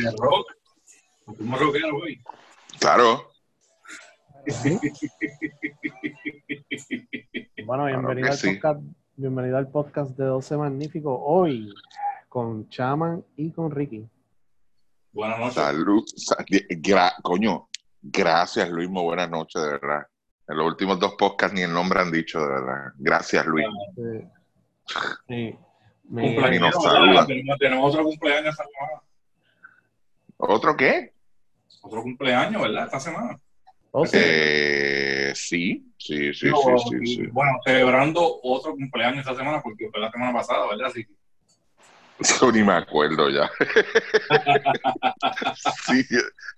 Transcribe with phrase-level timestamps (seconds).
[0.00, 0.46] de rock.
[1.24, 2.22] ¿Cómo rockero hoy?
[2.78, 3.30] Claro.
[7.66, 8.80] Bueno, bienvenido, al podcast,
[9.16, 11.18] bienvenido al podcast de 12 Magníficos.
[11.20, 11.74] Hoy
[12.28, 14.08] con Chaman y con Ricky.
[15.10, 15.54] Buenas noches.
[15.54, 16.04] Salud.
[17.24, 17.68] coño,
[18.02, 20.06] gracias Luis, muy buenas noches, de verdad.
[20.46, 22.92] En los últimos dos podcasts ni el nombre han dicho, de verdad.
[22.98, 23.66] Gracias Luis.
[25.26, 25.58] Sí.
[26.08, 27.26] Cumpleaños, saluda.
[27.58, 29.02] Tenemos, otro cumpleaños esta semana.
[30.38, 31.12] ¿Otro qué?
[31.82, 32.86] Otro cumpleaños, ¿verdad?
[32.86, 33.38] Esta semana.
[33.92, 40.00] Oh, eh, sí, sí, sí, sí, sí, Bueno, celebrando otro cumpleaños esta semana porque fue
[40.00, 40.90] la semana pasada, ¿verdad?
[40.92, 41.06] Sí.
[42.40, 43.50] Yo ni me acuerdo ya.
[45.86, 46.04] sí,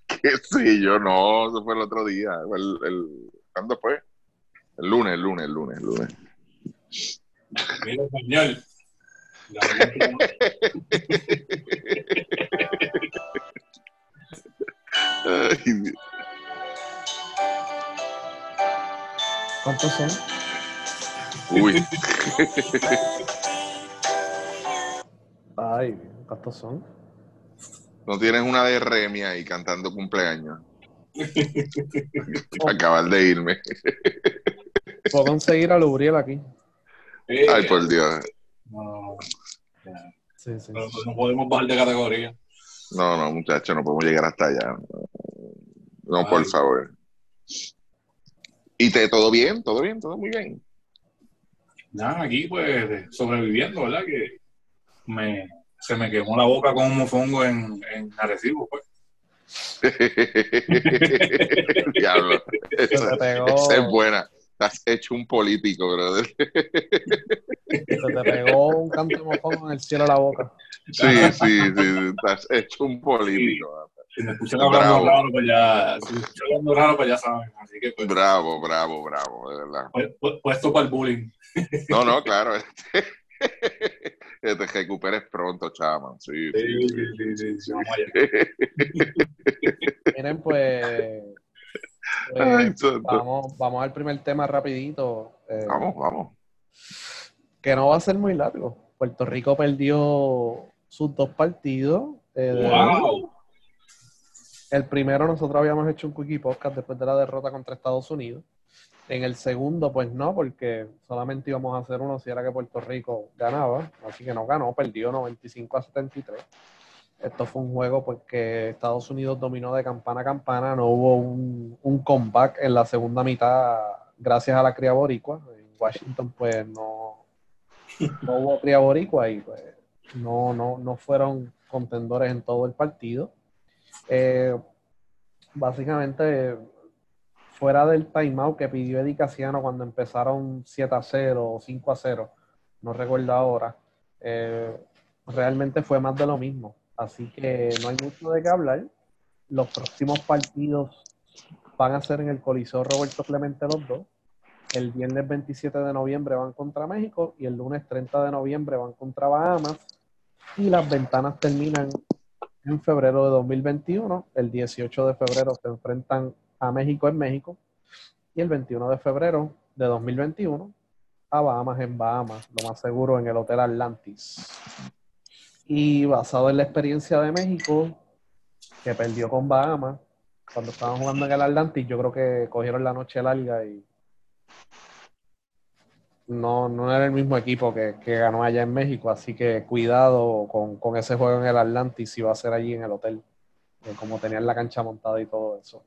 [0.07, 2.31] que sí, yo no, eso fue el otro día.
[2.55, 4.01] El, el, ¿Cuándo fue?
[4.77, 6.15] El lunes, el lunes, el lunes, el lunes.
[7.85, 8.57] Mira, señor.
[15.29, 15.93] Ay,
[19.63, 20.09] ¿Cuántos son?
[21.51, 21.85] Uy.
[25.57, 26.83] Ay, ¿cuántos son?
[28.07, 30.59] No tienes una de Remi ahí cantando cumpleaños.
[32.67, 33.57] Acabar de irme.
[35.11, 36.41] Puedo conseguir a Lubriel aquí.
[37.27, 38.25] Ay, por Dios.
[38.69, 39.17] No,
[40.35, 40.71] sí, sí.
[40.71, 42.35] no, podemos bajar de categoría.
[42.91, 44.75] No, no, muchachos, no podemos llegar hasta allá.
[46.09, 46.91] No, por favor.
[48.77, 49.61] ¿Y te todo bien?
[49.61, 49.99] ¿Todo bien?
[49.99, 50.61] ¿Todo muy bien?
[51.91, 54.03] Nada, aquí pues sobreviviendo, ¿verdad?
[54.05, 54.39] Que
[55.05, 55.47] me,
[55.79, 58.83] se me quemó la boca con un mofongo en, en Arecibo, pues.
[61.93, 62.43] Diablo.
[62.71, 64.27] Esa, es buena.
[64.57, 66.25] Has hecho un político, brother.
[67.67, 70.51] Se te pegó un canto de mofongo en el cielo a la boca.
[70.91, 72.13] Sí, sí, sí.
[72.25, 73.91] Has hecho un político.
[74.15, 77.53] Si me escuchan hablando raro, pues ya, si me escuchan hablando raro, pues ya saben.
[77.59, 79.91] Así que, pues, bravo, bravo, bravo, de verdad.
[80.41, 81.29] Puesto para el bullying.
[81.89, 82.55] No, no, claro.
[82.55, 83.03] Este,
[84.41, 86.19] que te recuperes pronto, chaman.
[86.19, 87.71] Sí, sí, sí, sí, sí,
[90.17, 91.23] Miren, pues,
[92.33, 95.41] pues vamos, vamos al primer tema rapidito.
[95.47, 96.33] Eh, vamos, vamos.
[97.61, 98.93] Que no va a ser muy largo.
[98.97, 102.15] Puerto Rico perdió sus dos partidos.
[102.35, 103.28] Eh, wow.
[104.71, 108.43] El primero nosotros habíamos hecho un quickie podcast después de la derrota contra Estados Unidos.
[109.07, 112.79] En el segundo, pues no, porque solamente íbamos a hacer uno si era que Puerto
[112.79, 113.91] Rico ganaba.
[114.07, 116.45] Así que no ganó, perdió 95 a 73.
[117.19, 120.75] Esto fue un juego pues que Estados Unidos dominó de campana a campana.
[120.75, 123.79] No hubo un, comeback en la segunda mitad
[124.19, 125.41] gracias a la cría boricua.
[125.57, 127.25] En Washington pues no,
[128.21, 129.63] no hubo cría boricua y pues
[130.13, 133.31] no, no, no fueron contendores en todo el partido.
[134.09, 134.59] Eh,
[135.53, 136.57] básicamente,
[137.53, 141.95] fuera del timeout que pidió Eddie Casiano cuando empezaron 7 a 0 o 5 a
[141.95, 142.31] 0,
[142.81, 143.75] no recuerdo ahora,
[144.19, 144.75] eh,
[145.27, 146.75] realmente fue más de lo mismo.
[146.97, 148.83] Así que no hay mucho de qué hablar.
[149.49, 151.03] Los próximos partidos
[151.77, 154.01] van a ser en el Coliseo Roberto Clemente los dos.
[154.73, 158.93] El viernes 27 de noviembre van contra México y el lunes 30 de noviembre van
[158.93, 159.77] contra Bahamas.
[160.57, 161.89] Y las ventanas terminan
[162.65, 164.27] en febrero de 2021.
[164.35, 167.57] El 18 de febrero se enfrentan a México en México.
[168.35, 170.71] Y el 21 de febrero de 2021
[171.31, 174.47] a Bahamas en Bahamas, lo más seguro en el Hotel Atlantis.
[175.67, 177.95] Y basado en la experiencia de México,
[178.83, 179.99] que perdió con Bahamas,
[180.51, 183.83] cuando estaban jugando en el Atlantis, yo creo que cogieron la noche larga y
[186.29, 190.95] no, no era el mismo equipo que, ganó allá en México, así que cuidado con,
[190.95, 193.21] ese juego en el Atlantis si va a ser allí en el hotel,
[193.99, 195.83] como tenían la cancha montada y todo eso.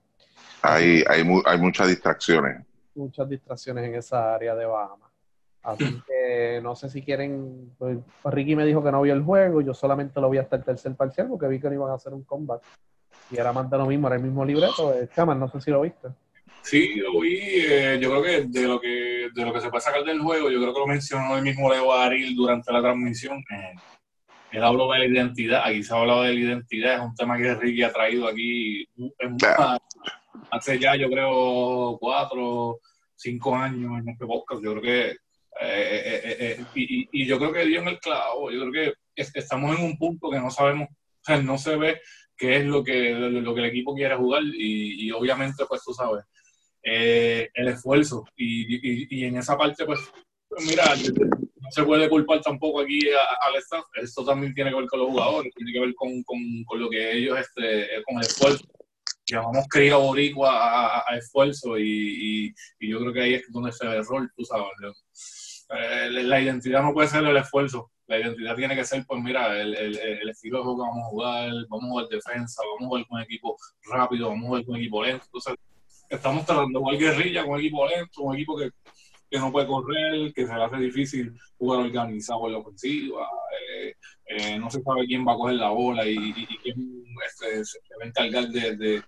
[0.63, 2.65] Hay, hay, hay muchas distracciones.
[2.95, 5.11] Muchas distracciones en esa área de Bahamas.
[5.63, 7.73] Así que no sé si quieren.
[7.79, 10.65] Pues, Ricky me dijo que no vio el juego, yo solamente lo vi hasta el
[10.65, 12.63] tercer parcial porque vi que no iban a hacer un comeback.
[13.31, 14.93] Y era más de lo mismo, era el mismo libreto.
[15.15, 16.09] Chaman, no sé si lo viste.
[16.63, 17.39] Sí, lo vi.
[17.41, 20.51] Eh, yo creo que de lo que de lo que se puede sacar del juego,
[20.51, 23.39] yo creo que lo mencionó el mismo Leo Aril durante la transmisión.
[23.51, 23.75] Eh,
[24.53, 25.63] él habló de la identidad.
[25.65, 26.95] Aquí se ha hablado de la identidad.
[26.95, 28.87] Es un tema que Ricky ha traído aquí
[30.51, 32.79] hace ya, yo creo, cuatro,
[33.17, 34.63] cinco años en este podcast.
[34.63, 35.17] Yo creo que.
[35.61, 38.51] Eh, y, yo creo que dio en el clavo.
[38.51, 42.01] Yo creo que estamos en un punto que no sabemos, o sea, no se ve
[42.37, 45.93] qué es lo que, lo que el equipo quiere jugar y, y obviamente, pues tú
[45.93, 46.25] sabes,
[46.83, 48.25] eh, el esfuerzo.
[48.37, 50.01] Y, y, en esa parte, pues,
[50.67, 50.85] mira,
[51.61, 53.85] no se puede culpar tampoco aquí al staff.
[53.95, 56.91] Esto también tiene que ver con los jugadores, tiene que ver con, con, con lo
[56.91, 58.65] que ellos, este, con el esfuerzo.
[59.25, 63.97] Llamamos cría boricua a, esfuerzo y, y, yo creo que ahí es donde se ve
[63.97, 64.67] el rol, tú sabes.
[65.75, 67.91] Eh, la identidad no puede ser el esfuerzo.
[68.09, 71.07] La identidad tiene que ser, pues mira, el, el, el, estilo de juego que vamos
[71.07, 74.65] a jugar, vamos a jugar defensa, vamos a jugar con equipo rápido, vamos a jugar
[74.67, 75.25] con equipo lento.
[75.25, 75.55] Entonces,
[76.17, 78.71] estamos tratando jugar guerrilla con equipo lento, un equipo que
[79.33, 83.27] que no puede correr, que se le hace difícil jugar organizado en la ofensiva,
[83.59, 83.95] eh,
[84.27, 88.05] eh, no se sabe quién va a coger la bola y, quién este, se va
[88.05, 89.03] a encargar de,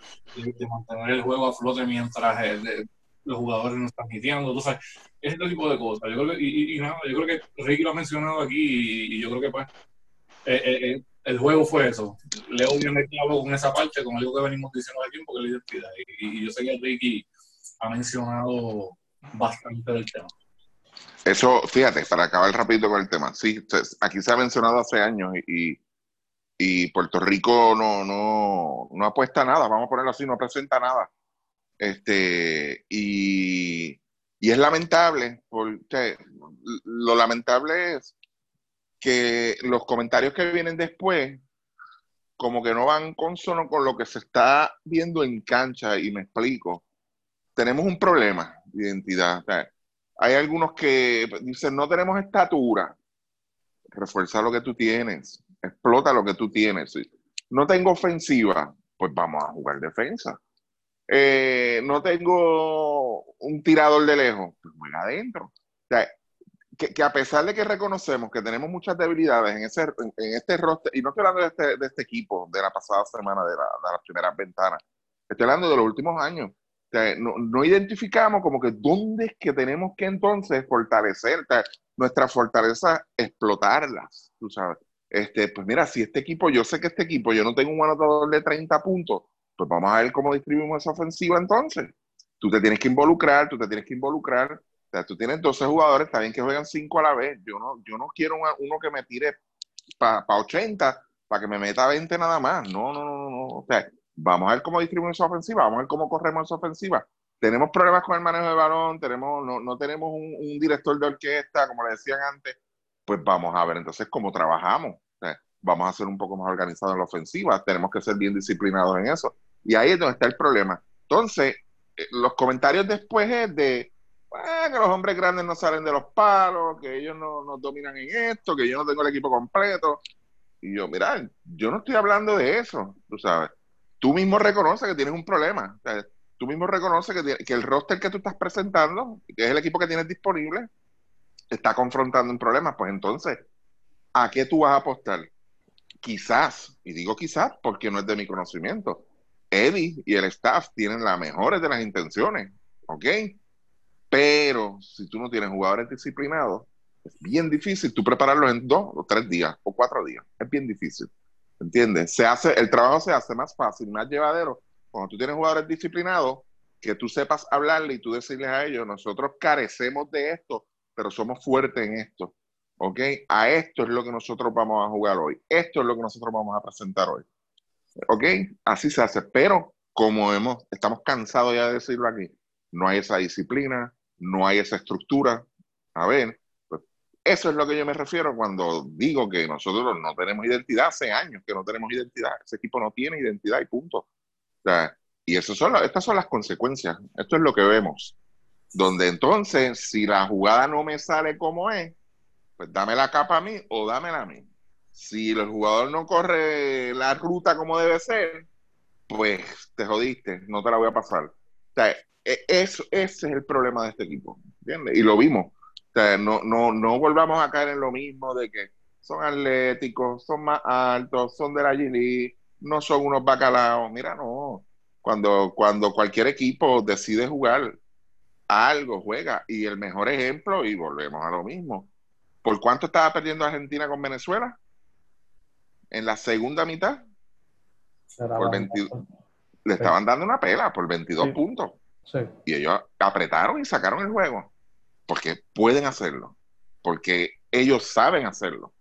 [0.66, 2.86] mantener el juego a flote mientras eh,
[3.24, 4.48] los jugadores no están hiteando.
[4.48, 4.78] Entonces,
[5.20, 6.10] este tipo de cosas.
[6.10, 9.42] Yo creo y, nada, yo creo que Ricky lo ha mencionado aquí y, yo creo
[9.42, 9.66] que pues
[11.24, 12.18] el juego fue eso.
[12.50, 15.50] Leo viene clavo con esa parte, con algo que venimos diciendo aquí, porque es la
[15.50, 15.90] identidad.
[16.20, 17.26] Y, yo sé que Ricky
[17.80, 18.90] ha mencionado
[19.32, 20.28] bastante del tema.
[21.24, 23.66] Eso, fíjate, para acabar rápido con el tema, sí,
[24.00, 25.74] aquí se ha mencionado hace años y,
[26.58, 31.10] y Puerto Rico no, no, no apuesta nada, vamos a ponerlo así, no presenta nada.
[31.78, 33.98] Este, y,
[34.38, 36.18] y es lamentable, porque
[36.84, 38.14] lo lamentable es
[39.04, 41.38] que los comentarios que vienen después,
[42.38, 46.22] como que no van consono con lo que se está viendo en cancha, y me
[46.22, 46.84] explico.
[47.52, 49.44] Tenemos un problema identidad.
[50.16, 52.96] hay algunos que dicen, no tenemos estatura.
[53.90, 56.94] Refuerza lo que tú tienes, explota lo que tú tienes.
[57.50, 60.40] No tengo ofensiva, pues vamos a jugar defensa.
[61.06, 65.52] Eh, no tengo un tirador de lejos, pues juega adentro.
[66.76, 70.92] Que, a pesar de que reconocemos que tenemos muchas debilidades en, ese, en este roster,
[70.94, 73.64] y no estoy hablando de este, de este equipo de la pasada semana, de, la,
[73.64, 74.80] de las primeras ventanas,
[75.28, 76.50] estoy hablando de los últimos años
[77.18, 81.40] no, identificamos como que dónde es que tenemos que entonces fortalecer
[81.96, 84.78] nuestras fortalezas, explotarlas, tú sabes.
[85.08, 87.84] Este, pues mira, si este equipo, yo sé que este equipo, yo no tengo un
[87.84, 89.22] anotador de 30 puntos,
[89.56, 91.88] pues vamos a ver cómo distribuimos esa ofensiva entonces.
[92.38, 94.60] Tú te tienes que involucrar, tú te tienes que involucrar.
[94.94, 97.38] Sea, tú tienes 12 jugadores, está bien que juegan 5 a la vez.
[97.44, 99.36] Yo no, yo no quiero uno que me tire
[99.98, 102.68] para 80, para que me meta 20 nada más.
[102.68, 103.46] No, no, no, no.
[103.46, 106.54] O sea, Vamos a ver cómo distribuimos esa ofensiva, vamos a ver cómo corremos esa
[106.54, 107.06] ofensiva.
[107.40, 111.66] Tenemos problemas con el manejo de balón, tenemos, no, no tenemos un, director de orquesta,
[111.66, 112.56] como le decían antes,
[113.04, 114.96] pues vamos a ver entonces cómo trabajamos.
[115.60, 118.96] vamos a ser un poco más organizados en la ofensiva, tenemos que ser bien disciplinados
[118.98, 119.36] en eso.
[119.64, 120.80] Y ahí es donde está el problema.
[121.02, 121.56] Entonces,
[121.96, 123.92] eh, los comentarios después es de
[124.42, 128.30] que los hombres grandes no salen de los palos, que ellos no, no dominan en
[128.30, 130.00] esto, que yo no tengo el equipo completo.
[130.60, 133.50] Y yo, mira, yo no estoy hablando de eso, tú sabes
[134.04, 135.80] tú mismo reconoces que tienes un problema.
[136.36, 139.78] tú mismo reconoces que, que, el roster que tú estás presentando, que es el equipo
[139.78, 140.68] que tienes disponible,
[141.48, 142.76] está confrontando un problema.
[142.76, 143.38] Pues entonces,
[144.12, 145.26] ¿a qué tú vas a apostar?
[146.00, 149.06] Quizás, y digo quizás porque no es de mi conocimiento,
[149.48, 152.52] Eddie y el staff tienen las mejores de las intenciones,
[152.84, 153.06] ¿ok?
[154.14, 156.62] Pero si tú no tienes jugadores disciplinados,
[157.02, 160.24] es bien difícil tú prepararlos en dos o tres días o cuatro días.
[160.38, 161.08] Es bien difícil.
[161.58, 162.14] ¿Entiendes?
[162.14, 166.42] Se hace, el trabajo se hace más fácil, más llevadero cuando tú tienes jugadores disciplinados
[166.80, 171.44] que tú sepas hablarle y tú decirles a ellos, nosotros carecemos de esto, pero somos
[171.44, 172.36] fuertes en esto.
[172.76, 173.00] ¿Ok?
[173.28, 175.42] A esto es lo que nosotros vamos a jugar hoy.
[175.48, 177.24] Esto es lo que nosotros vamos a presentar hoy.
[178.06, 178.24] ¿Ok?
[178.64, 179.22] Así se hace.
[179.22, 182.30] Pero como hemos, estamos cansados ya de decirlo aquí,
[182.74, 185.44] no hay esa disciplina, no hay esa estructura.
[185.94, 186.40] A ver,
[187.24, 190.88] eso es lo que yo me refiero cuando digo que nosotros no tenemos identidad.
[190.88, 192.32] Hace años que no tenemos identidad.
[192.44, 194.08] Ese equipo no tiene identidad y punto.
[195.24, 196.98] y eso son, estas son las consecuencias.
[197.16, 198.16] Esto es lo que vemos.
[198.72, 201.94] Donde entonces, si la jugada no me sale como es,
[202.56, 204.46] pues dame la capa a mí o dámela a mí.
[204.90, 208.46] Si el jugador no corre la ruta como debe ser,
[209.08, 211.32] pues te jodiste, no te la voy a pasar.
[211.76, 214.38] E, eso, ese es el problema de este equipo.
[214.60, 214.96] ¿entiendes?
[214.96, 215.52] Y lo vimos
[216.18, 220.60] no, no, no volvamos a caer en lo mismo de que son atléticos, son más
[220.64, 223.90] altos, son de la Gili, no son unos bacalaos.
[223.92, 224.64] Mira, no.
[225.00, 227.78] Cuando, cuando cualquier equipo decide jugar
[228.48, 229.44] algo, juega.
[229.46, 231.88] Y el mejor ejemplo, y volvemos a lo mismo.
[232.42, 234.58] ¿Por cuánto estaba perdiendo Argentina con Venezuela?
[235.90, 237.02] En la segunda mitad.
[238.16, 238.50] Por
[239.66, 241.72] le estaban dando una pela por 22 puntos.
[242.44, 244.52] Y ellos apretaron y sacaron el juego
[245.06, 246.36] porque pueden hacerlo,
[246.82, 248.72] porque ellos saben hacerlo.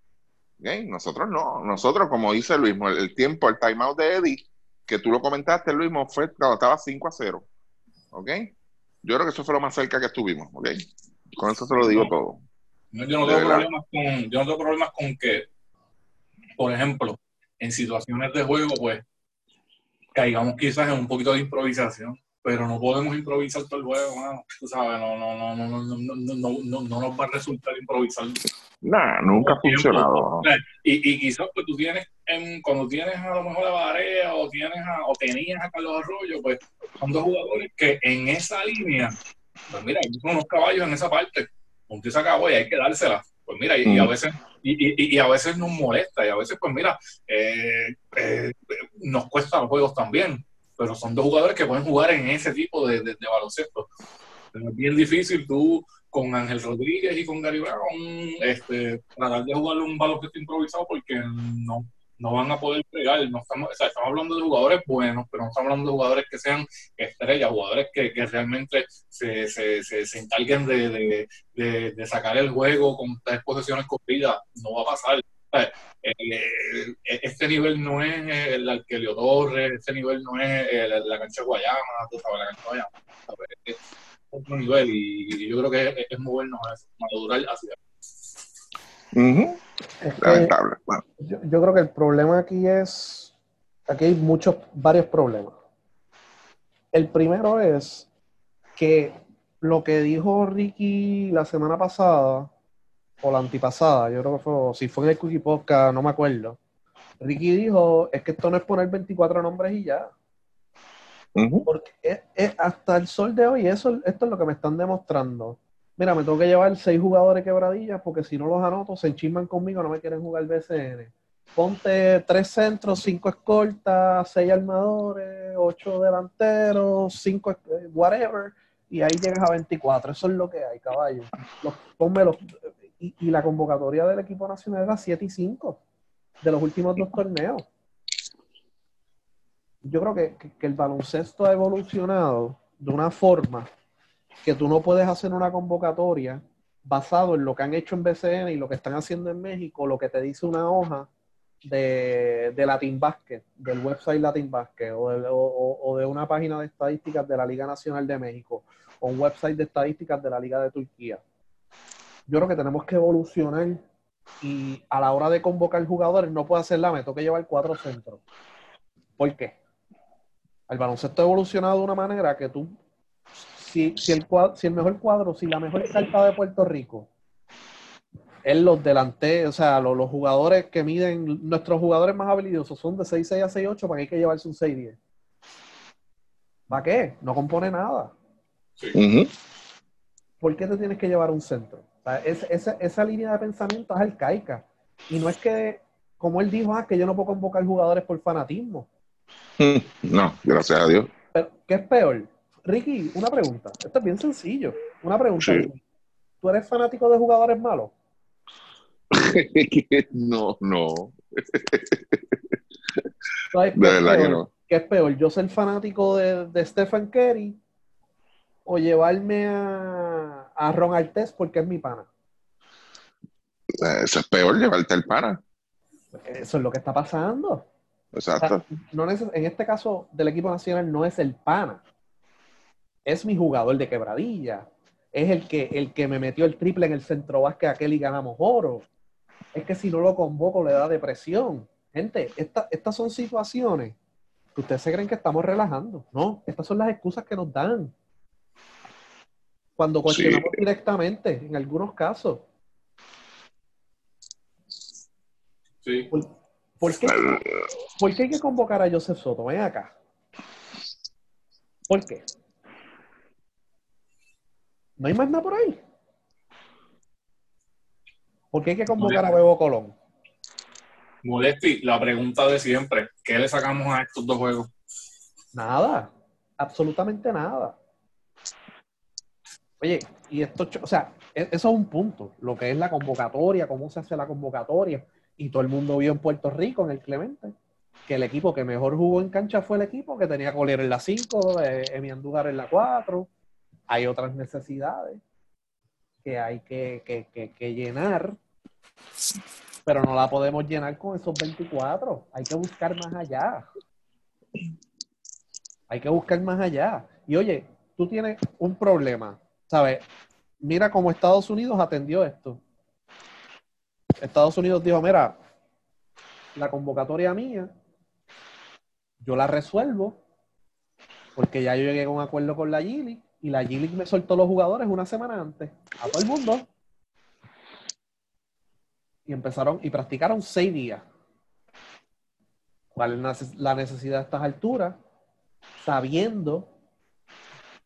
[0.60, 4.46] Nosotros no, nosotros como dice Luis, el, tiempo, el timeout de Eddie,
[4.86, 7.44] que tú lo comentaste, Luis, fue cuando estaba 5 a 0.
[8.12, 8.30] ¿Ok?
[9.02, 10.70] Yo creo que eso fue lo más cerca que estuvimos, ¿ok?
[11.36, 12.40] Con eso se lo digo todo.
[12.92, 15.44] yo no tengo problemas con, yo no tengo problemas con que,
[16.56, 17.20] por ejemplo,
[17.60, 19.04] en situaciones de juego, pues
[20.14, 24.46] caigamos quizás en un poquito de improvisación, pero no podemos improvisar todo el juego, mano.
[24.60, 27.74] Tú sabes, no, no, no, no, no, no, no, no, no nos va a resultar
[27.80, 28.28] improvisar.
[28.82, 30.42] Nah, nunca ha funcionado.
[30.84, 34.50] Y, y quizás pues tú tienes, en, cuando tienes a lo mejor a Barea o
[34.50, 36.60] tienes a, o tenías a Carlos Arroyo, pues
[37.00, 39.10] son dos jugadores que en esa línea,
[39.72, 41.48] pues mira, hay unos caballos en esa parte,
[41.88, 43.24] punto y se acabó y hay que dársela.
[43.46, 46.74] Pues mira, y, a veces y, y, a veces nos molesta y a veces pues
[46.74, 46.98] mira,
[47.28, 48.52] eh, eh,
[49.02, 50.46] nos cuesta los juegos también,
[50.78, 53.88] pero son dos jugadores que pueden jugar en ese tipo de, de, baloncesto.
[54.54, 59.84] es bien difícil tú con Ángel Rodríguez y con Gary Brown este, tratar de jugarle
[59.84, 61.86] un baloncesto improvisado porque no,
[62.24, 63.20] no van a poder pegar.
[63.30, 66.26] No estamos, o sea, estamos hablando de jugadores buenos, pero no estamos hablando de jugadores
[66.30, 66.66] que sean
[66.96, 72.96] estrellas, jugadores que, que realmente se, se, se, encarguen de, de, de, sacar el juego
[72.96, 74.38] con tres posesiones corridas.
[74.56, 75.22] No va a pasar.
[75.54, 81.80] Eh, este nivel no es el Arquelio Torres, este nivel no es la cancha Guayama,
[82.12, 82.90] tú sabes, la cancha Guayama.
[83.66, 83.78] Es
[84.30, 87.74] otro nivel y, yo creo que es, es movernos a eso, madurar hacia
[91.20, 93.34] yo, creo que el problema aquí es,
[93.88, 95.54] aquí hay muchos, varios problemas.
[96.92, 98.10] El primero es
[98.76, 99.14] que
[99.60, 102.52] lo que dijo Ricky la semana pasada,
[103.24, 106.12] o la antipasada, yo creo que fue, si fue en el Cookie Podcast, no me
[106.12, 106.58] acuerdo.
[107.20, 110.10] Ricky dijo, es que esto no es poner 24 nombres y ya.
[111.66, 112.24] Porque
[112.58, 115.58] hasta el sol de hoy, eso, esto es lo que me están demostrando
[115.96, 119.48] mira, me tengo que llevar seis jugadores quebradillas porque si no los anoto, se enchisman
[119.48, 121.12] conmigo, no me quieren jugar BCN.
[121.56, 128.54] Ponte tres centros, cinco escoltas, seis armadores, ocho delanteros, cinco, eh, whatever,
[128.90, 130.14] y ahí llegas a 24.
[130.14, 131.24] Eso es lo que hay, caballo.
[131.62, 132.38] Los, ponme los,
[133.20, 135.80] y, la convocatoria del equipo nacional era 7 y 5
[136.42, 137.64] de los últimos dos torneos.
[139.82, 143.68] Yo creo que el baloncesto ha evolucionado de una forma
[144.46, 146.42] que tú no puedes hacer una convocatoria
[146.84, 149.88] basado en lo que han hecho en BCN y lo que están haciendo en México,
[149.88, 151.08] lo que te dice una hoja
[151.64, 153.00] de, de Latin
[153.56, 155.06] del website Latin Basket, o
[155.86, 158.64] o, de, una página de estadísticas de la Liga Nacional de México,
[159.00, 161.20] o un website de estadísticas de la Liga de Turquía.
[162.28, 163.78] Yo creo que tenemos que evolucionar
[164.42, 167.76] y a la hora de convocar jugadores no puedo hacer la me que llevar cuatro
[167.76, 168.22] centros.
[169.18, 169.58] ¿Por qué?
[170.70, 172.68] El baloncesto ha evolucionado de una manera que tú
[173.74, 177.10] si, si, el, si el mejor cuadro, si la mejor carta de Puerto Rico
[178.44, 183.04] es los delanteros, o sea, los, jugadores que miden, nuestros jugadores más habilidosos son de
[183.04, 184.98] 6-6 a 6-8, ¿para qué hay que llevarse un 6-10?
[186.68, 187.16] ¿Para qué?
[187.22, 188.12] No compone nada.
[190.40, 191.80] ¿Por qué te tienes que llevar un centro?
[192.26, 194.66] Esa, esa, línea de pensamiento es arcaica.
[195.10, 195.80] Y no es que,
[196.18, 198.88] como él dijo, ah, que yo no puedo convocar jugadores por fanatismo.
[200.04, 201.06] No, gracias a Dios.
[201.32, 202.28] Pero, ¿qué es peor?
[202.64, 203.72] Ricky, una pregunta.
[203.84, 204.74] Esto es bien sencillo.
[205.02, 205.54] Una pregunta.
[206.42, 207.92] ¿Tú eres fanático de jugadores malos?
[210.12, 211.14] no, no.
[213.54, 214.52] de verdad que no.
[214.68, 215.16] ¿Qué es peor?
[215.18, 217.60] ¿Yo ser fanático de, Stephen Kerry
[218.64, 222.06] o llevarme a, a Ron Artes porque es mi pana?
[224.04, 225.42] Eso es peor, llevarte al pana.
[226.26, 227.68] Eso es lo que está pasando.
[228.12, 228.64] Exacto.
[228.92, 231.82] no en este caso del equipo nacional no es el pana
[233.06, 234.68] es mi jugador de quebradilla.
[235.12, 238.00] Es el que, el que me metió el triple en el centro básquet aquel y
[238.00, 238.82] ganamos oro.
[239.54, 241.68] Es que si no lo convoco le da depresión.
[241.94, 243.94] Gente, estas son situaciones
[244.56, 246.06] que ustedes se creen que estamos relajando.
[246.12, 247.94] No, estas son las excusas que nos dan.
[249.76, 252.40] Cuando cuestionamos directamente, en algunos casos.
[255.82, 256.10] Sí.
[256.80, 257.08] ¿Por, qué,
[258.00, 259.46] ¿Por, qué, hay que convocar a Joseph Soto?
[259.46, 259.98] Ven acá.
[261.88, 262.24] ¿Por qué?
[264.96, 265.82] No hay más nada por ahí.
[268.50, 269.96] ¿Por qué hay que convocar a Bebo Colón?
[271.24, 274.70] Modesti, la pregunta de siempre, ¿qué le sacamos a estos dos juegos?
[275.54, 276.12] Nada,
[276.58, 277.80] absolutamente nada.
[279.84, 280.00] Oye,
[280.30, 283.90] y esto, o sea, e-, eso es un punto, lo que es la convocatoria, cómo
[283.90, 285.06] se hace la convocatoria.
[285.36, 287.52] Y todo el mundo vio en Puerto Rico, en el Clemente,
[288.08, 290.90] que el equipo que mejor jugó en cancha fue el equipo que tenía Collier en
[290.90, 293.28] la 5, Emi Andújar en la 4,
[293.88, 295.18] hay otras necesidades
[296.24, 298.38] que hay que, llenar,
[299.84, 302.28] pero no la podemos llenar con esos 24.
[302.32, 303.68] Hay que buscar más allá.
[305.90, 307.06] Hay que buscar más allá.
[307.28, 307.66] Y oye,
[307.98, 310.04] tú tienes un problema, ¿sabes?
[310.60, 312.60] Mira cómo Estados Unidos atendió esto.
[314.22, 315.38] Estados Unidos dijo, mira,
[316.56, 317.70] la convocatoria mía,
[319.20, 320.24] yo la resuelvo
[321.36, 324.36] porque ya yo llegué a un acuerdo con la Gili y la Gili me soltó
[324.36, 326.68] los jugadores una semana antes a todo el mundo.
[329.26, 331.02] Y empezaron y practicaron seis días.
[332.90, 334.96] ¿Cuál es la necesidad a estas alturas?
[335.84, 336.70] Sabiendo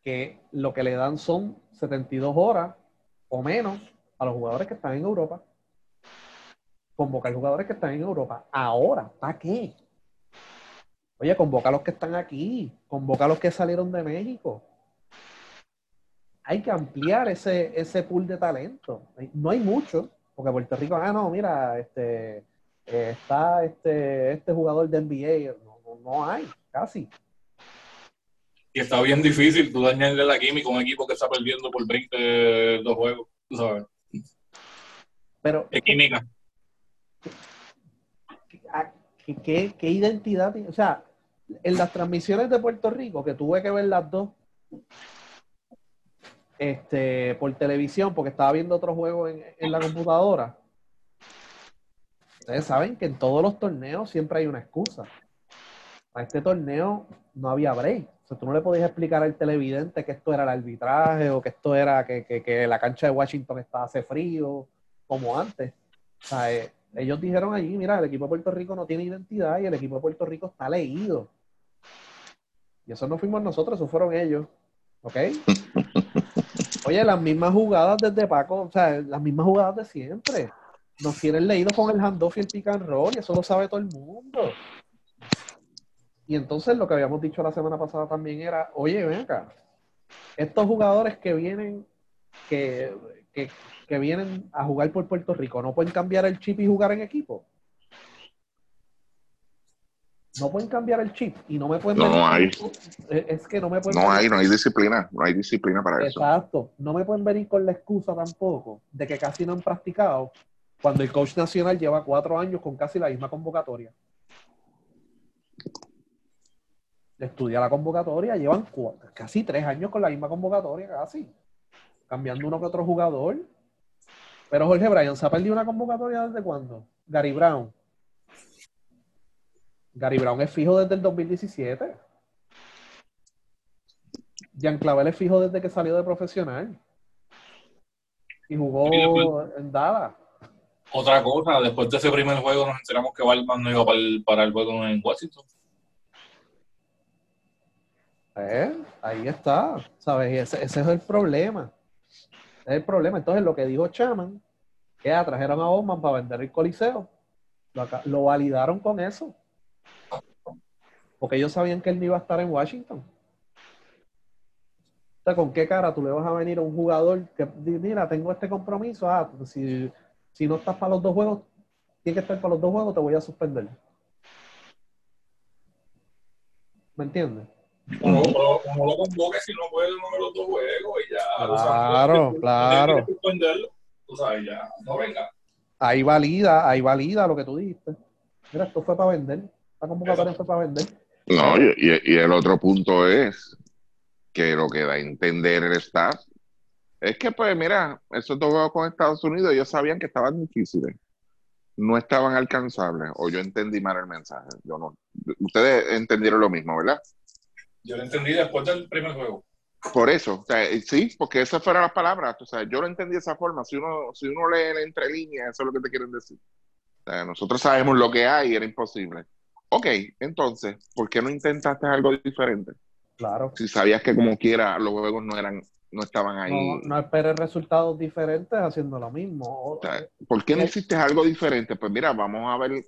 [0.04, 2.74] que lo que le dan son 72 horas
[3.28, 3.80] o menos
[4.18, 5.42] a los jugadores que están en Europa.
[6.96, 8.44] Convocar jugadores que están en Europa.
[8.50, 9.74] Ahora, ¿para qué?
[11.18, 14.62] Oye, convoca a los que están aquí, convoca a los que salieron de México.
[16.44, 19.02] Hay que ampliar ese, ese pool de talento.
[19.34, 22.44] No hay mucho, porque Puerto Rico, ah, no, mira, este,
[22.86, 25.54] eh, está este, este jugador de NBA.
[25.64, 27.08] No, no, hay, casi.
[28.72, 31.86] Y está bien difícil tú dañarle la química a un equipo que está perdiendo por
[31.86, 33.84] 20 dos juegos, tú sabes.
[35.40, 35.68] Pero.
[35.70, 36.26] De química.
[39.44, 40.54] ¿Qué, qué, identidad?
[40.68, 41.04] O sea,
[41.62, 44.30] en las transmisiones de Puerto Rico, que tuve que ver las dos
[46.58, 50.58] este, por televisión, porque estaba viendo otro juego en, en la computadora.
[52.40, 55.04] Ustedes saben que en todos los torneos siempre hay una excusa.
[56.18, 58.08] A este torneo no había break.
[58.24, 61.40] O sea, tú no le podías explicar al televidente que esto era el arbitraje o
[61.40, 64.66] que esto era que, que, que la cancha de Washington estaba hace frío,
[65.06, 65.72] como antes.
[66.24, 69.60] O sea, eh, ellos dijeron allí, mira, el equipo de Puerto Rico no tiene identidad
[69.60, 71.28] y el equipo de Puerto Rico está leído.
[72.84, 74.44] Y eso no fuimos nosotros, eso fueron ellos.
[75.02, 75.14] ¿Ok?
[76.88, 80.50] Oye, las mismas jugadas desde Paco, o sea, las mismas jugadas de siempre.
[80.98, 83.68] Nos tienen leído con el handoff y el pick and roll, y eso lo sabe
[83.68, 84.50] todo el mundo.
[86.28, 89.48] Y entonces lo que habíamos dicho la semana pasada también era, oye, ven acá,
[90.36, 91.84] estos jugadores que vienen,
[92.48, 92.94] que,
[93.32, 93.50] que,
[93.88, 97.00] que vienen a jugar por Puerto Rico, ¿no pueden cambiar el chip y jugar en
[97.00, 97.44] equipo?
[100.40, 101.98] no pueden cambiar el chip y no me pueden.
[101.98, 102.50] No, hay.
[103.08, 104.00] Es que no me pueden.
[104.00, 106.20] No hay, no hay disciplina, no hay disciplina para eso.
[106.20, 106.70] Exacto.
[106.78, 110.32] No me pueden venir con la excusa tampoco de que casi no han practicado
[110.80, 113.92] cuando el coach nacional lleva cuatro años con casi la misma convocatoria.
[117.18, 118.66] Estudia la convocatoria, llevan
[119.12, 121.28] casi tres años con la misma convocatoria, casi.
[122.06, 123.36] Cambiando uno que otro jugador.
[124.48, 126.86] Pero Jorge Bryan, ¿se ha perdido una convocatoria desde cuándo?
[127.06, 127.72] Gary Brown.
[129.94, 131.96] Gary Brown es fijo desde el 2017.
[134.52, 136.78] Jean Clavel es fijo desde que salió de profesional.
[138.48, 140.14] Y jugó en Dallas.
[140.92, 144.24] Otra cosa, después de ese primer juego nos enteramos que Balman no iba para el,
[144.24, 145.44] para el juego en Washington.
[148.38, 148.72] Eh,
[149.02, 150.32] ahí está, ¿sabes?
[150.32, 151.72] Ese, ese, es el problema.
[152.64, 153.18] Es el problema.
[153.18, 154.40] Entonces, lo que dijo Chaman,
[155.02, 157.08] que trajeron a Bowman para vender el Coliseo,
[157.74, 159.34] lo, lo validaron con eso.
[161.18, 162.98] Porque ellos sabían que él no iba a estar en Washington.
[165.18, 168.08] O sea, ¿con qué cara tú le vas a venir a un jugador que, mira,
[168.08, 169.92] tengo este compromiso, ah, si,
[170.32, 171.40] si no estás para los dos juegos,
[172.04, 173.68] tienes que estar para los dos juegos, te voy a suspender.
[176.94, 177.57] ¿Me entiendes?
[178.00, 181.46] Como, como lo convoque si no puede uno de los dos juegos y ya.
[181.46, 183.06] Claro, claro.
[184.06, 185.30] Tú sabes, ya, no venga.
[185.78, 187.96] Ahí valida, ahí valida lo que tú dijiste.
[188.52, 189.50] Mira, esto fue para vender.
[189.80, 190.86] La convocatoria fue para vender.
[191.26, 193.56] No, y, el otro punto es
[194.32, 196.16] que lo que da a entender el staff
[197.00, 200.96] es que, pues, mira, esos dos juegos con Estados Unidos, ellos sabían que estaban difíciles,
[201.76, 204.48] no estaban alcanzables, o yo entendí mal el mensaje.
[204.64, 204.96] Yo no.
[205.38, 206.98] Ustedes entendieron lo mismo, ¿verdad?
[207.84, 209.44] Yo lo entendí después del primer juego.
[209.92, 212.36] Por eso, o sea, sí, porque esas fueron las palabras.
[212.40, 213.64] O sea, yo lo entendí de esa forma.
[213.64, 216.38] Si uno, si uno lee entre líneas, eso es lo que te quieren decir.
[217.04, 219.24] O sea, nosotros sabemos lo que hay y era imposible.
[219.70, 219.86] Ok,
[220.18, 222.72] entonces, ¿por qué no intentaste algo diferente?
[223.16, 223.52] Claro.
[223.56, 226.52] Si sabías que como quiera los juegos no eran, no estaban ahí.
[226.52, 229.44] No, no esperes resultados diferentes haciendo lo mismo.
[229.44, 229.80] O
[230.26, 231.76] ¿Por qué no hiciste algo diferente?
[231.76, 232.84] Pues mira, vamos a ver,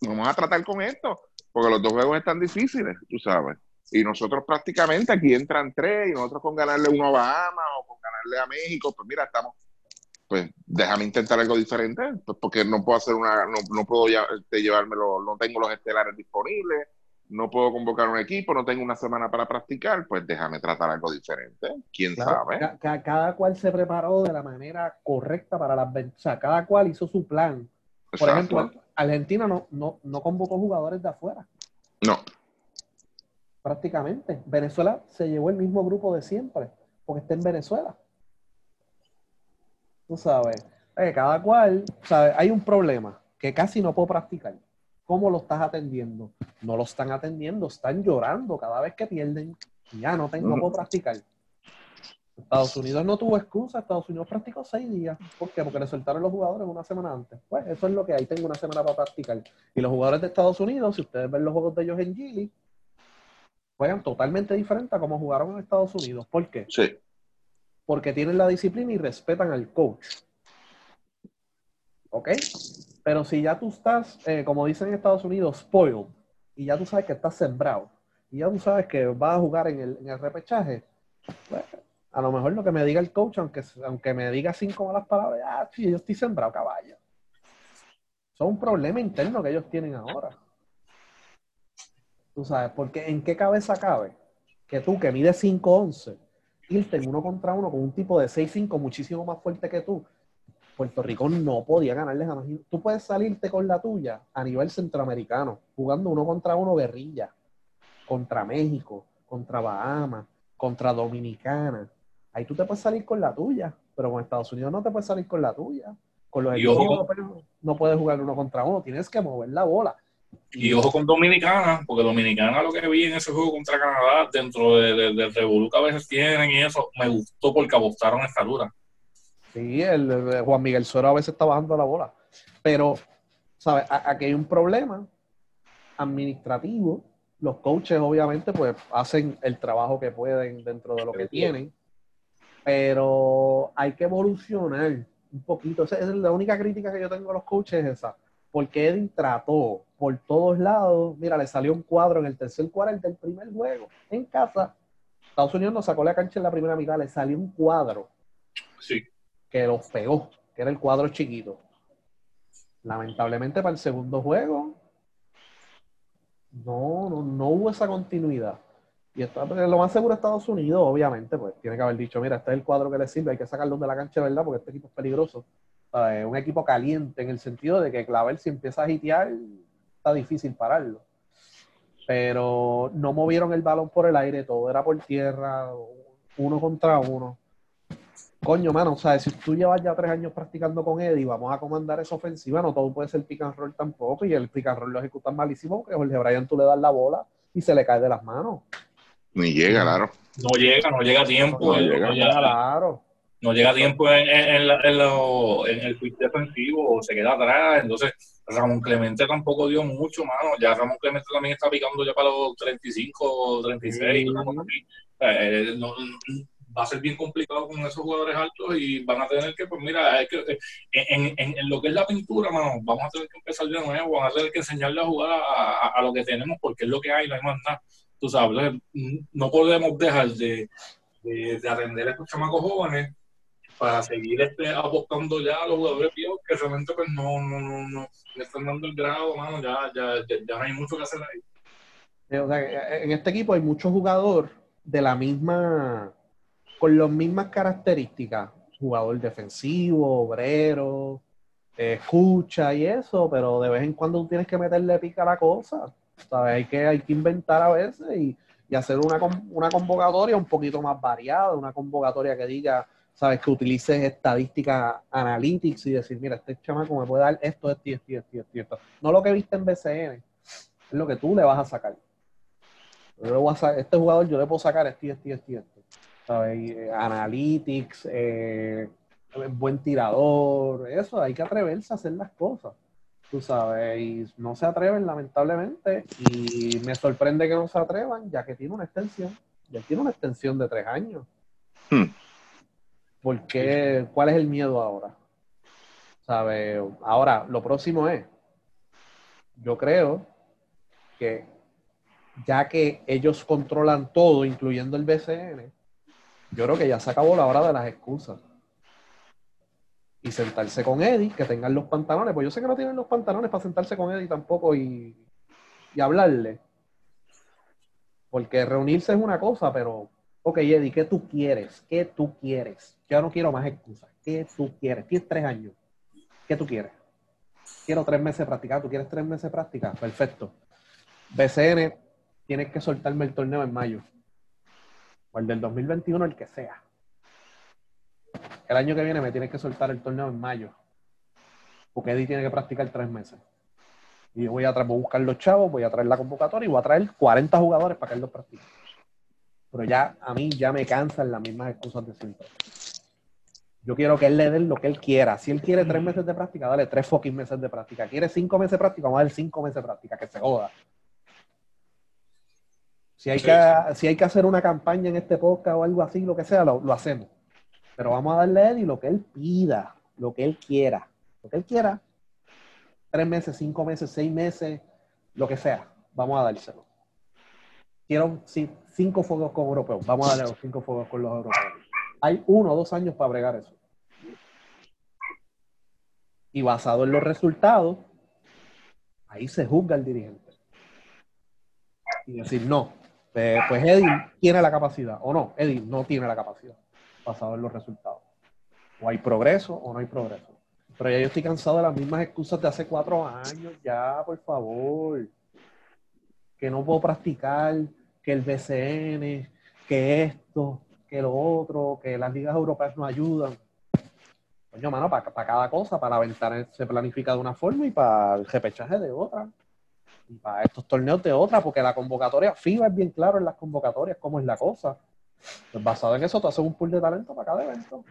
[0.00, 1.18] vamos a tratar con esto,
[1.52, 3.58] porque los dos juegos están difíciles, tú sabes.
[3.94, 7.98] Y nosotros prácticamente aquí entran tres y nosotros con ganarle uno a Bahamas o con
[8.02, 9.54] ganarle a México, pues mira, estamos
[10.26, 14.26] pues déjame intentar algo diferente, pues porque no puedo hacer una, no, no puedo ya,
[14.36, 16.88] este, llevármelo, no tengo los estelares disponibles,
[17.28, 21.12] no puedo convocar un equipo, no tengo una semana para practicar, pues déjame tratar algo
[21.12, 22.58] diferente, quién sabe.
[22.80, 27.06] cada cual se preparó de la manera correcta para las o sea, cada cual hizo
[27.06, 27.68] su plan.
[28.18, 31.46] Por ejemplo, Argentina no, no, no convocó jugadores de afuera.
[32.04, 32.18] No.
[33.64, 34.40] Prácticamente.
[34.46, 36.70] Venezuela se llevó el mismo grupo de siempre,
[37.04, 37.96] porque está en Venezuela
[40.06, 40.64] tú sabes.
[40.96, 42.34] Eh, cada cual, ¿sabes?
[42.36, 44.54] Hay un problema que casi no puedo practicar.
[45.04, 46.30] ¿Cómo lo estás atendiendo?
[46.62, 49.56] No lo están atendiendo, están llorando cada vez que pierden.
[50.00, 51.16] Ya no tengo, no puedo practicar.
[52.36, 55.18] Estados Unidos no tuvo excusa, Estados Unidos practicó seis días.
[55.38, 55.62] ¿Por qué?
[55.62, 57.38] Porque le soltaron los jugadores una semana antes.
[57.48, 59.42] Pues eso es lo que hay, tengo una semana para practicar.
[59.74, 62.52] Y los jugadores de Estados Unidos, si ustedes ven los juegos de ellos en Gili,
[63.76, 66.26] juegan totalmente diferente a como jugaron en Estados Unidos.
[66.26, 66.66] ¿Por qué?
[66.68, 66.98] Sí.
[67.84, 70.06] Porque tienen la disciplina y respetan al coach.
[72.10, 72.30] ¿Ok?
[73.02, 76.06] Pero si ya tú estás, eh, como dicen en Estados Unidos, spoiled,
[76.56, 77.90] y ya tú sabes que estás sembrado,
[78.30, 80.84] y ya tú sabes que vas a jugar en el, en el repechaje,
[81.48, 81.64] pues,
[82.12, 85.06] a lo mejor lo que me diga el coach, aunque, aunque me diga cinco malas
[85.06, 86.96] palabras, ah, sí, yo estoy sembrado, caballo.
[88.34, 90.30] Son un problema interno que ellos tienen ahora.
[92.34, 94.16] Tú sabes, porque ¿en qué cabeza cabe?
[94.66, 96.16] Que tú, que mides 5'11",
[96.68, 100.04] irte en uno contra uno con un tipo de 6'5", muchísimo más fuerte que tú.
[100.76, 102.46] Puerto Rico no podía ganarles jamás.
[102.68, 107.32] Tú puedes salirte con la tuya a nivel centroamericano, jugando uno contra uno guerrilla,
[108.06, 111.88] contra México, contra Bahamas, contra Dominicana
[112.34, 115.06] ahí tú te puedes salir con la tuya, pero con Estados Unidos no te puedes
[115.06, 115.94] salir con la tuya.
[116.28, 117.06] Con los equipos
[117.62, 119.96] no puedes jugar uno contra uno, tienes que mover la bola.
[120.52, 124.76] Y ojo con Dominicana, porque Dominicana lo que vi en ese juego contra Canadá, dentro
[124.76, 128.72] del de, Revolú que a veces tienen y eso, me gustó porque apostaron estatura.
[129.52, 132.12] Sí, el, Juan Miguel Suero a veces está bajando la bola.
[132.62, 132.94] Pero,
[133.58, 133.84] ¿sabes?
[133.88, 135.06] Aquí hay un problema
[135.96, 137.04] administrativo.
[137.40, 141.72] Los coaches, obviamente, pues hacen el trabajo que pueden dentro de lo que tienen
[142.64, 145.84] pero hay que evolucionar un poquito.
[145.84, 148.16] Esa es la única crítica que yo tengo a los coaches esa.
[148.54, 151.18] Porque Eddie trató por todos lados.
[151.18, 154.76] Mira, le salió un cuadro en el tercer cuarto del primer juego, en casa.
[155.28, 158.06] Estados Unidos nos sacó la cancha en la primera mitad, le salió un cuadro.
[158.78, 159.02] Sí.
[159.50, 161.58] Que los pegó, que era el cuadro chiquito.
[162.84, 164.76] Lamentablemente para el segundo juego,
[166.52, 168.60] no, no, no hubo esa continuidad.
[169.16, 172.36] Y está, pues, lo más seguro Estados Unidos, obviamente, pues tiene que haber dicho, mira,
[172.36, 174.44] este es el cuadro que le sirve, hay que sacarlo de la cancha, ¿verdad?
[174.44, 175.44] Porque este equipo es peligroso.
[175.94, 179.30] Es un equipo caliente en el sentido de que Clavel si empieza a hitear,
[179.96, 181.00] está difícil pararlo.
[182.06, 185.70] Pero no movieron el balón por el aire, todo era por tierra,
[186.36, 187.38] uno contra uno.
[188.42, 191.58] Coño, mano, o sea, si tú llevas ya tres años practicando con Eddie, vamos a
[191.58, 194.78] comandar esa ofensiva, no todo puede ser pick and roll tampoco, y el pick and
[194.80, 197.86] roll lo ejecutan malísimo porque Jorge Bryan tú le das la bola y se le
[197.86, 198.60] cae de las manos.
[199.32, 200.10] Ni llega, claro.
[200.42, 201.58] No llega, no llega a tiempo.
[201.72, 203.00] No, llega, no llega, claro.
[203.44, 207.82] No llega tiempo en, en, en, el quick defensivo, se queda atrás.
[207.82, 208.12] Entonces,
[208.46, 210.56] Ramón Clemente tampoco dio mucho, mano.
[210.58, 214.28] Ya Ramón Clemente también está picando ya para los 35, 36.
[215.20, 215.78] Eh,
[216.76, 219.82] va a ser bien complicado con esos jugadores altos y van a tener que, pues
[219.82, 220.58] mira, hay que, eh,
[220.92, 223.78] en, en, en, lo que es la pintura, mano, vamos a tener que empezar de
[223.78, 226.84] nuevo, vamos a tener que enseñarle a jugar a, a, a lo que tenemos porque
[226.84, 227.80] es lo que hay, no hay más nada
[228.24, 228.72] tú sabes,
[229.32, 230.70] no podemos dejar de,
[231.22, 233.14] de, atender a estos chamacos jóvenes
[233.78, 237.88] para seguir este, apostando ya a los jugadores viejos que realmente pues no, no, no,
[237.88, 241.40] no están dando el grado, mano, ya, ya, ya, no hay mucho que hacer ahí.
[242.30, 244.50] Eh, en este equipo hay muchos jugadores
[244.82, 246.12] de la misma,
[246.78, 251.20] con las mismas características, jugador defensivo, obrero,
[251.76, 255.36] escucha y eso, pero de vez en cuando tú tienes que meterle pica a la
[255.36, 255.92] cosa.
[256.30, 258.36] Hay que, hay que inventar a veces y,
[258.74, 262.84] hacer una, una, convocatoria un poquito más variada, una convocatoria que diga,
[263.14, 263.40] ¿sabes?
[263.40, 268.12] Que utilices estadística analytics y decir, mira, este chamaco me puede dar esto, esto, esto,
[268.12, 268.78] esto, esto, esto.
[269.00, 271.96] No lo que viste en BCN, es lo que tú le vas a sacar.
[273.76, 275.80] este jugador yo le puedo sacar esto, esto, esto, esto.
[276.26, 276.70] ¿Sabes?
[276.70, 278.88] Eh, analytics, eh,
[279.50, 282.72] buen tirador, eso, hay que atreverse a hacer las cosas
[283.34, 288.54] tú sabes, no se atreven lamentablemente, y me sorprende que no se atrevan, ya que
[288.54, 289.36] tiene una extensión,
[289.70, 291.26] ya tiene una extensión de tres años.
[291.90, 292.04] Hmm.
[293.24, 295.16] Porque, ¿cuál es el miedo ahora?
[296.26, 296.78] ¿Sabe?
[297.00, 298.26] Ahora, lo próximo es,
[299.56, 300.26] yo creo
[301.18, 301.46] que
[302.46, 305.72] ya que ellos controlan todo, incluyendo el BCN,
[306.50, 308.40] yo creo que ya se acabó la hora de las excusas
[310.20, 313.06] y sentarse con Eddie, que tengan los pantalones, pues yo sé que no tienen los
[313.06, 315.16] pantalones para sentarse con Eddie tampoco y,
[315.98, 316.60] hablarle.
[318.28, 320.10] Porque reunirse es una cosa, pero,
[320.44, 321.84] ok, Eddie, ¿qué tú quieres?
[321.90, 322.96] ¿Qué tú quieres?
[323.10, 324.08] Yo no quiero más excusas.
[324.24, 325.08] ¿Qué tú quieres?
[325.08, 325.72] Tienes tres años.
[326.46, 326.92] ¿Qué tú quieres?
[327.84, 328.80] Quiero tres meses de practicar.
[328.80, 329.92] ¿Tú quieres tres meses de práctica?
[329.92, 330.52] Perfecto.
[331.30, 331.92] BCN,
[332.46, 334.02] tienes que soltarme el torneo en mayo.
[335.32, 336.84] O el del 2021, el que sea
[338.68, 340.70] el año que viene me tienes que soltar el torneo en mayo.
[341.92, 343.38] porque Eddie tiene que practicar tres meses.
[344.34, 346.68] Y yo voy a, voy a buscar los chavos, voy a traer la convocatoria y
[346.68, 348.62] voy a traer 40 jugadores para que él los practique.
[349.74, 352.46] Pero ya, a mí ya me cansan las mismas excusas de siempre.
[353.82, 355.36] Yo quiero que él le dé lo que él quiera.
[355.36, 358.06] Si él quiere tres meses de práctica, dale tres fucking meses de práctica.
[358.06, 360.70] Quiere cinco meses de práctica, vamos a darle cinco meses de práctica, que se joda.
[363.16, 366.02] Si hay, Sí, que, si hay que hacer una campaña en este podcast o algo
[366.02, 367.26] así, lo que sea, lo, lo hacemos.
[367.96, 371.08] Pero vamos a darle a Eddie lo que él pida, lo que él quiera.
[371.42, 372.00] Lo que él quiera.
[373.10, 374.80] Tres meses, cinco meses, seis meses,
[375.34, 375.88] lo que sea.
[376.12, 376.84] Vamos a dárselo.
[378.06, 380.04] Quiero sí, cinco fuegos con europeos.
[380.06, 381.72] Vamos a darle los cinco fuegos con los europeos.
[382.20, 383.74] Hay uno o dos años para bregar eso.
[386.52, 387.98] Y basado en los resultados,
[389.28, 390.52] ahí se juzga el dirigente.
[392.26, 392.92] Y decir, no,
[393.34, 396.76] eh, pues Eddie tiene la capacidad, o no, Eddie no tiene la capacidad,
[397.26, 398.22] basado en los resultados.
[399.00, 400.54] O hay progreso o no hay progreso.
[400.96, 404.38] Pero ya yo estoy cansado de las mismas excusas de hace cuatro años, ya, por
[404.38, 405.26] favor.
[406.56, 407.74] Que no puedo practicar,
[408.24, 409.48] que el BCN,
[409.86, 413.56] que esto, que lo otro, que las ligas europeas no ayudan.
[414.70, 418.36] Coño, mano, para cada cosa, para la ventana se planifica de una forma y para
[418.36, 419.46] el repechaje de otra.
[420.28, 423.54] Y para estos torneos de otra, porque la convocatoria, FIBA es bien claro en las
[423.56, 424.96] convocatorias cómo es la cosa.
[425.70, 428.02] Pues basado en eso, tú haces un pool de talento para cada evento.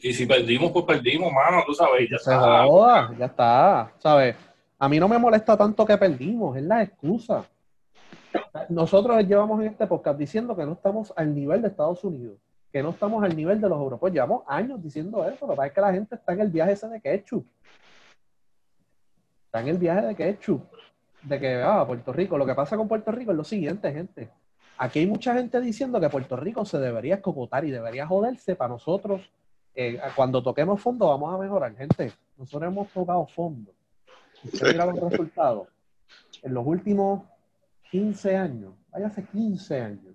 [0.00, 2.64] Y si perdimos, pues perdimos, mano, tú sabes, ya Se está.
[2.64, 4.36] joda, ya está, ¿sabes?
[4.78, 7.44] A mí no me molesta tanto que perdimos, es la excusa.
[8.68, 12.38] Nosotros llevamos en este podcast diciendo que no estamos al nivel de Estados Unidos,
[12.72, 14.12] que no estamos al nivel de los europeos.
[14.12, 16.72] Llevamos años diciendo eso, lo que pasa es que la gente está en el viaje
[16.72, 17.46] ese de ketchup.
[19.46, 20.62] Está en el viaje de ketchup.
[21.22, 22.38] De que, ah, Puerto Rico.
[22.38, 24.30] Lo que pasa con Puerto Rico es lo siguiente, gente.
[24.76, 28.70] Aquí hay mucha gente diciendo que Puerto Rico se debería escocotar y debería joderse para
[28.70, 29.22] nosotros.
[29.74, 32.12] eh, cuando toquemos fondo vamos a mejorar, gente.
[32.36, 33.72] Nosotros hemos tocado fondo.
[34.44, 35.68] Usted mira los resultados.
[36.42, 37.22] En los últimos
[37.90, 40.14] 15 años, vaya hace 15 años,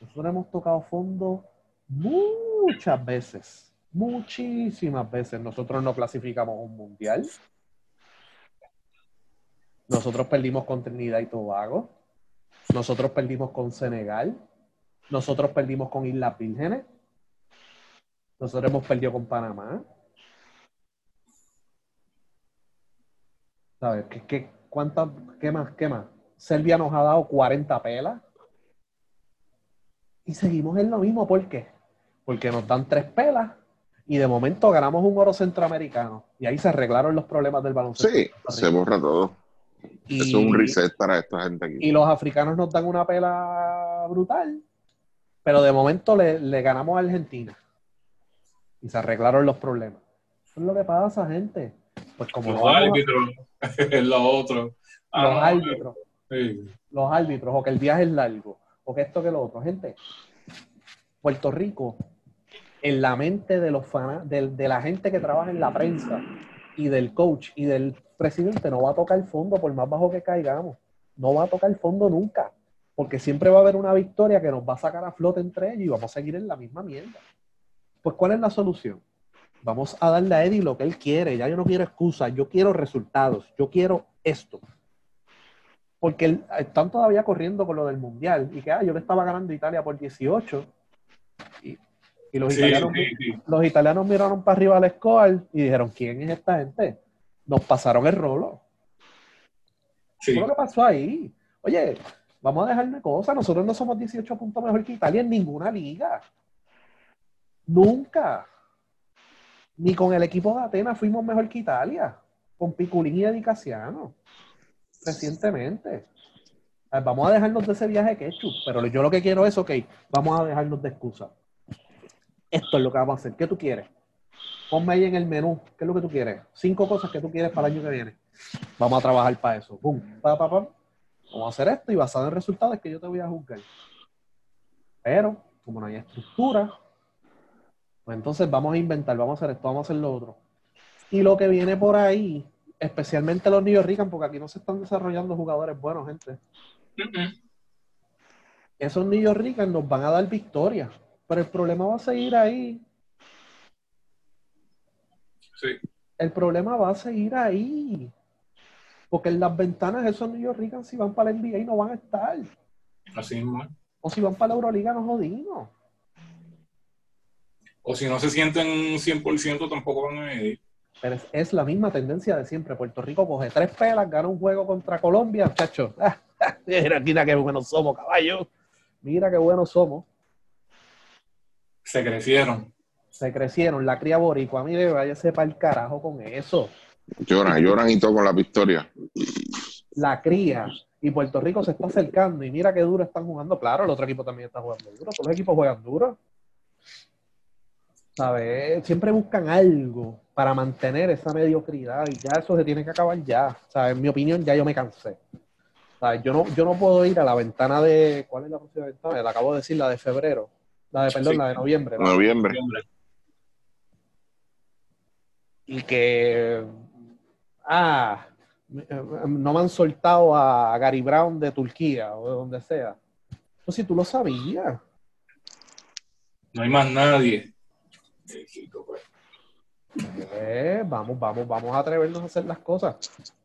[0.00, 1.44] nosotros hemos tocado fondo
[1.88, 5.40] muchas veces, muchísimas veces.
[5.40, 7.26] Nosotros no clasificamos un mundial.
[9.88, 11.90] Nosotros perdimos con Trinidad y Tobago.
[12.74, 14.36] Nosotros perdimos con Senegal.
[15.10, 16.84] Nosotros perdimos con Islas Vírgenes.
[18.40, 19.84] Nosotros hemos perdido con Panamá.
[23.78, 24.06] ¿Sabes?
[24.06, 24.50] ¿Qué, qué,
[25.40, 25.70] qué más?
[25.76, 26.11] ¿Qué más?
[26.42, 28.20] Serbia nos ha dado 40 pelas.
[30.24, 31.24] Y seguimos en lo mismo.
[31.24, 31.68] ¿Por qué?
[32.24, 33.52] Porque nos dan tres pelas
[34.08, 36.24] y de momento ganamos un oro centroamericano.
[36.40, 38.12] Y ahí se arreglaron los problemas del baloncesto.
[38.12, 39.36] Sí, se borra todo.
[40.08, 41.76] Y- Eso es un reset para esta gente aquí.
[41.80, 44.60] y los africanos nos dan una pela brutal,
[45.44, 47.56] pero de momento le, le ganamos a Argentina.
[48.80, 50.00] Y se arreglaron los problemas.
[50.44, 51.72] Eso es lo que pasa, gente.
[52.18, 53.30] Pues como Los no a- árbitros,
[53.78, 54.74] es lo otro.
[55.12, 55.96] Ah, los no, árbitros,
[56.90, 59.60] los árbitros, o que el viaje es largo, o que esto que lo otro.
[59.62, 59.94] Gente,
[61.20, 61.96] Puerto Rico,
[62.80, 66.20] en la mente de los fana- de, de la gente que trabaja en la prensa
[66.76, 70.10] y del coach y del presidente, no va a tocar el fondo por más bajo
[70.10, 70.76] que caigamos.
[71.16, 72.52] No va a tocar el fondo nunca.
[72.94, 75.74] Porque siempre va a haber una victoria que nos va a sacar a flote entre
[75.74, 77.18] ellos y vamos a seguir en la misma mierda.
[78.02, 79.00] Pues, ¿cuál es la solución?
[79.62, 81.36] Vamos a darle a Eddie lo que él quiere.
[81.36, 84.60] Ya yo no quiero excusas, yo quiero resultados, yo quiero esto.
[86.02, 89.52] Porque están todavía corriendo con lo del mundial y que ah, yo le estaba ganando
[89.52, 90.66] a Italia por 18
[91.62, 91.78] y,
[92.32, 93.42] y los, Sí, italianos, sí, sí.
[93.46, 96.98] los italianos miraron para arriba al score y dijeron, ¿quién es esta gente?
[97.46, 98.62] Nos pasaron el rolo.
[100.18, 100.32] Sí.
[100.32, 101.32] ¿Qué fue lo que pasó ahí?
[101.60, 101.96] Oye,
[102.40, 103.36] vamos a dejarme cosas.
[103.36, 106.20] Nosotros no somos 18 puntos mejor que Italia en ninguna liga.
[107.64, 108.44] Nunca.
[109.76, 112.16] Ni con el equipo de Atenas fuimos mejor que Italia.
[112.58, 114.14] Con Piculín y Eddie Casiano.
[115.04, 116.06] Recientemente.
[116.90, 118.52] Vamos a dejarnos de ese viaje ketchup.
[118.66, 119.70] Pero yo lo que quiero es, ok,
[120.10, 121.30] vamos a dejarnos de excusa.
[122.50, 123.34] Esto es lo que vamos a hacer.
[123.34, 123.88] ¿Qué tú quieres?
[124.70, 125.60] Ponme ahí en el menú.
[125.76, 126.42] ¿Qué es lo que tú quieres?
[126.52, 128.16] Cinco cosas que tú quieres para el año que viene.
[128.78, 129.78] Vamos a trabajar para eso.
[129.80, 130.20] Boom.
[130.20, 130.68] Pa, pa, pa.
[131.32, 133.60] Vamos a hacer esto y basado en resultados es que yo te voy a juzgar.
[135.02, 136.70] Pero, como no hay estructura,
[138.04, 140.36] pues entonces vamos a inventar, vamos a hacer esto, vamos a hacer lo otro.
[141.10, 142.46] Y lo que viene por ahí,
[142.82, 146.38] especialmente los New Rican, porque aquí no se están desarrollando jugadores buenos, gente.
[148.76, 150.90] Esos New York Rican nos van a dar victoria.
[151.28, 152.84] Pero el problema va a seguir ahí.
[155.54, 155.68] Sí.
[156.18, 158.12] El problema va a seguir ahí.
[159.08, 161.92] Porque en las ventanas esos New York Rican si van para la NBA no van
[161.92, 162.36] a estar.
[163.14, 163.64] Así mismo.
[164.00, 165.68] O si van para la Euroliga nos jodimos.
[167.82, 170.60] O si no se sienten 100%, tampoco van a medir.
[171.02, 172.76] Pero es, la misma tendencia de siempre.
[172.76, 175.90] Puerto Rico coge tres pelas, gana un juego contra Colombia, muchachos.
[176.66, 178.46] mira, mira qué buenos somos, caballo.
[179.02, 180.04] Mira qué buenos somos.
[181.82, 182.72] Se crecieron.
[183.10, 183.84] Se crecieron.
[183.84, 186.70] La cría boricua, mire, váyase para el carajo con eso.
[187.18, 188.88] Lloran, lloran y todo con la victoria.
[189.96, 190.68] La cría.
[191.00, 192.44] Y Puerto Rico se está acercando.
[192.44, 193.58] Y mira qué duro están jugando.
[193.58, 195.10] Claro, el otro equipo también está jugando duro.
[195.10, 196.16] Todos los equipos juegan duro.
[198.14, 198.84] ¿Sabes?
[198.84, 202.06] Siempre buscan algo para mantener esa mediocridad.
[202.08, 203.56] Y ya eso se tiene que acabar ya.
[203.68, 203.96] ¿Sabes?
[203.96, 205.16] En mi opinión, ya yo me cansé.
[205.98, 206.22] ¿Sabes?
[206.22, 208.26] Yo no, yo no puedo ir a la ventana de.
[208.28, 209.22] ¿Cuál es la próxima ventana?
[209.22, 210.50] La acabo de decir, la de febrero.
[210.90, 211.98] La de, perdón, la de noviembre.
[211.98, 212.54] Noviembre.
[215.66, 216.64] Y que.
[217.64, 218.26] Ah,
[218.68, 222.96] no me han soltado a Gary Brown de Turquía o de donde sea.
[223.64, 224.78] Pues si tú lo sabías.
[226.52, 227.52] No hay más nadie.
[229.94, 232.96] Eh, vamos, vamos, vamos a atrevernos a hacer las cosas.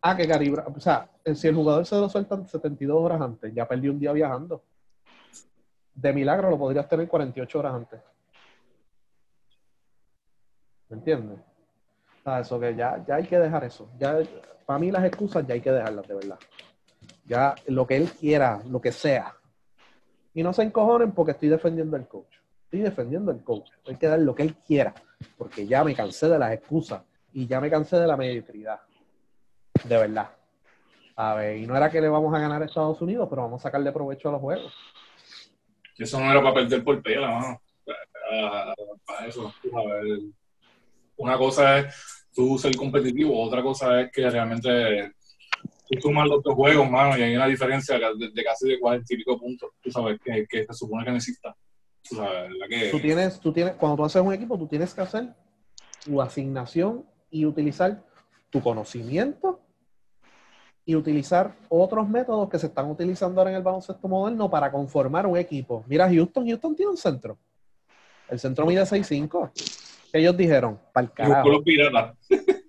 [0.02, 3.68] Ah, que Brown, o sea, si el jugador se lo sueltan 72 horas antes, ya
[3.68, 4.64] perdió un día viajando.
[5.94, 8.00] De milagro lo podrías tener 48 horas antes.
[10.90, 11.40] ¿Me entiendes?
[12.20, 13.90] O sea, eso que ya, ya hay que dejar eso.
[14.00, 14.20] Ya
[14.66, 16.40] para mí las excusas ya hay que dejarlas de verdad.
[17.26, 19.34] Ya lo que él quiera, lo que sea.
[20.34, 22.38] Y no se encojonen porque estoy defendiendo al coach.
[22.68, 23.70] Estoy defendiendo al coach.
[23.88, 24.94] Hay que dar lo que él quiera.
[25.38, 27.02] Porque ya me cansé de las excusas.
[27.32, 28.82] Y ya me cansé de la mediocridad.
[29.86, 30.32] De verdad.
[31.16, 33.62] A ver, y no era que le vamos a ganar a Estados Unidos, pero vamos
[33.62, 34.74] a sacarle provecho a los juegos.
[35.98, 37.62] Eso no era para perder por pela, mano.
[39.06, 39.54] Para eso.
[39.74, 40.20] A ver.
[41.16, 43.42] Una cosa es tú ser competitivo.
[43.42, 45.14] Otra cosa es que realmente
[45.90, 49.18] tú sumas los dos juegos, mano, y hay una diferencia de, casi de 40 y
[49.18, 51.56] pico puntos, tú sabes, que, que se supone que necesita.
[52.10, 52.90] Tú, sabes, la que...
[52.90, 55.34] tú tienes, tú tienes, cuando tú haces un equipo, tú tienes que hacer
[56.04, 58.04] tu asignación y utilizar
[58.50, 59.60] tu conocimiento
[60.86, 65.28] y utilizar otros métodos que se están utilizando ahora en el baloncesto moderno para conformar
[65.28, 65.84] un equipo.
[65.88, 67.38] Mira, Houston, Houston tiene un centro.
[68.30, 69.52] El centro mide 6'5
[70.14, 71.34] ellos dijeron, para el carajo.
[71.36, 72.18] Jugó con los piratas.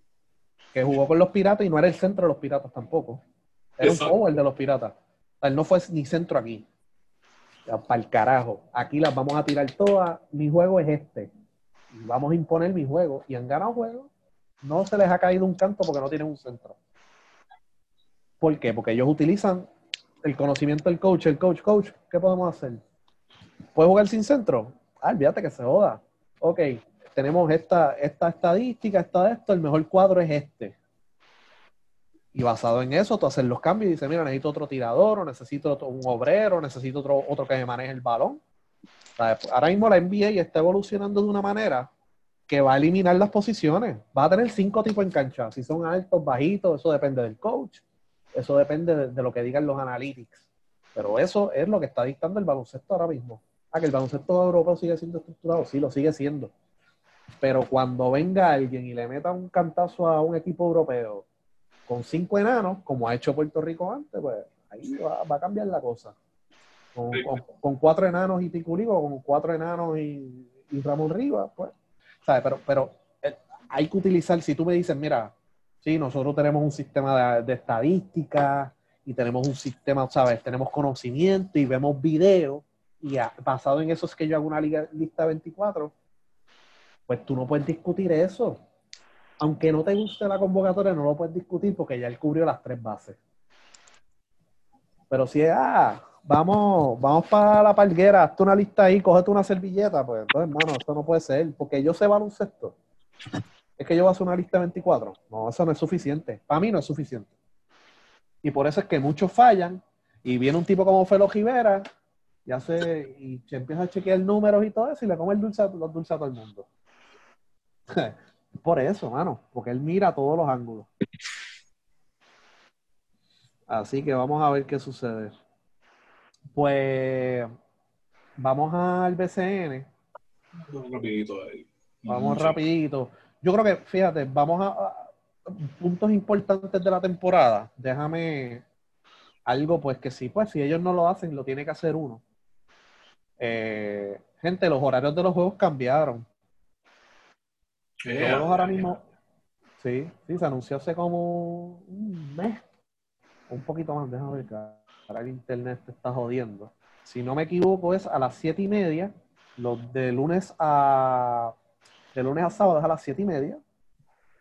[0.73, 3.25] Que jugó con los piratas y no era el centro de los piratas tampoco.
[3.79, 4.93] Era un forward de los piratas.
[5.41, 6.67] él no fue ni centro aquí.
[7.87, 8.61] Para el carajo.
[8.73, 10.19] Aquí las vamos a tirar todas.
[10.33, 11.31] Mi juego es este.
[11.93, 13.25] vamos a imponer mi juego.
[13.29, 14.07] Y han ganado juegos.
[14.63, 16.77] No se les ha caído un canto porque no tienen un centro.
[18.39, 18.73] ¿Por qué?
[18.73, 19.67] Porque ellos utilizan
[20.25, 21.27] el conocimiento del coach.
[21.27, 22.73] El coach, coach, ¿qué podemos hacer?
[23.75, 24.73] ¿Puede jugar sin centro?
[25.01, 26.01] Ah, olvídate que se joda.
[26.41, 26.61] Ok,
[27.15, 30.77] tenemos esta, esta estadística, esta esto, el mejor cuadro es este.
[32.39, 35.25] Y basado en eso, tú haces los cambios y dices, mira, necesito otro tirador, o
[35.25, 38.41] necesito un obrero, necesito otro, otro que me maneje el balón.
[39.51, 41.91] ahora mismo la NBA está evolucionando de una manera
[42.47, 43.97] que va a eliminar las posiciones.
[44.17, 45.51] Va a tener cinco tipos en cancha.
[45.51, 47.81] Si son altos, bajitos, eso depende del coach.
[48.33, 50.49] Eso depende de, de, lo que digan los analytics.
[50.95, 53.43] Pero eso es lo que está dictando el baloncesto ahora mismo.
[53.73, 55.65] Ah, que el baloncesto europeo sigue siendo estructurado.
[55.65, 56.53] Sí, lo sigue siendo.
[57.41, 61.25] Pero cuando venga alguien y le meta un cantazo a un equipo europeo
[61.89, 64.37] con cinco enanos, como ha hecho Puerto Rico antes, pues
[64.71, 66.15] ahí va, a cambiar la cosa.
[67.61, 70.47] Con, cuatro enanos y Ticurigo, con cuatro enanos y,
[70.85, 71.71] Ramón Rivas, pues.
[72.25, 72.43] ¿sabes?
[72.43, 72.91] Pero, pero
[73.23, 73.37] eh,
[73.71, 75.33] hay que utilizar, si tú me dices, mira,
[75.81, 78.75] sí, nosotros tenemos un sistema de, de estadística
[79.07, 80.43] y tenemos un sistema, ¿sabes?
[80.43, 82.63] Tenemos conocimiento y vemos videos
[83.01, 85.91] y basado en eso es que yo hago una liga, lista 24
[87.09, 88.59] pues tú no puedes discutir eso.
[89.41, 92.63] Aunque no te guste la convocatoria, no lo puedes discutir porque ya él cubrió las
[92.63, 93.17] tres bases.
[95.09, 99.43] Pero si es, ah, vamos, vamos para la palguera, hazte una lista ahí, cógete una
[99.43, 102.77] servilleta, pues entonces, hermano, esto no puede ser, porque yo sé baloncesto.
[103.79, 105.15] Es que yo voy a hacer una lista 24.
[105.31, 106.43] No, eso no es suficiente.
[106.47, 107.31] Para mí no es suficiente.
[108.43, 109.83] Y por eso es que muchos fallan
[110.23, 111.83] y viene un tipo como Felo Rivera
[112.45, 115.41] y hace y se empieza a chequear números y todo eso y le come el
[115.41, 116.67] dulce, los dulces a todo el mundo.
[118.63, 120.87] Por eso, mano, porque él mira todos los ángulos.
[123.67, 125.31] Así que vamos a ver qué sucede.
[126.55, 127.47] Pues
[128.37, 129.87] vamos al BCN.
[132.03, 133.11] Vamos rapidito.
[133.43, 135.09] Yo creo que, fíjate, vamos a,
[135.79, 137.71] puntos importantes de la temporada.
[137.77, 138.63] Déjame
[139.45, 142.23] algo, pues que sí, pues si ellos no lo hacen, lo tiene que hacer uno.
[143.39, 146.27] Eh, gente, los horarios de los juegos cambiaron
[148.31, 148.99] ahora mismo,
[149.83, 152.61] sí, sí, se anunció hace como un mes,
[153.51, 154.47] un poquito más, déjame ver,
[155.09, 156.73] ahora el internet te está jodiendo.
[157.03, 159.13] Si no me equivoco, es a las siete y media,
[159.57, 161.55] los de lunes a
[162.15, 163.59] de lunes a sábado es a las siete y media,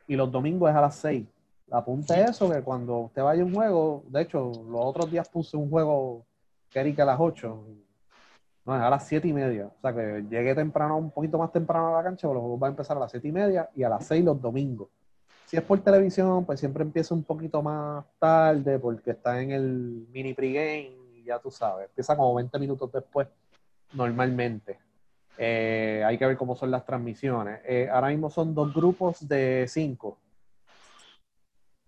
[0.08, 1.28] y los domingos es a las 6.
[1.70, 5.58] Apunte eso, que cuando usted vaya a un juego, de hecho, los otros días puse
[5.58, 6.26] un juego
[6.70, 7.66] que era que a las 8,
[8.68, 9.68] no, es a las 7 y media.
[9.68, 12.60] O sea que llegué temprano, un poquito más temprano a la cancha, pero los juegos
[12.60, 14.90] van a empezar a las 7 y media y a las 6 los domingos.
[15.46, 20.06] Si es por televisión, pues siempre empieza un poquito más tarde porque está en el
[20.12, 23.30] mini pregame y ya tú sabes, empieza como 20 minutos después
[23.94, 24.78] normalmente.
[25.38, 27.62] Eh, hay que ver cómo son las transmisiones.
[27.66, 30.18] Eh, ahora mismo son dos grupos de cinco.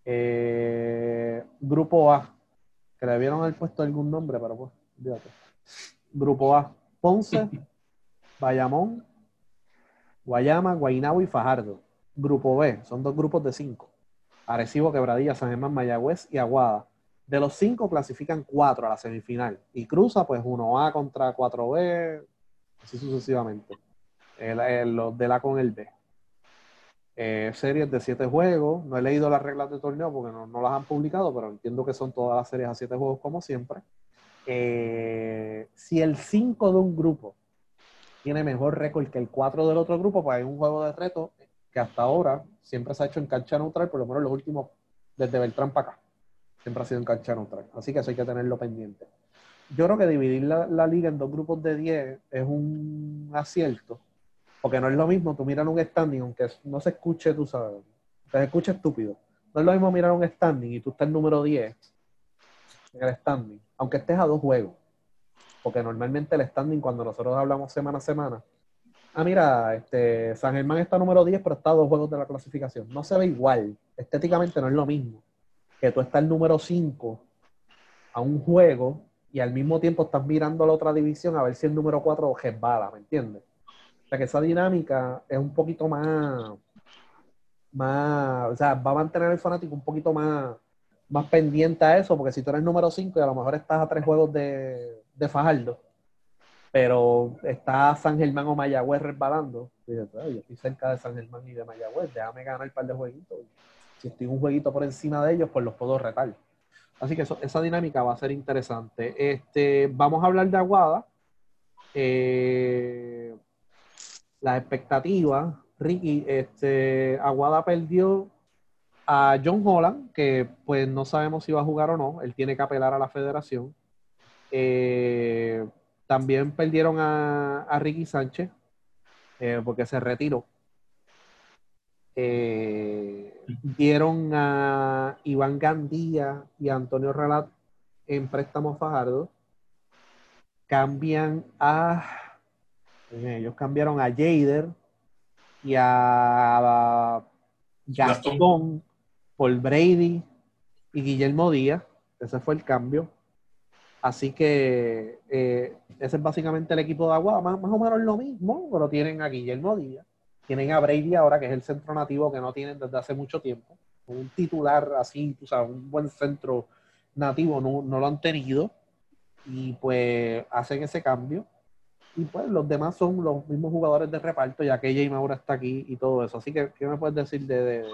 [0.06, 2.34] Eh, grupo A,
[2.98, 4.72] que le debieron haber puesto algún nombre, pero pues,
[5.04, 5.30] fíjate.
[6.12, 7.50] Grupo A, Ponce,
[8.40, 9.06] Bayamón,
[10.26, 11.82] Guayama, Guaynabo y Fajardo.
[12.16, 13.90] Grupo B, son dos grupos de cinco.
[14.46, 16.88] Arecibo, Quebradilla, San Germán, Mayagüez y Aguada.
[17.26, 22.26] De los cinco clasifican cuatro a la semifinal y cruza pues 1A contra 4B,
[22.84, 23.78] así sucesivamente.
[24.40, 25.88] los de la con el B.
[27.16, 28.84] Eh, series de siete juegos.
[28.86, 31.94] No he leído las reglas de torneo porque no, las han publicado, pero entiendo que
[31.94, 33.82] son todas las series a siete juegos como siempre.
[34.52, 37.36] Eh, si el 5 de un grupo
[38.24, 41.34] tiene mejor récord que el 4 del otro grupo, pues hay un juego de reto
[41.72, 44.72] que hasta ahora siempre se ha hecho en cancha neutral, por lo menos los últimos,
[45.16, 46.00] desde Beltrán para acá,
[46.64, 47.68] siempre ha sido en cancha neutral.
[47.76, 49.06] Así que eso hay que tenerlo pendiente.
[49.78, 54.00] Yo creo que dividir la, liga en dos grupos de 10 es un acierto
[54.64, 57.84] porque no es lo mismo tú mirar un standing, aunque no se escuche, tú sabes,
[58.32, 59.16] se escuche estúpido.
[59.54, 61.76] No es lo mismo mirar un standing y tú estás el número 10
[63.04, 64.74] el standing, aunque estés a dos juegos.
[65.64, 68.44] Porque normalmente el standing, cuando nosotros hablamos semana a semana,
[69.14, 72.26] ah, mira, este, San Germán está número 10, pero está a dos juegos de la
[72.26, 72.88] clasificación.
[72.90, 73.78] No se ve igual.
[73.98, 75.22] Estéticamente no es lo mismo
[75.80, 77.20] que tú estás el número 5
[78.14, 81.56] a un juego y al mismo tiempo estás mirando a la otra división a ver
[81.56, 83.44] si el número 4 resbala, ¿me entiendes?
[84.10, 86.58] sea, que esa dinámica es un poquito más,
[87.72, 90.56] más, o sea, va a mantener el fanático un poquito más,
[91.10, 93.82] más pendiente a eso, porque si tú eres número 5 y a lo mejor estás
[93.82, 95.80] a tres juegos de, de Fajardo,
[96.72, 101.66] pero está San Germán o Mayagüez resbalando, yo estoy cerca de San Germán y de
[101.66, 103.40] Mayagüez, déjame ganar un par de jueguitos.
[103.98, 106.34] Si estoy un jueguito por encima de ellos, pues los puedo retar.
[107.00, 109.32] Así que esa dinámica va a ser interesante.
[109.32, 111.06] Este, vamos a hablar de Aguada.
[111.94, 113.36] Eh,
[114.42, 118.28] las expectativas, Ricky, este, Aguada perdió
[119.12, 122.56] a John Holland, que pues no sabemos si va a jugar o no, él tiene
[122.56, 123.74] que apelar a la federación.
[124.52, 125.68] Eh,
[126.06, 128.52] también perdieron a, Ricky Sánchez,
[129.40, 130.46] eh, porque se retiró.
[132.16, 137.48] Eh, dieron a Iván Gandía y a Antonio Relat
[138.06, 139.28] en préstamo Fajardo.
[140.68, 142.06] Cambian a
[143.12, 144.70] ellos cambiaron a Jader
[145.64, 147.24] y a
[147.88, 148.84] Gastón
[149.40, 150.22] por Brady
[150.92, 151.82] y Guillermo Díaz.
[152.20, 153.08] Ese fue el cambio.
[154.02, 158.68] Así que eh, ese es básicamente el equipo de Agua, más, o menos lo mismo,
[158.70, 160.06] pero tienen a Guillermo Díaz,
[160.46, 163.40] tienen a Brady ahora, que es el centro nativo que no tienen desde hace mucho
[163.40, 163.78] tiempo.
[164.08, 166.68] Un titular así, tú sabes, un buen centro
[167.16, 168.72] nativo no, no lo han tenido.
[169.46, 171.46] Y pues hacen ese cambio
[172.18, 175.54] y pues los demás son los mismos jugadores de reparto, ya que Jay Maura está
[175.54, 176.40] aquí y todo eso.
[176.40, 177.86] Así que, ¿qué me puedes decir de,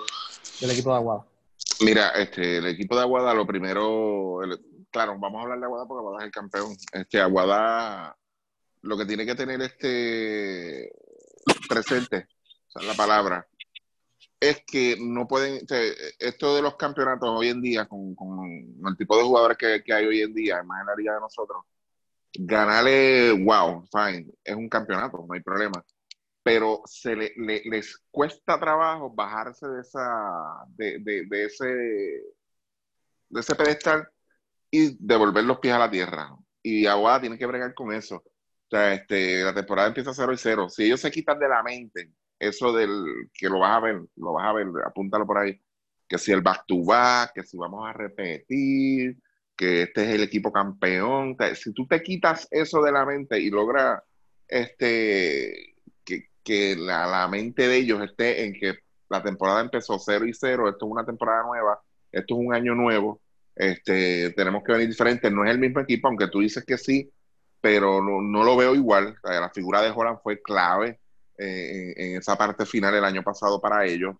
[0.60, 1.26] del equipo de Aguada?
[1.82, 4.40] Mira, este, el equipo de Aguada, lo primero,
[4.92, 6.76] claro, vamos a hablar de Aguada porque Aguada es el campeón.
[6.92, 8.16] Este, Aguada,
[8.82, 10.92] lo que tiene que tener este
[11.68, 12.28] presente,
[12.68, 13.48] o sea, la palabra,
[14.40, 15.66] es que no pueden,
[16.20, 18.16] esto de los campeonatos hoy en día, con,
[18.88, 21.22] el tipo de jugadores que, que hay hoy en día, más en la liga de
[21.22, 21.64] nosotros,
[22.38, 25.84] ganarle, wow, fine, es un campeonato, no hay problema.
[26.46, 27.34] Pero se le,
[27.66, 30.08] les cuesta trabajo bajarse de esa,
[30.78, 34.08] de, de, ese, de ese pedestal
[34.70, 36.30] y devolver los pies a la tierra.
[36.62, 38.18] Y Aguada tiene que bregar con eso.
[38.18, 40.70] O sea, este, la temporada empieza 0 y 0.
[40.70, 44.34] Si ellos se quitan de la mente eso del que lo vas a ver, lo
[44.34, 45.60] vas a ver, apúntalo por ahí,
[46.08, 49.18] que si el back to back, que si vamos a repetir,
[49.56, 51.36] que este es el equipo campeón.
[51.56, 54.04] Si tú te quitas eso de la mente y logras
[54.48, 55.75] este,
[56.46, 58.76] que, la, mente de ellos esté en que
[59.10, 61.82] la temporada empezó 0 y 0, esto es una temporada nueva,
[62.12, 63.22] esto es un año nuevo,
[63.56, 67.12] este, tenemos que venir diferente, no es el mismo equipo, aunque tú dices que sí,
[67.60, 69.18] pero no, lo veo igual.
[69.24, 71.00] La figura de Holland fue clave
[71.38, 74.16] eh, en, en, esa parte final el año pasado para ellos.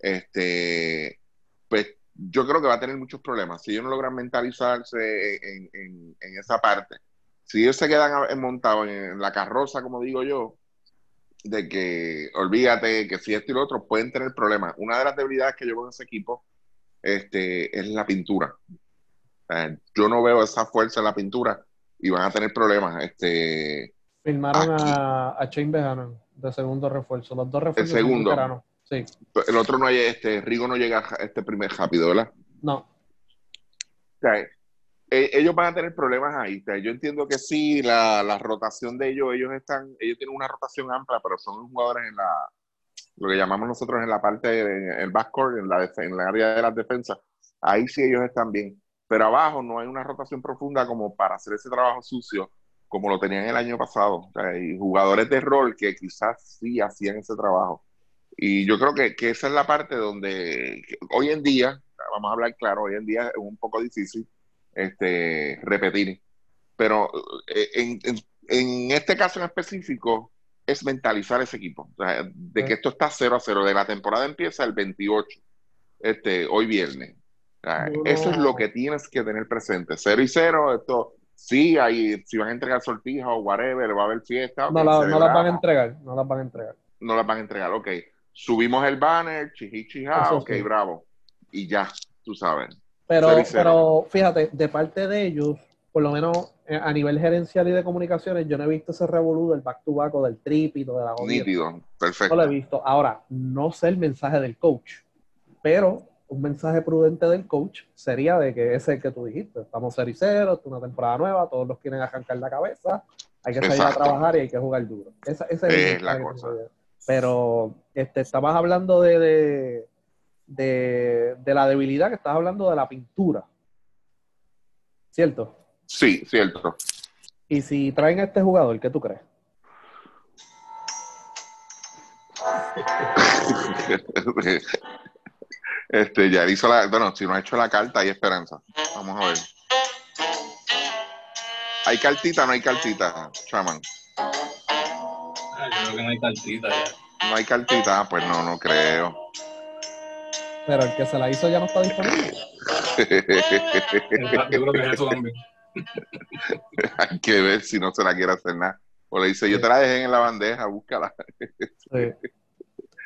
[0.00, 1.20] Este,
[1.68, 3.62] pues yo creo que va a tener muchos problemas.
[3.62, 6.96] Si ellos no logran mentalizarse en, esa parte,
[7.44, 10.57] si ellos se quedan montados en la carroza, como digo yo,
[11.44, 14.74] de que olvídate que si esto y lo otro pueden tener problemas.
[14.76, 16.44] Una de las debilidades que yo veo en ese equipo
[17.02, 18.54] este, es la pintura.
[19.94, 21.64] yo no veo esa fuerza en la pintura
[21.98, 23.02] y van a tener problemas.
[23.04, 27.34] Este, Firmaron a, a Shane de segundo refuerzo.
[27.34, 27.94] Los dos refuerzos.
[27.94, 28.64] El segundo.
[28.84, 29.04] Sí.
[29.46, 32.32] El otro no hay, este, Rigo no llega este primer rápido, ¿verdad?
[32.62, 32.86] No.
[35.10, 36.62] E, ellos van a tener problemas ahí.
[36.82, 40.92] yo entiendo que sí, la, la, rotación de ellos, ellos están, ellos tienen una rotación
[40.92, 42.28] amplia, pero son jugadores en la,
[43.16, 46.54] lo que llamamos nosotros en la parte, en el backcourt, en la, en la área
[46.54, 47.18] de las defensas.
[47.60, 48.80] Ahí sí ellos están bien.
[49.08, 52.50] Pero abajo no hay una rotación profunda como para hacer ese trabajo sucio
[52.88, 54.30] como lo tenían el año pasado.
[54.34, 57.84] hay jugadores de rol que quizás sí hacían ese trabajo.
[58.36, 61.80] Y yo creo que, que esa es la parte donde hoy en día,
[62.12, 64.26] vamos a hablar claro, hoy en día es un poco difícil
[64.78, 66.20] este, repetir.
[66.76, 67.10] Pero
[67.46, 68.00] eh, en,
[68.48, 70.32] en, este caso en específico
[70.64, 71.90] es mentalizar ese equipo,
[72.34, 75.40] de que esto está 0 a 0, de la temporada empieza el 28,
[76.00, 77.16] este, hoy viernes.
[78.04, 82.36] Eso es lo que tienes que tener presente, 0 y 0, esto sí, ahí, si
[82.36, 84.70] van a entregar sortijas o whatever, va a haber fiesta.
[84.70, 86.76] No, no las van a entregar, no las van a entregar.
[87.00, 87.88] No las van a entregar, ok.
[88.32, 91.06] Subimos el banner, chiji, ok, bravo.
[91.50, 91.88] Y ya,
[92.22, 92.76] tú sabes.
[93.08, 95.56] Pero, pero fíjate, de parte de ellos,
[95.90, 99.06] por lo menos eh, a nivel gerencial y de comunicaciones, yo no he visto ese
[99.06, 102.36] revolú del back to back o del tripito, de la Nítido, perfecto.
[102.36, 102.86] No lo he visto.
[102.86, 104.96] Ahora, no sé el mensaje del coach,
[105.62, 109.62] pero un mensaje prudente del coach sería de que ese es el que tú dijiste.
[109.62, 113.02] Estamos 0 y 0, es una temporada nueva, todos los quieren arrancar la cabeza,
[113.42, 115.12] hay que salir a trabajar y hay que jugar duro.
[115.24, 116.48] Esa, es, la cosa.
[117.06, 119.87] Pero este, estabas hablando de de,
[120.48, 123.44] la debilidad que estás hablando de la pintura.
[125.10, 125.56] ¿Cierto?
[125.86, 126.76] Sí, cierto.
[127.48, 129.20] Y si traen a este jugador, ¿qué tú crees?
[135.88, 136.86] este, ya hizo la.
[136.86, 138.60] Bueno, si no ha hecho la carta, hay esperanza.
[138.94, 139.38] Vamos a ver.
[141.86, 143.80] ¿Hay cartita no hay cartita, chaman?
[144.18, 144.30] Ah,
[145.70, 146.68] yo creo que no hay cartita
[147.30, 149.30] No hay cartita, pues no, no creo.
[150.68, 152.30] Pero el que se la hizo ya no está disponible.
[154.50, 155.34] Yo creo que es eso también.
[156.98, 158.78] Hay que ver si no se la quiere hacer nada.
[159.08, 161.14] O le dice, yo te la dejé en la bandeja, búscala.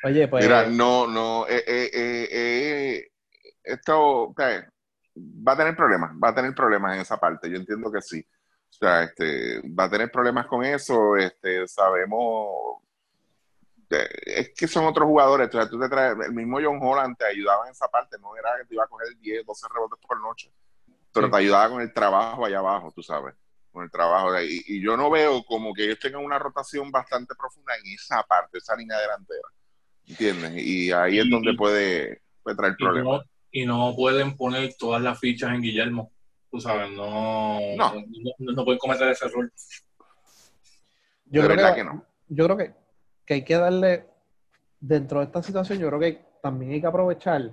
[0.05, 0.45] Oye, pues.
[0.45, 1.47] Mira, no, no.
[1.47, 3.09] Eh, eh, eh, eh
[3.63, 7.49] esto va a tener problemas, va a tener problemas en esa parte.
[7.49, 8.27] Yo entiendo que sí.
[8.71, 11.17] O sea, este, va a tener problemas con eso.
[11.17, 12.83] Este, sabemos
[13.97, 15.51] es que son otros jugadores.
[15.51, 18.67] tú te traes, el mismo John Holland te ayudaba en esa parte, no era que
[18.67, 20.53] te iba a coger 10, 12 rebotes por noche,
[21.13, 23.35] pero te ayudaba con el trabajo allá abajo, tú sabes,
[23.71, 24.33] con el trabajo.
[24.33, 24.63] De ahí.
[24.67, 28.59] Y yo no veo como que ellos tengan una rotación bastante profunda en esa parte,
[28.59, 29.49] esa línea delantera.
[30.07, 30.53] ¿Entiendes?
[30.57, 32.23] Y ahí es donde puede,
[32.57, 33.23] traer problemas.
[33.51, 36.13] y no pueden poner todas las fichas en Guillermo.
[36.51, 37.95] Tú sabes, no, no.
[38.39, 39.51] no, pueden cometer ese error.
[41.27, 42.05] Yo creo que no.
[42.29, 42.82] Yo creo que
[43.33, 44.05] que hay que darle,
[44.79, 47.51] dentro de esta situación, yo creo que también hay que aprovechar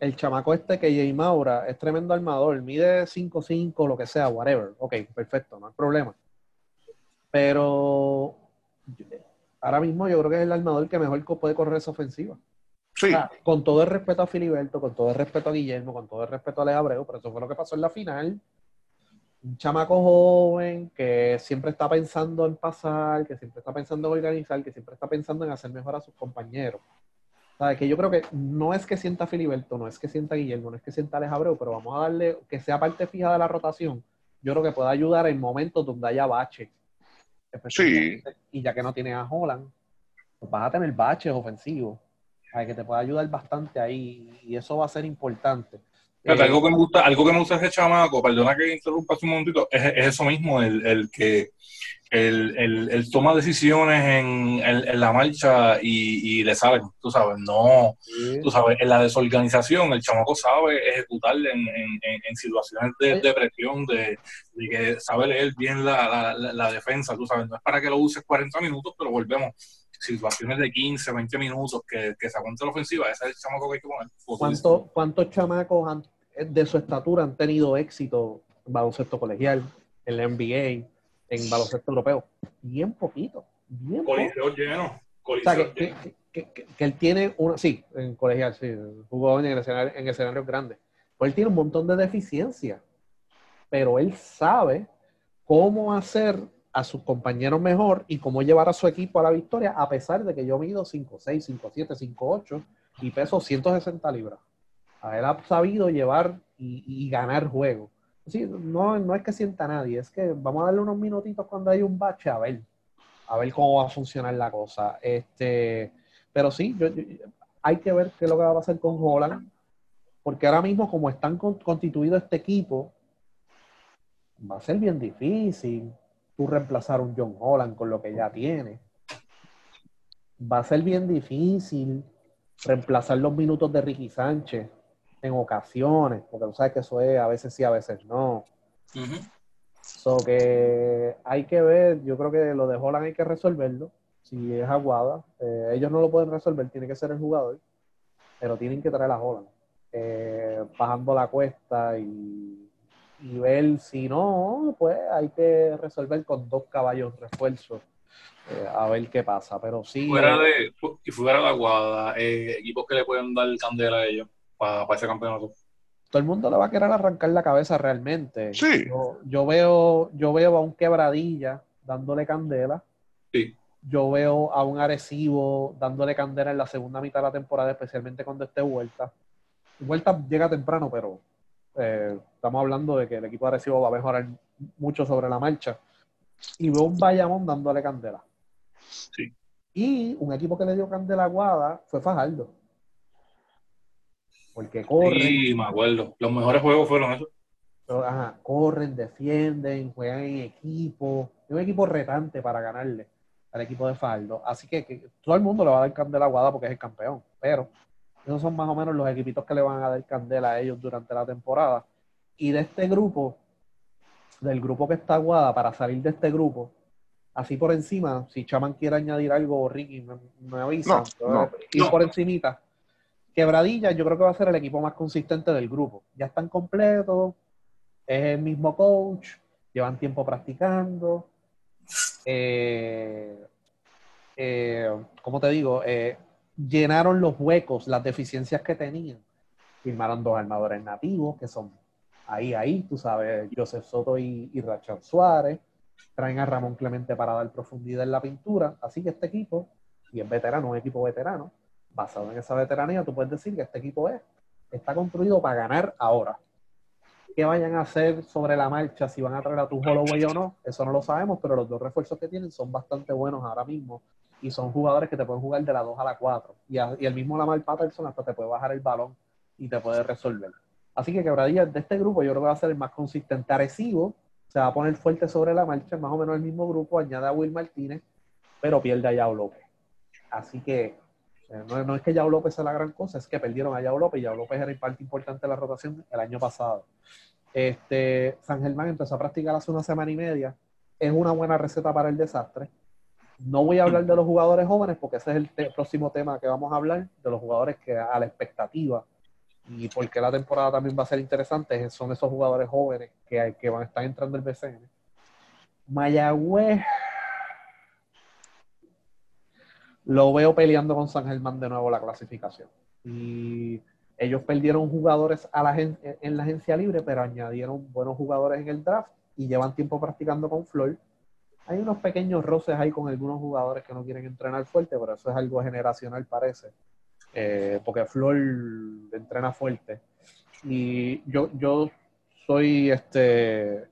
[0.00, 4.72] el chamaco este que Jay Maura es tremendo armador, mide 5'5, lo que sea, whatever.
[4.80, 6.12] Ok, perfecto, no hay problema.
[7.30, 8.34] Pero
[9.60, 12.36] ahora mismo yo creo que es el armador que mejor puede correr esa ofensiva.
[12.94, 13.10] Sí.
[13.42, 16.28] con todo el respeto a Filiberto, con todo el respeto a Guillermo, con todo el
[16.28, 18.38] respeto a Alex Abreu, pero eso fue lo que pasó en la final
[19.42, 24.62] un chamaco joven que siempre está pensando en pasar, que siempre está pensando en organizar,
[24.62, 26.80] que siempre está pensando en hacer mejor a sus compañeros.
[27.58, 27.76] ¿Sabe?
[27.76, 30.76] Que yo creo que no es que sienta Filiberto, no es que sienta Guillermo, no
[30.76, 33.48] es que sienta Alex Abreu, pero vamos a darle que sea parte fija de la
[33.48, 34.02] rotación.
[34.40, 36.68] Yo creo que puede ayudar en momentos donde haya baches.
[37.68, 38.22] Sí.
[38.50, 39.70] Y ya que no tienes a Holland,
[40.38, 41.98] pues vas a tener baches ofensivos.
[42.52, 45.80] que te pueda ayudar bastante ahí y eso va a ser importante.
[46.24, 49.16] Eh, algo que me gusta, algo que me gusta de ese chamaco, perdona que interrumpa
[49.20, 51.50] un momentito, es, eso mismo, el, el que
[52.12, 57.96] el, el, toma decisiones en, en, la marcha y, y, le salen, tú sabes, no,
[58.42, 61.66] tú sabes, en la desorganización el chamaco sabe ejecutar en,
[62.02, 64.18] en, situaciones de, de presión, de,
[64.70, 67.96] que sabe leer bien la, la, la, defensa, tú sabes, no es para que lo
[67.96, 69.52] uses 40 minutos, pero volvemos,
[69.98, 73.70] situaciones de 15, 20 minutos que, que se aguante la ofensiva, ese es el chamaco
[73.70, 74.08] que hay que poner.
[74.26, 76.02] ¿Cuánto, ¿Cuántos chamacos han
[76.36, 79.62] de su estatura han tenido éxito en baloncesto colegial,
[80.04, 80.88] en la NBA,
[81.28, 82.24] en baloncesto europeo.
[82.60, 83.44] Bien poquito.
[83.68, 85.00] Bien Coliseo lleno.
[85.22, 85.94] o sea, que,
[86.32, 88.74] que, él tiene una, sí, en colegial, sí,
[89.08, 90.78] jugó en, el escenario, en escenarios grandes.
[91.16, 92.80] Pues él tiene un montón de deficiencias,
[93.68, 94.86] pero él sabe
[95.44, 96.38] cómo hacer
[96.72, 100.24] a sus compañeros mejor y cómo llevar a su equipo a la victoria, a pesar
[100.24, 102.64] de que yo mido 5'6, 5'7, 5'8
[103.02, 104.38] y peso 160 libras.
[105.02, 107.90] A él ha sabido llevar y, ganar juego.
[108.24, 111.72] Sí, no, no es que sienta nadie, es que vamos a darle unos minutitos cuando
[111.72, 112.62] hay un bache a ver,
[113.26, 115.00] a ver cómo va a funcionar la cosa.
[115.02, 115.92] Este,
[116.32, 116.78] pero sí,
[117.62, 119.50] hay que ver qué es lo que va a pasar con Holland,
[120.22, 122.92] porque ahora mismo como están constituido este equipo,
[124.48, 125.92] va a ser bien difícil
[126.36, 128.78] tú reemplazar un John Holland con lo que ya tiene.
[130.40, 132.04] Va a ser bien difícil
[132.64, 134.70] reemplazar los minutos de Ricky Sánchez
[135.22, 138.44] en ocasiones, porque tú sabes que eso es a veces sí, a veces no.
[139.80, 143.90] So que hay que ver, yo creo que lo de Holland hay que resolverlo,
[144.22, 145.24] si es aguada.
[145.38, 147.58] Eh, ellos no lo pueden resolver, tiene que ser el jugador,
[148.38, 149.48] pero tienen que traer a Holland.
[149.92, 152.62] Eh, bajando la cuesta y
[153.22, 157.80] y ver si no, pues hay que resolver con dos caballos refuerzos
[158.50, 159.60] eh, a ver qué pasa.
[159.60, 160.08] Pero sí.
[160.08, 160.72] Fuera de,
[161.04, 164.28] y fuera de la guada, eh, equipos que le pueden dar candela a ellos
[164.62, 165.52] para, ese campeonato.
[166.08, 168.54] Todo el mundo le va a querer arrancar la cabeza realmente.
[168.54, 168.84] Sí.
[169.24, 172.80] Yo, veo, yo veo a un quebradilla dándole candela.
[173.32, 173.56] Sí.
[173.80, 178.24] Yo veo a un Arecibo dándole candela en la segunda mitad de la temporada, especialmente
[178.24, 179.10] cuando esté vuelta.
[179.80, 181.18] Vuelta llega temprano, pero
[181.74, 184.28] eh, estamos hablando de que el equipo agresivo va a mejorar
[184.78, 185.76] mucho sobre la marcha.
[186.58, 188.22] Y veo un Bayamón dándole candela.
[188.88, 189.34] Sí.
[189.74, 192.61] Y un equipo que le dio candela aguada fue Fajardo.
[194.52, 195.22] Porque corren.
[195.22, 196.14] Sí, me acuerdo.
[196.18, 197.28] Los mejores juegos fueron esos.
[198.42, 201.30] corren, defienden, juegan en equipo.
[201.48, 203.06] Es un equipo retante para ganarle
[203.52, 204.42] al equipo de Fajardo.
[204.46, 206.78] Así que, que, todo el mundo le va a dar candela aguada porque es el
[206.78, 207.22] campeón.
[207.40, 207.68] Pero
[208.26, 210.80] esos son más o menos los equipitos que le van a dar candela a ellos
[210.80, 211.84] durante la temporada.
[212.36, 213.36] Y de este grupo,
[214.40, 216.70] del grupo que está aguada, para salir de este grupo,
[217.34, 220.06] así por encima, si Chaman quiere añadir algo, Ricky
[220.40, 221.02] me, avisa,
[221.72, 222.60] y por encimita.
[223.34, 226.04] Quebradilla, yo creo que va a ser el equipo más consistente del grupo.
[226.14, 227.34] Ya están completos,
[228.06, 229.28] es el mismo coach,
[229.72, 231.28] llevan tiempo practicando.
[232.24, 233.46] Eh,
[234.36, 234.90] eh,
[235.22, 235.82] ¿Cómo te digo?
[235.84, 236.16] Eh,
[236.56, 239.18] llenaron los huecos, las deficiencias que tenían.
[239.82, 241.72] Firmaron dos armadores nativos, que son
[242.26, 245.58] ahí, ahí, tú sabes, Joseph Soto y, y Rachel Suárez.
[246.14, 248.76] Traen a Ramón Clemente para dar profundidad en la pintura.
[248.82, 249.68] Así que este equipo,
[250.12, 251.50] y es veterano, un equipo veterano,
[251.94, 254.20] basado en esa veteranía, tú puedes decir que este equipo es,
[254.70, 256.38] está construido para ganar ahora.
[257.34, 259.08] ¿Qué vayan a hacer sobre la marcha?
[259.08, 261.68] Si van a traer a tu Holloway o no, eso no lo sabemos, pero los
[261.68, 264.02] dos refuerzos que tienen son bastante buenos ahora mismo
[264.42, 266.54] y son jugadores que te pueden jugar de la 2 a la 4.
[266.68, 269.16] Y, el mismo Lamar Patterson hasta te puede bajar el balón
[269.56, 270.50] y te puede resolver.
[270.94, 273.52] Así que Quebradilla de este grupo yo creo que va a ser el más consistente.
[273.52, 274.14] Arecibo
[274.48, 277.26] se va a poner fuerte sobre la marcha, más o menos el mismo grupo, añade
[277.26, 278.02] a Will Martínez,
[278.60, 279.62] pero pierde a Yao López.
[280.30, 280.98] Así que
[281.52, 283.98] eh, no, es que Yao López sea la gran cosa, es que perdieron a Yao
[283.98, 286.84] López Yao López era parte importante de la rotación el año pasado.
[287.52, 290.54] Este, San Germán empezó a practicar hace una semana y media.
[290.98, 292.70] Es una buena receta para el desastre
[293.44, 296.46] no voy a hablar de los jugadores jóvenes porque ese es el próximo tema que
[296.46, 299.04] vamos a hablar, de los jugadores que a la expectativa
[299.68, 303.70] y porque la temporada también va a ser interesante, son esos jugadores jóvenes que, que
[303.70, 304.88] van a estar entrando el BCN.
[305.86, 306.80] Mayagüez
[310.04, 312.68] lo veo peleando con San Germán de nuevo la clasificación.
[313.04, 313.80] Y
[314.16, 319.48] ellos perdieron jugadores en la agencia libre, pero añadieron buenos jugadores en el draft y
[319.48, 320.96] llevan tiempo practicando con Flor
[321.66, 325.30] hay unos pequeños roces ahí con algunos jugadores que no quieren entrenar fuerte, pero eso
[325.30, 326.68] es algo generacional, parece.
[327.32, 328.36] Eh, porque Flor
[329.12, 330.00] entrena fuerte.
[330.64, 331.90] Y yo, yo
[332.46, 333.84] soy este.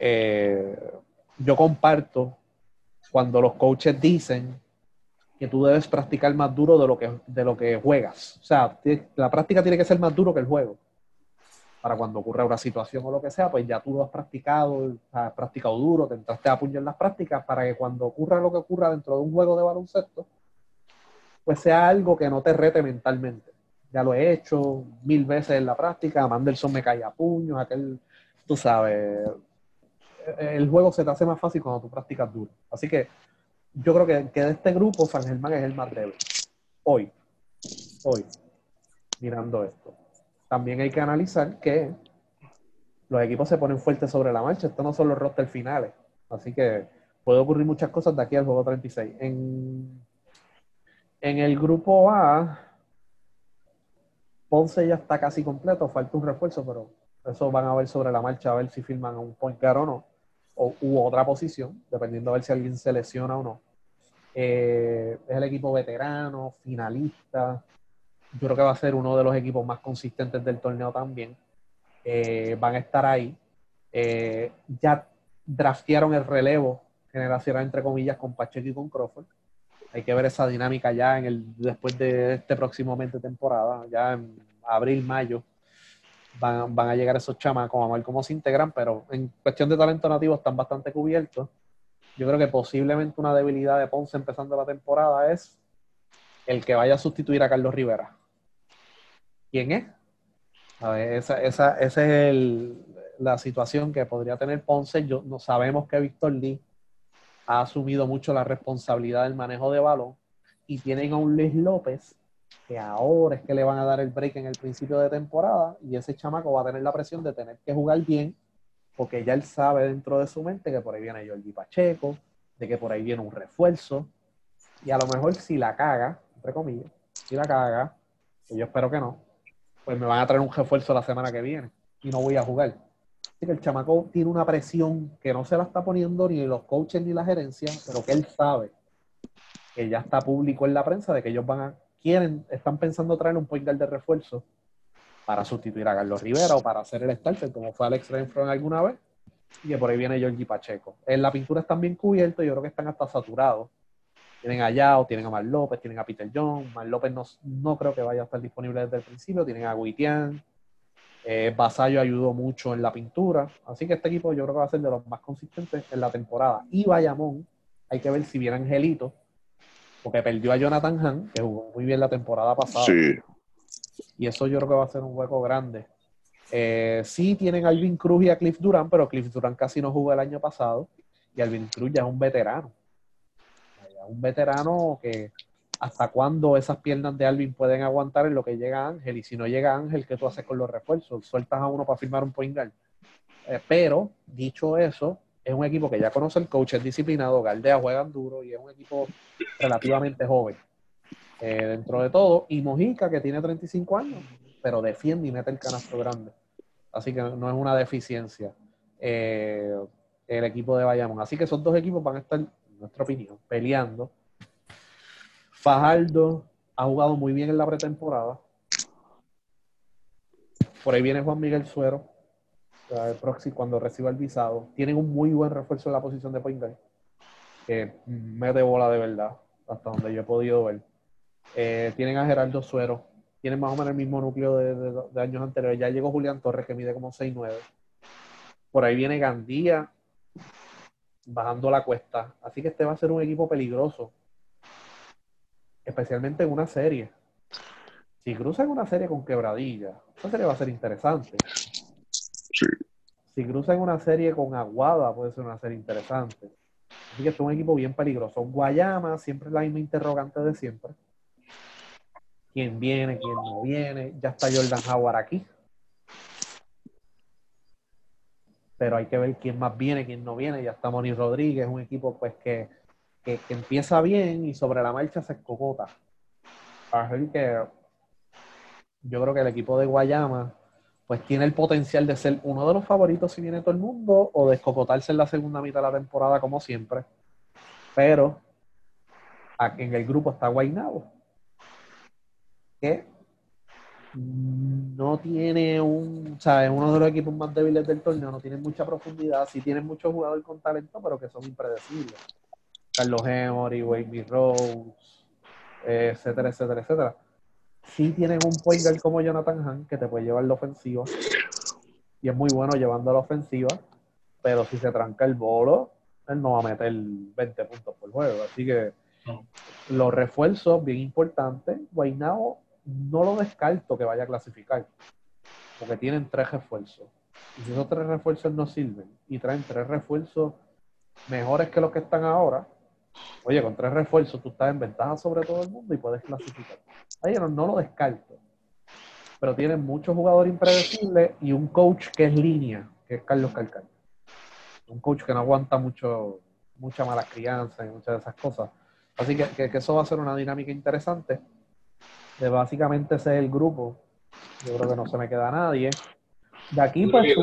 [0.00, 0.92] Eh,
[1.38, 2.36] yo comparto
[3.10, 4.60] cuando los coaches dicen
[5.42, 8.38] que tú debes practicar más duro de lo que, de lo que juegas.
[8.40, 8.78] O sea,
[9.16, 10.76] la práctica tiene que ser más duro que el juego
[11.80, 14.92] para cuando ocurra una situación o lo que sea, pues ya tú lo has practicado,
[15.10, 18.52] has practicado duro, te entraste a puño en las prácticas para que cuando ocurra lo
[18.52, 20.26] que ocurra dentro de un juego de baloncesto,
[21.42, 23.50] pues sea algo que no te rete mentalmente.
[23.92, 27.98] Ya lo he hecho mil veces en la práctica, Mandelson me cae a puños, aquel,
[28.46, 29.28] tú sabes,
[30.38, 32.52] el juego se te hace más fácil cuando tú practicas duro.
[32.70, 33.08] Así que
[33.74, 36.14] yo creo que, que de este grupo San Germán es el más débil.
[36.84, 37.10] Hoy,
[38.04, 38.24] hoy,
[39.20, 40.02] mirando esto
[40.52, 41.94] también hay que analizar que
[43.08, 44.66] los equipos se ponen fuertes sobre la marcha.
[44.66, 45.94] Estos no son los rosters finales.
[46.28, 46.86] Así que
[47.24, 49.16] puede ocurrir muchas cosas de aquí al juego 36.
[49.18, 50.04] En,
[51.22, 52.60] en el grupo A,
[54.50, 55.88] Ponce ya está casi completo.
[55.88, 56.90] Falta un refuerzo, pero
[57.24, 59.86] eso van a ver sobre la marcha a ver si firman un point guard o
[59.86, 60.04] no.
[60.54, 63.60] O, u otra posición, dependiendo a ver si alguien se lesiona o no.
[64.34, 67.62] Eh, es el equipo veterano, finalista.
[68.32, 71.36] Yo creo que va a ser uno de los equipos más consistentes del torneo también.
[72.04, 73.36] Eh, van a estar ahí.
[73.92, 74.50] Eh,
[74.80, 75.06] ya
[75.44, 79.26] draftearon el relevo generacional, entre comillas, con Pacheco y con Crawford.
[79.92, 83.84] Hay que ver esa dinámica ya en el después de este próximo mes de temporada,
[83.90, 84.34] ya en
[84.66, 85.42] abril, mayo
[86.38, 89.76] van, van a llegar esos chamacos a ver cómo se integran, pero en cuestión de
[89.76, 91.48] talento nativo están bastante cubiertos.
[92.16, 95.58] Yo creo que posiblemente una debilidad de Ponce empezando la temporada es
[96.46, 98.16] el que vaya a sustituir a Carlos Rivera.
[99.50, 99.86] ¿Quién es?
[100.80, 102.84] A ver, esa, esa, es el,
[103.18, 105.06] la situación que podría tener Ponce.
[105.06, 106.60] Yo, no sabemos que Víctor Lee
[107.46, 110.16] ha asumido mucho la responsabilidad del manejo de balón
[110.66, 112.14] y tienen a un Luis López
[112.66, 115.76] que ahora es que le van a dar el break en el principio de temporada
[115.82, 118.34] y ese chamaco va a tener la presión de tener que jugar bien
[118.96, 122.16] porque ya él sabe dentro de su mente que por ahí viene Jordi Pacheco,
[122.58, 124.06] de que por ahí viene un refuerzo
[124.84, 127.96] y a lo mejor si la caga, entre comillas, si la caga,
[128.46, 129.18] que yo espero que no,
[129.84, 131.70] pues me van a traer un refuerzo la semana que viene
[132.02, 132.76] y no voy a jugar.
[133.36, 136.62] Así que el chamaco tiene una presión que no se la está poniendo ni los
[136.64, 138.70] coaches ni la gerencia, pero que él sabe
[139.74, 143.16] que ya está público en la prensa de que ellos van a quieren, están pensando
[143.16, 144.44] traer un point de refuerzo
[145.24, 148.82] para sustituir a Carlos Rivera o para hacer el starter, como fue Alex Renfro alguna
[148.82, 148.96] vez,
[149.62, 150.96] y que por ahí viene Georgie Pacheco.
[151.06, 153.68] En la pintura están bien cubiertos, yo creo que están hasta saturados.
[154.40, 156.72] Tienen a Yao, tienen a Mar López, tienen a Peter John.
[156.74, 159.44] Mar López no, no creo que vaya a estar disponible desde el principio.
[159.44, 160.42] Tienen a Guitián.
[161.24, 163.48] Eh, Basayo ayudó mucho en la pintura.
[163.66, 166.00] Así que este equipo yo creo que va a ser de los más consistentes en
[166.00, 166.64] la temporada.
[166.72, 167.46] Y Bayamón,
[167.88, 169.12] hay que ver si viene Angelito,
[170.02, 172.84] porque perdió a Jonathan Hahn, que jugó muy bien la temporada pasada.
[172.86, 173.18] Sí.
[174.18, 175.86] Y eso yo creo que va a ser un hueco grande.
[176.50, 179.92] Eh, sí tienen a Alvin Cruz y a Cliff Durán, pero Cliff Durán casi no
[179.92, 180.88] jugó el año pasado.
[181.34, 182.70] Y Alvin Cruz ya es un veterano.
[183.94, 185.32] Ya un veterano que
[185.80, 189.16] hasta cuándo esas piernas de Alvin pueden aguantar en lo que llega Ángel.
[189.16, 191.26] Y si no llega Ángel, ¿qué tú haces con los refuerzos?
[191.26, 192.70] Sueltas a uno para firmar un point guard.
[193.48, 197.78] Eh, pero, dicho eso, es un equipo que ya conoce el coach, es disciplinado, Galdea
[197.78, 199.08] juegan duro y es un equipo
[199.58, 200.56] relativamente joven
[201.40, 202.46] eh, dentro de todo.
[202.48, 204.22] Y Mojica, que tiene 35 años,
[204.62, 206.30] pero defiende y mete el canasto grande.
[206.92, 208.52] Así que no es una deficiencia
[209.00, 209.74] eh,
[210.28, 211.20] el equipo de Bayamón.
[211.20, 214.10] Así que esos dos equipos van a estar, en nuestra opinión, peleando.
[215.50, 216.44] Fajardo
[216.76, 218.38] ha jugado muy bien en la pretemporada.
[220.84, 222.11] Por ahí viene Juan Miguel Suero,
[222.92, 224.68] el Proxy cuando reciba el visado.
[224.74, 226.74] Tienen un muy buen refuerzo en la posición de point guard,
[227.66, 229.36] que mete bola de verdad,
[229.68, 230.80] hasta donde yo he podido ver.
[231.56, 233.04] Eh, tienen a Gerardo Suero,
[233.40, 235.78] tienen más o menos el mismo núcleo de, años anteriores.
[235.78, 237.52] Ya llegó Julián Torres, que mide como 6'9".
[238.70, 239.90] Por ahí viene Gandía,
[241.26, 242.34] bajando la cuesta.
[242.42, 244.12] Así que este va a ser un equipo peligroso,
[245.84, 247.10] especialmente en una serie.
[248.24, 251.36] Si cruzan una serie con quebradilla, esa serie va a ser interesante.
[253.34, 256.50] Si cruzan una serie con Aguada, puede ser una serie interesante.
[257.12, 258.42] Así que es un equipo bien peligroso.
[258.42, 260.92] Guayama, siempre es la misma interrogante de siempre.
[262.52, 264.14] ¿Quién viene, quién no viene?
[264.20, 265.46] Ya está Jordan Howard aquí.
[268.76, 270.62] Pero hay que ver quién más viene, quién no viene.
[270.62, 272.68] Ya está Moni Rodríguez, un equipo pues que,
[273.24, 275.86] que, empieza bien y sobre la marcha se escocota.
[276.90, 277.62] Así que
[279.02, 280.54] yo creo que el equipo de Guayama
[281.12, 284.30] pues tiene el potencial de ser uno de los favoritos si viene todo el mundo
[284.32, 287.04] o de escocotarse en la segunda mitad de la temporada como siempre.
[287.94, 288.40] Pero
[289.58, 291.04] aquí en el grupo está Guaynabo,
[292.80, 293.04] que
[294.14, 298.40] no tiene un, o sea, es uno de los equipos más débiles del torneo, no
[298.40, 302.16] tiene mucha profundidad, sí tiene muchos jugadores con talento, pero que son impredecibles.
[302.96, 304.94] Carlos Emory, Wade Rose,
[305.84, 307.16] etcétera, etcétera, etcétera
[307.84, 311.04] sí tienen un point guard como Jonathan Hahn que te puede llevar la ofensiva
[312.20, 313.68] y es muy bueno llevando a la ofensiva,
[314.40, 315.90] pero si se tranca el bolo,
[316.28, 318.44] él no va a meter 20 puntos por juego.
[318.44, 318.92] Así que
[319.90, 324.86] los refuerzos, bien importantes, Guaynabo no lo descarto que vaya a clasificar,
[325.78, 327.08] porque tienen tres refuerzos.
[327.58, 330.52] Y si esos tres refuerzos no sirven y traen tres refuerzos
[331.28, 332.66] mejores que los que están ahora,
[333.44, 336.78] Oye, con tres refuerzos tú estás en ventaja sobre todo el mundo y puedes clasificar.
[337.24, 338.38] No, lo descarto.
[339.38, 343.84] Pero tienen muchos jugadores impredecibles y un coach que es línea, que es Carlos Calcal.
[344.88, 346.40] Un coach que no aguanta mucho,
[346.76, 348.70] mucha mala crianza y muchas de esas cosas.
[349.16, 351.40] Así que, que, eso va a ser una dinámica interesante.
[352.38, 353.96] De básicamente ese es el grupo.
[354.66, 355.90] Yo creo que no se me queda nadie.
[356.70, 357.34] De aquí, pues.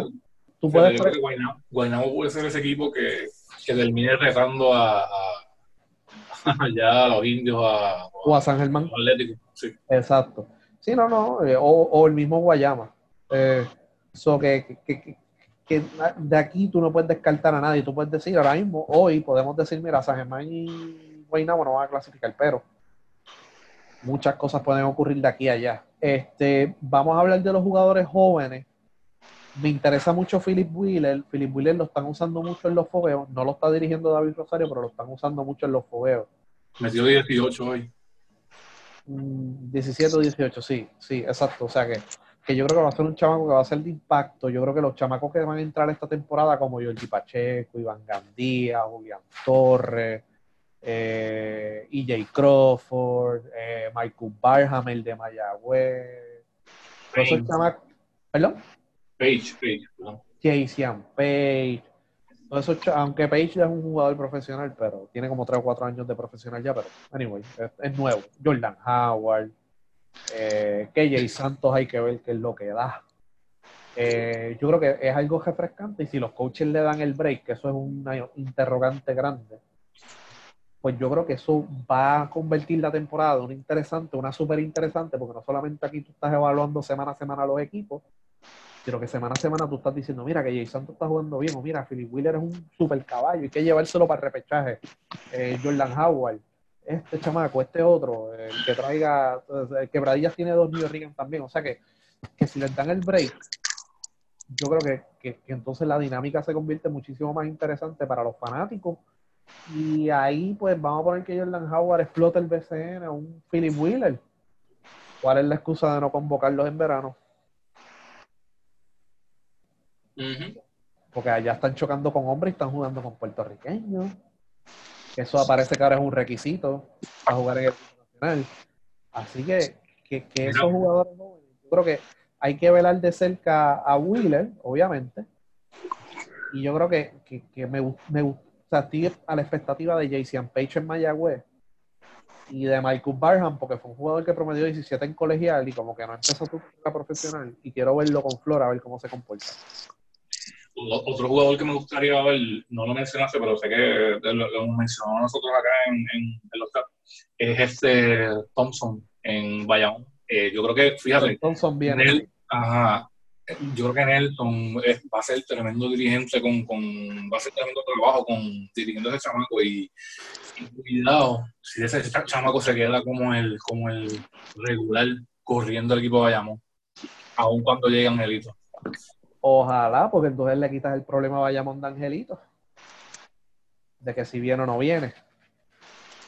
[0.59, 0.97] tú puedes...
[0.97, 3.27] Yo creo que Guaynabo, Guaynabo puede ser ese equipo que,
[3.65, 5.07] que termine retando a, a,
[6.59, 8.85] allá a los indios, a, o a San Germán.
[8.85, 9.39] Atlético.
[9.53, 9.75] Sí.
[9.89, 10.47] Exacto.
[10.79, 11.43] Sí, no, no.
[11.45, 12.93] eh, o, o el mismo Guayama.
[13.31, 13.65] Eh,
[14.13, 15.17] so que, que, que-
[15.65, 15.83] que
[16.17, 17.83] de aquí tú no puedes descartar a nadie.
[17.83, 21.85] Tú puedes decir ahora mismo, hoy podemos decir, mira, San Germán y Guaynabo no van
[21.85, 22.63] a clasificar, pero
[24.01, 25.83] muchas cosas pueden ocurrir de aquí a allá.
[26.01, 28.65] Este, vamos a hablar de los jugadores jóvenes.
[29.61, 31.23] Me interesa mucho Philip Wheeler.
[31.29, 33.29] Philip Wheeler lo están usando mucho en los fogueos.
[33.29, 36.27] No lo está dirigiendo David Rosario, pero lo están usando mucho en los fogueos.
[36.79, 37.91] Metió 18 hoy.
[39.09, 41.65] Mm, 17 o 18, sí, sí, exacto.
[41.65, 41.99] O sea que,
[42.45, 44.49] que yo creo que va a ser un chamaco que va a ser de impacto.
[44.49, 48.05] Yo creo que los chamacos que van a entrar esta temporada, como Jordi Pacheco, Iván
[48.05, 50.23] Gandía, Julián Torres,
[50.81, 56.45] eh, EJ Crawford, eh, Michael Barham, el de Mayagüez,
[57.13, 57.83] todos esos Page, chamacos,
[58.29, 58.55] perdón,
[59.17, 60.21] Page, Page, perdón.
[60.41, 61.83] Jason Page,
[62.93, 66.63] aunque Page es un jugador profesional, pero tiene como 3 o 4 años de profesional
[66.63, 67.43] ya, pero anyway,
[67.81, 68.21] es, nuevo.
[68.43, 69.51] Jordan Howard,
[70.35, 73.03] eh, KJ Santos hay que ver qué es lo que da.
[73.95, 77.43] Eh, yo creo que es algo refrescante y si los coaches le dan el break,
[77.43, 79.59] que eso es una interrogante grande,
[80.81, 84.59] pues yo creo que eso va a convertir la temporada de una interesante, una súper
[84.59, 88.01] interesante, porque no solamente aquí tú estás evaluando semana a semana los equipos,
[88.83, 91.55] sino que semana a semana tú estás diciendo, mira, que Jay Santos está jugando bien,
[91.55, 94.79] o mira, Philip Wheeler es un super caballo, hay que llevárselo para repechaje.
[95.31, 96.39] Eh, Jordan Howard,
[96.85, 99.43] este chamaco, este otro, el que traiga,
[99.79, 101.79] el Quebradillas tiene dos New Reagan también, o sea que,
[102.35, 103.31] que si les dan el break,
[104.57, 108.97] yo creo que, que- entonces la dinámica se convierte muchísimo más interesante para los fanáticos.
[109.67, 114.19] Y ahí, pues, vamos a poner que Jordan Howard explota el BCN un Philip Wheeler.
[115.19, 117.15] ¿Cuál es la excusa de no convocarlos en verano?
[121.11, 124.11] Porque allá están chocando con hombres y están jugando con puertorriqueños.
[125.15, 126.89] Que eso aparece que ahora es un requisito
[127.25, 128.45] para jugar en el nacional.
[129.11, 129.75] Así que,
[130.07, 131.99] que, que esos jugadores jóvenes, yo creo que
[132.39, 135.25] hay que velar de cerca a Wheeler, obviamente.
[136.53, 138.37] Y yo creo que, que, que me, me o
[138.69, 141.43] sea, estoy a la expectativa de Jason Page en Mayagüez
[142.51, 145.95] y de Michael Barham, porque fue un jugador que promedió 17 en colegial y como
[145.95, 147.55] que no empezó su carrera profesional.
[147.63, 149.45] Y quiero verlo con Flora, a ver cómo se comporta.
[151.05, 153.75] Otro jugador que me gustaría ver, no lo mencionaste, pero sé que
[154.21, 160.05] lo, lo mencionamos nosotros acá en, en, en los chats, es este Thompson en Bayamón.
[160.27, 162.03] Eh, yo creo que, fíjate, Thompson viene.
[162.05, 163.09] Nel- ajá,
[163.75, 166.79] yo creo que Nelson es- va a ser tremendo dirigente con, con
[167.33, 169.91] va a ser tremendo trabajo con dirigiendo a ese chamaco y,
[170.59, 174.07] y cuidado si ese ch- chamaco se queda como el como el
[174.55, 175.07] regular
[175.43, 176.61] corriendo el equipo de Bayamón
[177.37, 178.55] aun cuando llegue Angelito
[179.41, 182.39] Ojalá, porque entonces le quitas el problema a Bayamón de Angelito.
[183.99, 185.13] De que si viene o no viene.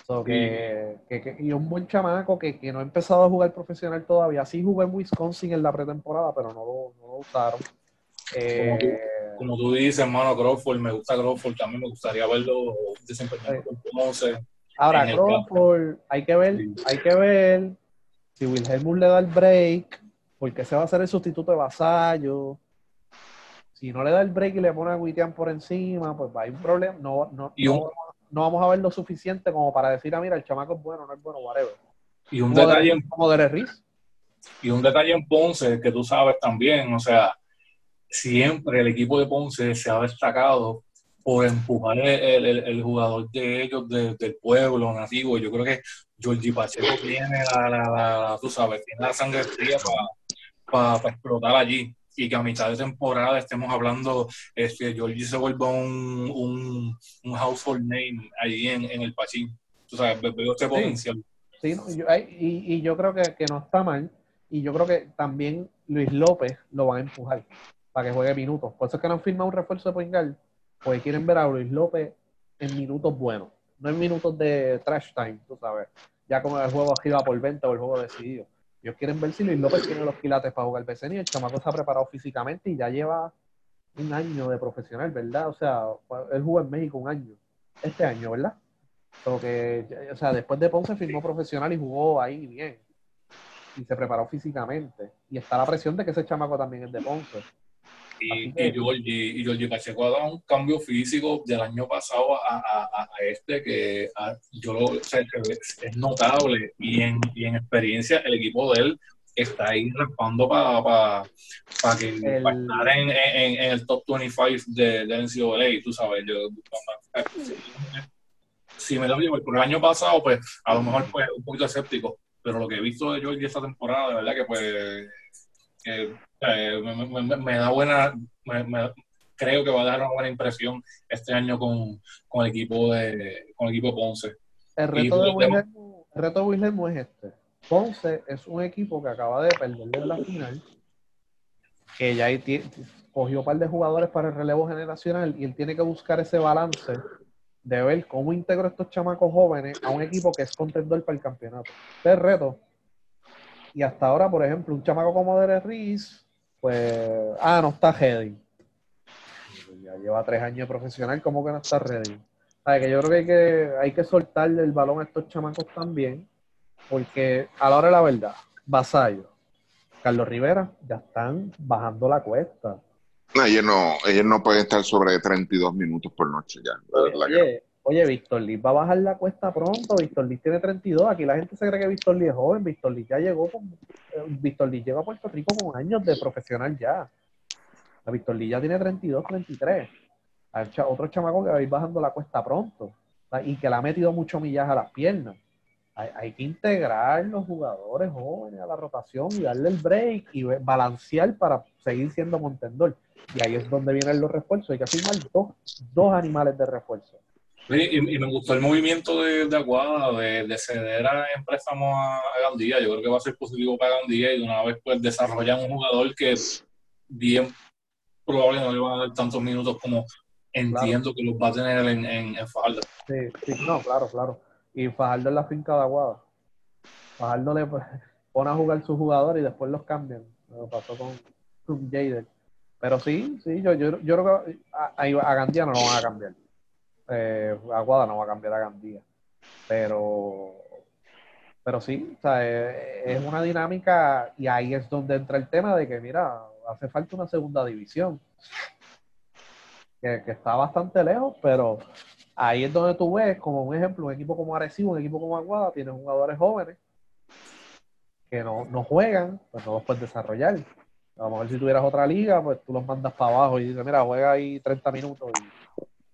[0.05, 3.53] So, que, que- que- y un buen chamaco que, que no ha empezado a jugar
[3.53, 4.45] profesional todavía.
[4.45, 7.59] Sí jugó en Wisconsin en la pretemporada, pero no lo, no lo usaron.
[8.36, 8.99] Eh,
[9.38, 12.76] como tú dices hermano Crawford me gusta Crawford también me gustaría verlo
[13.66, 14.39] con Ponce
[14.78, 16.76] ahora, Crawford, hay que ver, Sí.
[16.86, 17.72] hay que ver
[18.36, 20.01] si Wilhelmus le da el break,
[20.39, 22.57] porque ese va a ser el sustituto de Vasallo.
[23.82, 26.41] Si no le da el break y le pone a Witian por encima, pues va
[26.41, 26.95] a haber un problema.
[27.01, 27.91] No, no, Y un- no,
[28.29, 31.07] no vamos a ver lo suficiente como para decir, ah, mira, el chamaco es bueno,
[31.07, 31.73] no es bueno, whatever.
[32.29, 33.84] y un Como detalle de, como de Riz.
[34.61, 37.36] Y un detalle en Ponce que tú sabes también, o sea,
[38.07, 40.84] siempre el equipo de Ponce se ha destacado
[41.23, 45.38] por empujar el, el- el jugador de ellos, de- del pueblo nativo.
[45.39, 45.82] Yo creo que
[46.19, 49.77] Georgie Pacheco tiene la, la- la- tú sabes, tiene la sangre fría
[50.65, 51.93] para explotar allí.
[52.16, 57.34] Y que a mitad de temporada estemos hablando, este, Georgie se vuelva un, un, un
[57.34, 59.57] household name allí en, en el Pachín.
[59.88, 61.24] Tú sabes, veo este potencial.
[61.62, 62.05] Sí, no, y yo,
[62.39, 64.09] y, y yo creo que, que no está mal.
[64.49, 67.45] Y yo creo que también Luis López lo van a empujar
[67.91, 68.74] para que juegue minutos.
[68.74, 70.38] Por eso es que no han firmado un refuerzo de Poingal,
[70.84, 72.14] porque quieren ver a Luis López
[72.59, 73.49] en minutos buenos,
[73.80, 75.88] no en minutos de trash time, tú sabes.
[76.28, 78.45] Ya como el juego gira por 20 o el juego decidido.
[78.84, 81.57] Ellos quieren ver si Luis López tiene los quilates para jugar BCN y el chamaco
[81.57, 83.32] está preparado físicamente y ya lleva
[83.95, 85.49] un año de profesional, ¿verdad?
[85.49, 85.84] O sea,
[86.32, 87.36] él jugó en México un año,
[87.82, 88.55] este año, ¿verdad?
[89.23, 92.79] So que, o sea, después de Ponce firmó profesional y jugó ahí bien.
[93.75, 95.11] Y se preparó físicamente.
[95.29, 97.43] Y está la presión de que ese chamaco también es de Ponce.
[98.24, 102.36] Y, que- y Georgie, y Georgie Pacheco ha dado un cambio físico del año pasado
[102.36, 107.19] a, a- a- este que a- yo lo, o sea, que es, notable y en,
[107.34, 108.99] y en experiencia el equipo de él
[109.36, 111.24] está ahí raspando para
[111.97, 116.24] que El- para estar en, en- en el top 25 de, de NCAA, tú sabes,
[116.28, 116.36] yo
[118.78, 122.19] si, me lo por el año pasado, pues a lo mejor pues un poquito escéptico,
[122.41, 125.09] pero lo que he visto de Georgia esta temporada, de verdad que pues
[125.84, 128.13] que, eh, me, me- me- me da buena,
[128.45, 128.91] me-
[129.35, 133.53] creo que va a dar una buena impresión este año con, con el equipo de
[133.55, 134.35] con el equipo Ponce.
[134.75, 135.55] El reto, de Wilhelm,
[136.15, 137.33] el reto de Wilhelm es este.
[137.69, 140.61] Ponce es un equipo que acaba de perder en la final,
[141.97, 142.27] que ya
[143.11, 146.39] cogió un par de jugadores para el relevo generacional y él tiene que buscar ese
[146.39, 146.93] balance
[147.63, 151.21] de ver cómo integro estos chamacos jóvenes a un equipo que es contendor para el
[151.21, 151.71] campeonato.
[151.97, 152.57] Este es el reto.
[153.73, 156.25] Y hasta ahora, por ejemplo, un chamaco como Derek Reese,
[156.62, 158.38] pues, ah, no está ready.
[159.84, 162.18] Ya lleva tres años de profesional, ¿cómo que no está ready?
[162.64, 162.80] ¿Sabe?
[162.80, 166.28] Que yo creo que hay, que hay que soltarle el balón a estos chamacos también,
[166.89, 168.36] porque a la hora de la verdad,
[168.66, 169.32] Vasallo,
[170.03, 172.80] Carlos Rivera, ya están bajando la cuesta.
[173.34, 176.74] No, ellos no, ellos no pueden estar sobre 32 minutos por noche ya.
[177.28, 177.70] que no.
[177.84, 179.95] Oye, Víctor Liz va a bajar la cuesta pronto.
[179.99, 181.09] Víctor Liz tiene 32.
[181.09, 182.63] Aquí la gente se cree que Víctor Liz es joven.
[182.63, 183.63] Víctor Liz ya llegó con.
[184.13, 187.09] eh, Víctor Liz llega a Puerto Rico con años de profesional ya.
[188.05, 189.89] La Víctor Liz ya tiene 32, 33.
[190.53, 192.91] Hay otro chamaco que va a ir bajando la cuesta pronto.
[193.29, 193.47] ¿sabes?
[193.47, 195.36] Y que le ha metido mucho millaje a las piernas.
[195.93, 201.38] Hay, que integrar los jugadores jóvenes a la rotación y darle el break y balancear
[201.38, 202.95] para seguir siendo contendor.
[203.36, 204.71] Y ahí es donde vienen los refuerzos.
[204.71, 205.49] Hay que firmar dos,
[205.93, 207.19] dos animales de refuerzo.
[207.68, 211.95] Sí, y, y me gustó el movimiento de, de Aguada de, de ceder a, préstamo
[211.95, 212.80] a, a Gandía.
[212.80, 215.59] Yo creo que va a ser positivo para Gandía y de una vez pues desarrollan
[215.62, 216.34] un jugador que
[217.07, 217.53] bien
[218.26, 220.05] probable no le van a dar tantos minutos como
[220.53, 222.82] entiendo que los va a tener en, en, en Falda.
[223.07, 224.41] Sí, sí, no, claro, claro.
[224.74, 226.22] Y Fajardo en la finca de Aguada.
[227.18, 227.68] Fajardo le
[228.32, 230.24] pone a jugar sus jugadores y después los cambian.
[230.49, 231.18] Lo pasó con,
[231.66, 232.26] con Jader.
[232.80, 235.97] Pero sí, sí, yo, yo, yo creo que a, a, a Gandía no lo van
[235.97, 236.34] a cambiar.
[237.09, 238.99] Eh, Aguada no va a cambiar a Gandía.
[239.67, 240.53] Pero,
[241.63, 245.87] pero sí, o eh, es una dinámica y ahí es donde entra el tema de
[245.87, 248.19] que, mira, hace falta una segunda división.
[250.01, 251.77] Que, que está bastante lejos, pero
[252.35, 255.37] ahí es donde tú ves, como un ejemplo, un equipo como Arecibo, un equipo como
[255.37, 256.77] Aguada, tiene jugadores jóvenes
[258.31, 260.55] que no, no juegan, pues no los puedes desarrollar.
[261.17, 263.83] A lo mejor si tuvieras otra liga, pues tú los mandas para abajo y dices,
[263.83, 265.43] mira, juega ahí 30 minutos y,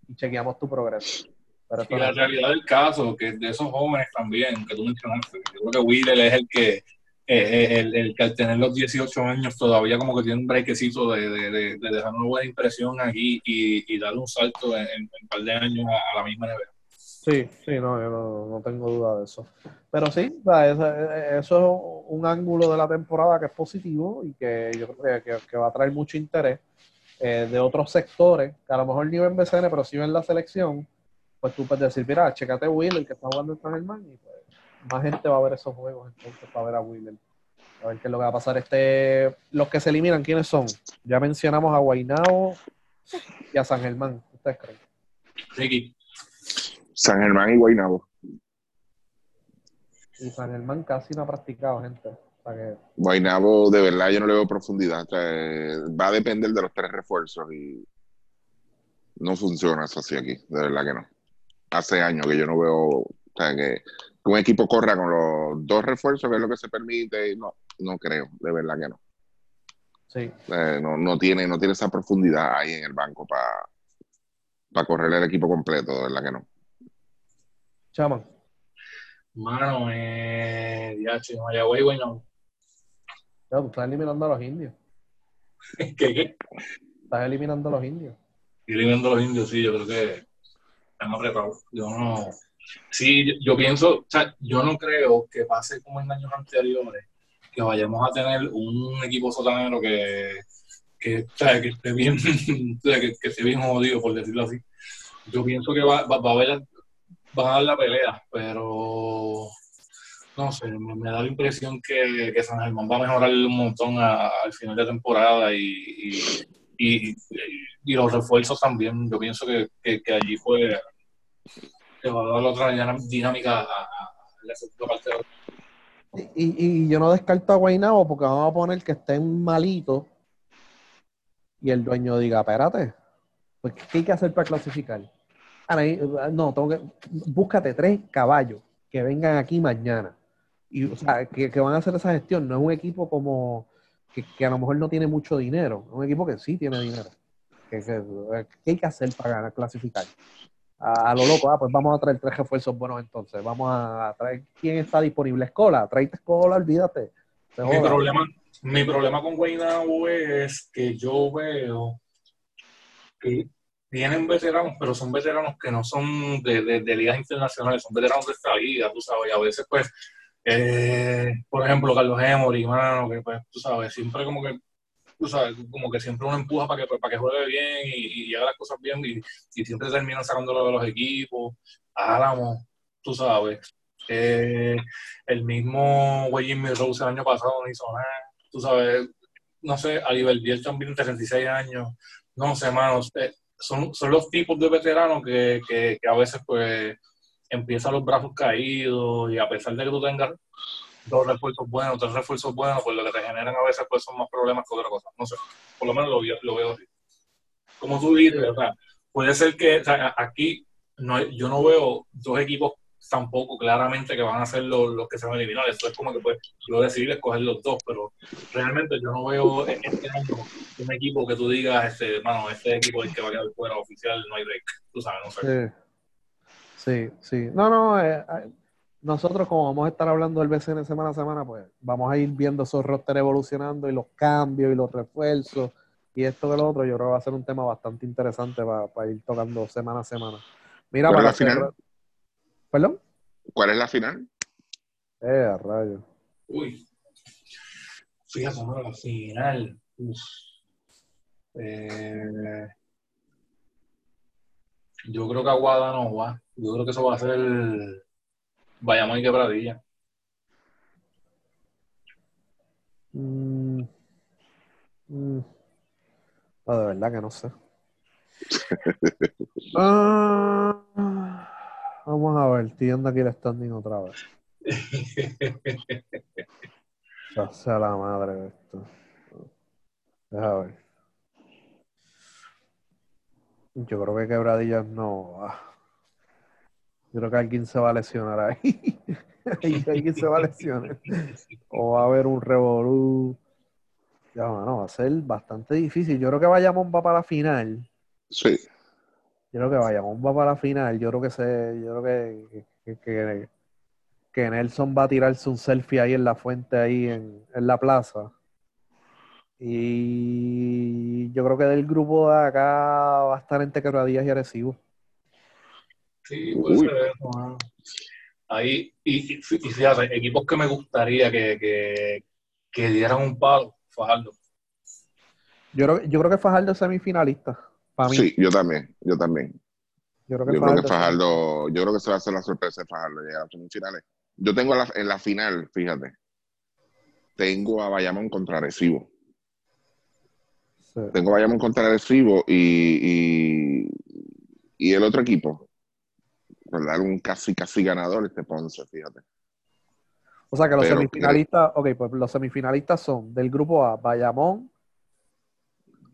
[0.07, 1.27] y chequeamos tu progreso.
[1.69, 5.37] Pero Y la no- realidad del caso, que de esos jóvenes también, que tú mencionaste,
[5.53, 6.83] yo creo que Wheeler es el que,
[7.29, 11.11] eh, el, el que al tener los 18 años todavía como que tiene un brequecito
[11.11, 14.83] de, de, de, de dejar una buena impresión aquí y, y darle un salto en,
[14.87, 16.71] en un par de años a, a la misma NBA.
[16.89, 19.45] Sí, sí, no, yo no, no tengo duda de eso.
[19.91, 21.57] Pero sí, eso
[22.05, 25.37] es un ángulo de la temporada que es positivo y que yo creo que, que-
[25.49, 26.59] que va a traer mucho interés
[27.19, 30.23] eh, de otros sectores, que a lo mejor ni ven BCN, pero sí ven la
[30.23, 30.87] selección.
[31.39, 34.35] Pues tú puedes decir, mira, checate Wheeler que está jugando en San Germán y pues
[34.91, 37.15] más gente va a ver esos juegos entonces para ver a Wheeler.
[37.83, 38.57] A ver qué es lo que va a pasar.
[38.57, 40.65] Este, los que se eliminan, ¿quiénes son?
[41.03, 42.55] Ya mencionamos a Guaynabo
[43.53, 44.23] y a San Germán.
[44.33, 44.77] ¿Ustedes creen?
[45.55, 45.95] Ricky,
[46.93, 48.07] San Germán y Guaynabo.
[50.19, 52.09] Y San Germán casi no ha practicado, gente.
[52.47, 52.75] Que
[53.71, 55.01] de verdad, yo no le veo profundidad.
[55.01, 55.19] O sea,
[55.99, 57.85] va a depender de los tres refuerzos y
[59.17, 60.35] no funciona eso así aquí.
[60.47, 61.07] De verdad que no.
[61.71, 63.81] Hace años que yo no veo, o sea, que,
[64.23, 67.35] un equipo corra con los dos refuerzos, que es lo que se permite.
[67.35, 68.99] No, no creo, de verdad que no.
[70.07, 70.31] sí.
[70.53, 75.23] Eh, no, no tiene, no tiene esa profundidad ahí en el banco para correr el
[75.23, 76.47] equipo completo, de verdad que no.
[77.91, 78.25] Chaman.
[79.33, 82.26] mano, eh, ya, Mayagüey, bueno,
[83.49, 84.73] Tú estás eliminando a los indios.
[85.77, 86.37] ¿qué, qué?
[87.03, 88.15] Estás eliminando a los indios.
[88.65, 90.27] Eliminando a los indios, sí, yo creo que
[90.91, 91.63] están apretados.
[91.71, 92.29] Yo no.
[92.91, 97.05] Sí, yo, yo pienso, o sea, yo no creo que pase como en años anteriores,
[97.53, 100.41] que vayamos a tener un equipo sotanero que,
[100.99, 102.17] que, o sea, que esté bien,
[102.77, 104.57] o sea, que, que esté bien jodido, por decirlo así.
[105.31, 106.63] Yo pienso que va, va, va a haber,
[107.33, 109.47] van a dar la pelea, pero
[110.37, 114.53] no sé, me, da la impresión que, San Germán va a mejorar un montón al
[114.53, 116.45] final de temporada y,
[117.85, 119.09] los refuerzos también.
[119.09, 119.69] Yo pienso que,
[120.13, 120.79] allí fue
[122.01, 123.89] que va a dar otra dinámica a,
[124.43, 125.09] la segunda parte
[126.13, 130.03] de Y, yo no descarto a Guaynabo porque vamos a poner que estén malitos
[131.59, 132.93] y el dueño diga, espérate,
[133.61, 135.01] pues, ¿qué hay que hacer para clasificar?
[135.67, 135.99] Ahora, eh,
[136.31, 136.79] no, tengo que,
[137.09, 140.15] búscate tres caballos que vengan aquí mañana.
[140.69, 142.47] Y, o sea, que, van a hacer esa gestión.
[142.47, 143.67] No es un equipo como
[144.13, 147.09] que, a lo mejor no tiene mucho dinero, es un equipo que sí tiene dinero.
[147.69, 150.05] ¿Qué hay que hacer para clasificar?
[150.79, 153.43] A, lo loco, ah, pues vamos a traer tres refuerzos buenos entonces.
[153.43, 155.45] Vamos a traer quién está disponible.
[155.45, 157.11] Escola, trae escola, olvídate.
[157.57, 158.25] Mi problema,
[158.61, 161.99] mi problema con Guaynabo es que yo veo
[163.19, 163.49] que
[163.89, 168.33] tienen veteranos, pero son veteranos que no son de, de, ligas internacionales, son veteranos de
[168.33, 169.91] esta liga, tú sabes, y a veces pues,
[170.49, 174.57] eh, por ejemplo, Carlos Emory, mano, que pues, tú sabes, siempre como que,
[175.19, 178.33] tú sabes, como que siempre uno empuja para que, pues, para que juegue bien y,
[178.33, 179.21] haga las cosas bien y,
[179.65, 181.53] siempre terminan sacándolo de los equipos,
[181.93, 182.65] Álamo,
[183.01, 183.59] tú sabes.
[184.07, 184.77] Eh,
[185.25, 188.05] el mismo güey Jimmy Rose el año pasado no hizo nada,
[188.49, 189.09] tú sabes,
[189.63, 191.89] no sé, a Biel también 36 años,
[192.37, 196.95] no sé, manos, eh, son, son los tipos de veteranos que, que, a veces pues
[197.49, 200.31] empiezan los brazos caídos y a pesar de que tú tengas
[201.05, 204.17] dos refuerzos buenos, tres refuerzos buenos, pues lo que te generan a veces pues son
[204.17, 205.09] más problemas que otra cosa.
[205.17, 205.35] No sé,
[205.79, 206.83] por lo menos lo, lo veo así.
[207.79, 208.73] Como tú dices, o sea,
[209.11, 210.65] puede ser que o sea, aquí
[210.97, 212.73] no, yo no veo dos equipos
[213.09, 215.67] tampoco claramente que van a ser los, los que se van a eliminar.
[215.69, 216.37] Eso es como que pues
[216.67, 218.13] lo decidir escoger los dos, pero
[218.53, 220.35] realmente yo no veo en este año
[220.79, 223.45] un equipo que tú digas, este, mano, este equipo es el que va a quedar
[223.55, 224.63] fuera oficial, no hay break.
[224.91, 225.69] Tú sabes, no sé.
[225.69, 225.73] Sí,
[227.19, 227.49] sí.
[227.53, 228.51] No, no, eh, eh,
[229.01, 232.29] nosotros como vamos a estar hablando del BCN semana a semana, pues vamos a ir
[232.29, 235.71] viendo esos rosters evolucionando y los cambios y los refuerzos
[236.13, 236.85] y esto que lo otro.
[236.85, 240.03] Yo creo que va a ser un tema bastante interesante para, ir tocando semana a
[240.03, 240.37] semana.
[240.91, 241.73] Mira, para la final.
[242.71, 242.99] ¿Perdón?
[243.53, 244.27] ¿Cuál es la final?
[245.21, 246.01] Eh, a rayo.
[246.47, 246.87] Uy.
[248.27, 249.79] Fíjate, no, la final.
[251.53, 252.67] Eh,
[255.07, 256.41] yo creo que Aguada no va.
[256.55, 257.39] Yo creo que eso va a ser
[258.81, 259.81] Bayamón y Quebradilla.
[263.13, 263.81] Mm,
[265.07, 265.39] mm.
[266.67, 267.51] de verdad que no sé.
[269.75, 270.79] ah.
[272.05, 274.25] Vamos a ver, estoy aquí el standing otra vez.
[277.35, 278.87] ya sea la madre de esto.
[280.29, 280.86] Deja ver.
[283.85, 285.37] Yo creo que quebradillas no.
[287.13, 288.99] Yo creo que alguien se va a lesionar ahí.
[289.87, 290.97] alguien se va a lesionar.
[291.69, 293.37] O va a haber un revolú.
[294.33, 296.19] Ya, bueno, va a ser bastante difícil.
[296.19, 297.87] Yo creo que vayamos va para la final.
[298.31, 298.57] Sí.
[299.53, 300.97] Yo creo que vayamos va para la final.
[300.97, 303.47] Yo creo que se, yo creo que,
[304.31, 308.31] que, Nelson va a tirarse un selfie ahí en la fuente, ahí en, la plaza.
[309.59, 314.77] Y yo creo que del grupo de acá va a estar entre Quebradillas y Arecibo.
[316.23, 317.57] Sí, puede ser eso,
[318.49, 322.23] Ahí, y, y, fíjate, equipos que me gustaría que,
[322.71, 324.31] que, dieran un palo, Fajardo.
[325.73, 327.59] Yo creo, yo creo que Fajardo es semifinalista.
[328.11, 329.59] Sí, yo también, yo también.
[330.27, 333.21] Yo creo que, Fajardo, yo creo que se va a hacer la sorpresa de Fajardo
[333.21, 334.03] llegar a las semifinales.
[334.37, 336.13] Yo tengo en la final, fíjate,
[337.35, 338.61] tengo a Bayamón contra
[341.13, 343.89] Tengo a Bayamón contra Recibo y, y,
[344.77, 345.69] y el otro equipo,
[346.65, 349.21] dar Un casi, casi ganador, este Ponce, fíjate.
[350.49, 354.71] O sea que los semifinalistas, ok, pues los semifinalistas son del grupo A, Bayamón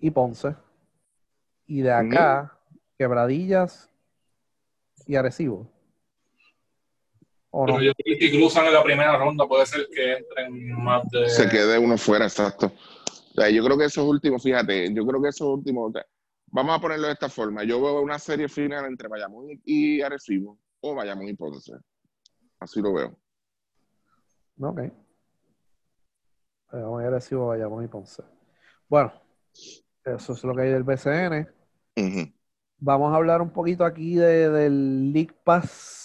[0.01, 0.55] y Ponce.
[1.65, 2.57] Y de acá,
[2.97, 3.89] Quebradillas
[5.05, 5.71] y Arecibo.
[7.51, 10.73] ¿O Pero yo creo que si cruzan en la primera ronda, puede ser que entren
[10.83, 11.29] más de.
[11.29, 12.71] Se quede uno fuera, exacto.
[13.35, 15.93] Yo creo que esos últimos, fíjate, yo creo que esos últimos.
[16.47, 17.63] vamos a ponerlo de esta forma.
[17.63, 21.73] Yo veo una serie final entre Bayamón y Arecibo o Bayamón y Ponce.
[22.59, 23.17] Así lo veo.
[24.59, 24.81] Ok.
[26.71, 28.23] Bayamón y Arecibo, Bayamón y Ponce.
[28.87, 29.13] Bueno,
[30.05, 31.47] eso es lo que hay del BCN.
[32.77, 36.03] Vamos a hablar un poquito aquí de, del League Pass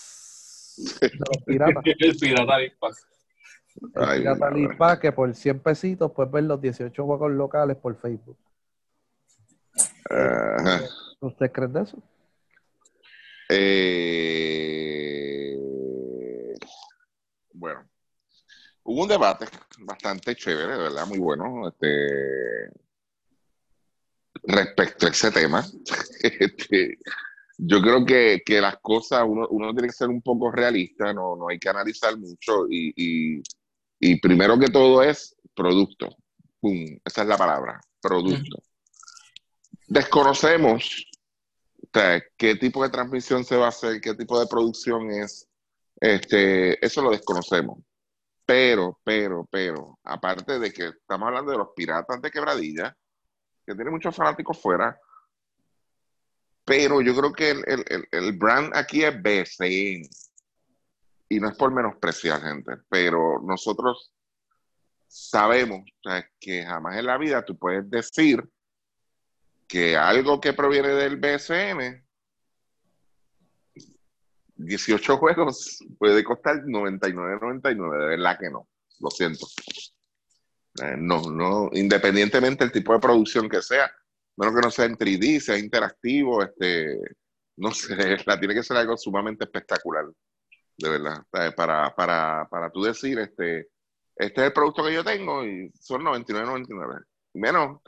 [1.01, 1.83] de los piratas.
[1.99, 3.07] el Pirata League Pass.
[3.81, 7.97] El Pirata League Pass, que por 100 pesitos puedes ver los 18 juegos locales por
[7.97, 8.37] Facebook.
[11.21, 12.03] ¿Usted cree de eso?
[13.51, 13.99] Eh,
[17.53, 17.89] bueno,
[18.85, 19.47] hubo un debate
[19.81, 21.69] bastante chévere, de verdad, muy bueno.
[21.69, 22.71] Este,
[24.49, 25.65] respecto a ese tema.
[26.21, 26.99] Este,
[27.57, 31.59] yo creo que, las cosas, uno, tiene que ser un poco realista, no, no hay
[31.59, 33.41] que analizar mucho y,
[34.21, 36.09] primero que todo es producto.
[37.05, 38.63] Esa es la palabra, producto.
[39.87, 41.09] Desconocemos
[42.37, 45.49] qué tipo de transmisión se va a hacer, qué tipo de producción es.
[46.01, 47.79] Este, eso lo desconocemos.
[48.47, 52.97] pero, pero, pero, aparte de que estamos hablando de los piratas de quebradilla,
[53.67, 54.99] que tiene muchos fanáticos fuera,
[56.65, 60.09] pero yo creo que el, brand aquí es BCN.
[61.29, 64.13] Y no es por menospreciar, gente, pero nosotros
[65.07, 65.85] sabemos
[66.41, 68.43] que jamás en la vida tú puedes decir
[69.67, 72.09] que algo que proviene del BSN
[74.59, 78.69] 18 juegos puede costar 99.99, de verdad que no,
[79.01, 79.47] lo siento.
[80.83, 83.91] Eh, no, no, independientemente del tipo de producción que sea,
[84.37, 86.99] menos que no sea en 3D, sea interactivo, este,
[87.57, 87.97] no sé,
[88.27, 90.07] la tiene que ser algo sumamente espectacular,
[90.79, 93.69] de verdad, para, para, para tú decir, este,
[94.15, 97.05] este es el producto que yo tengo y son 99.99.
[97.35, 97.81] Menos,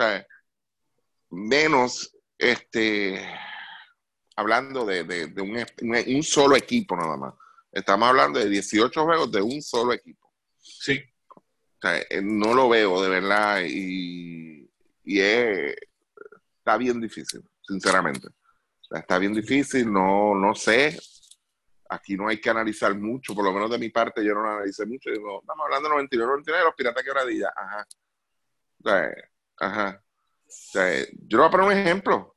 [1.31, 3.25] menos, este,
[4.37, 5.33] hablando de,
[6.07, 7.35] un, solo equipo nada más.
[7.73, 10.33] Estamos hablando de 18 juegos de un solo equipo.
[10.59, 11.01] Sí.
[11.83, 14.69] Eh, no lo veo de verdad y,
[15.05, 18.29] está bien difícil, sinceramente.
[18.91, 20.99] está bien difícil, no, no sé.
[21.91, 24.51] Aquí no hay que analizar mucho, por lo menos de mi parte yo no lo
[24.51, 25.11] analicé mucho.
[25.11, 27.53] Digo, estamos hablando de 99, 99 los piratas quebradilla.
[27.57, 27.87] Ajá.
[29.59, 30.03] ajá.
[30.65, 32.37] yo le voy a poner un ejemplo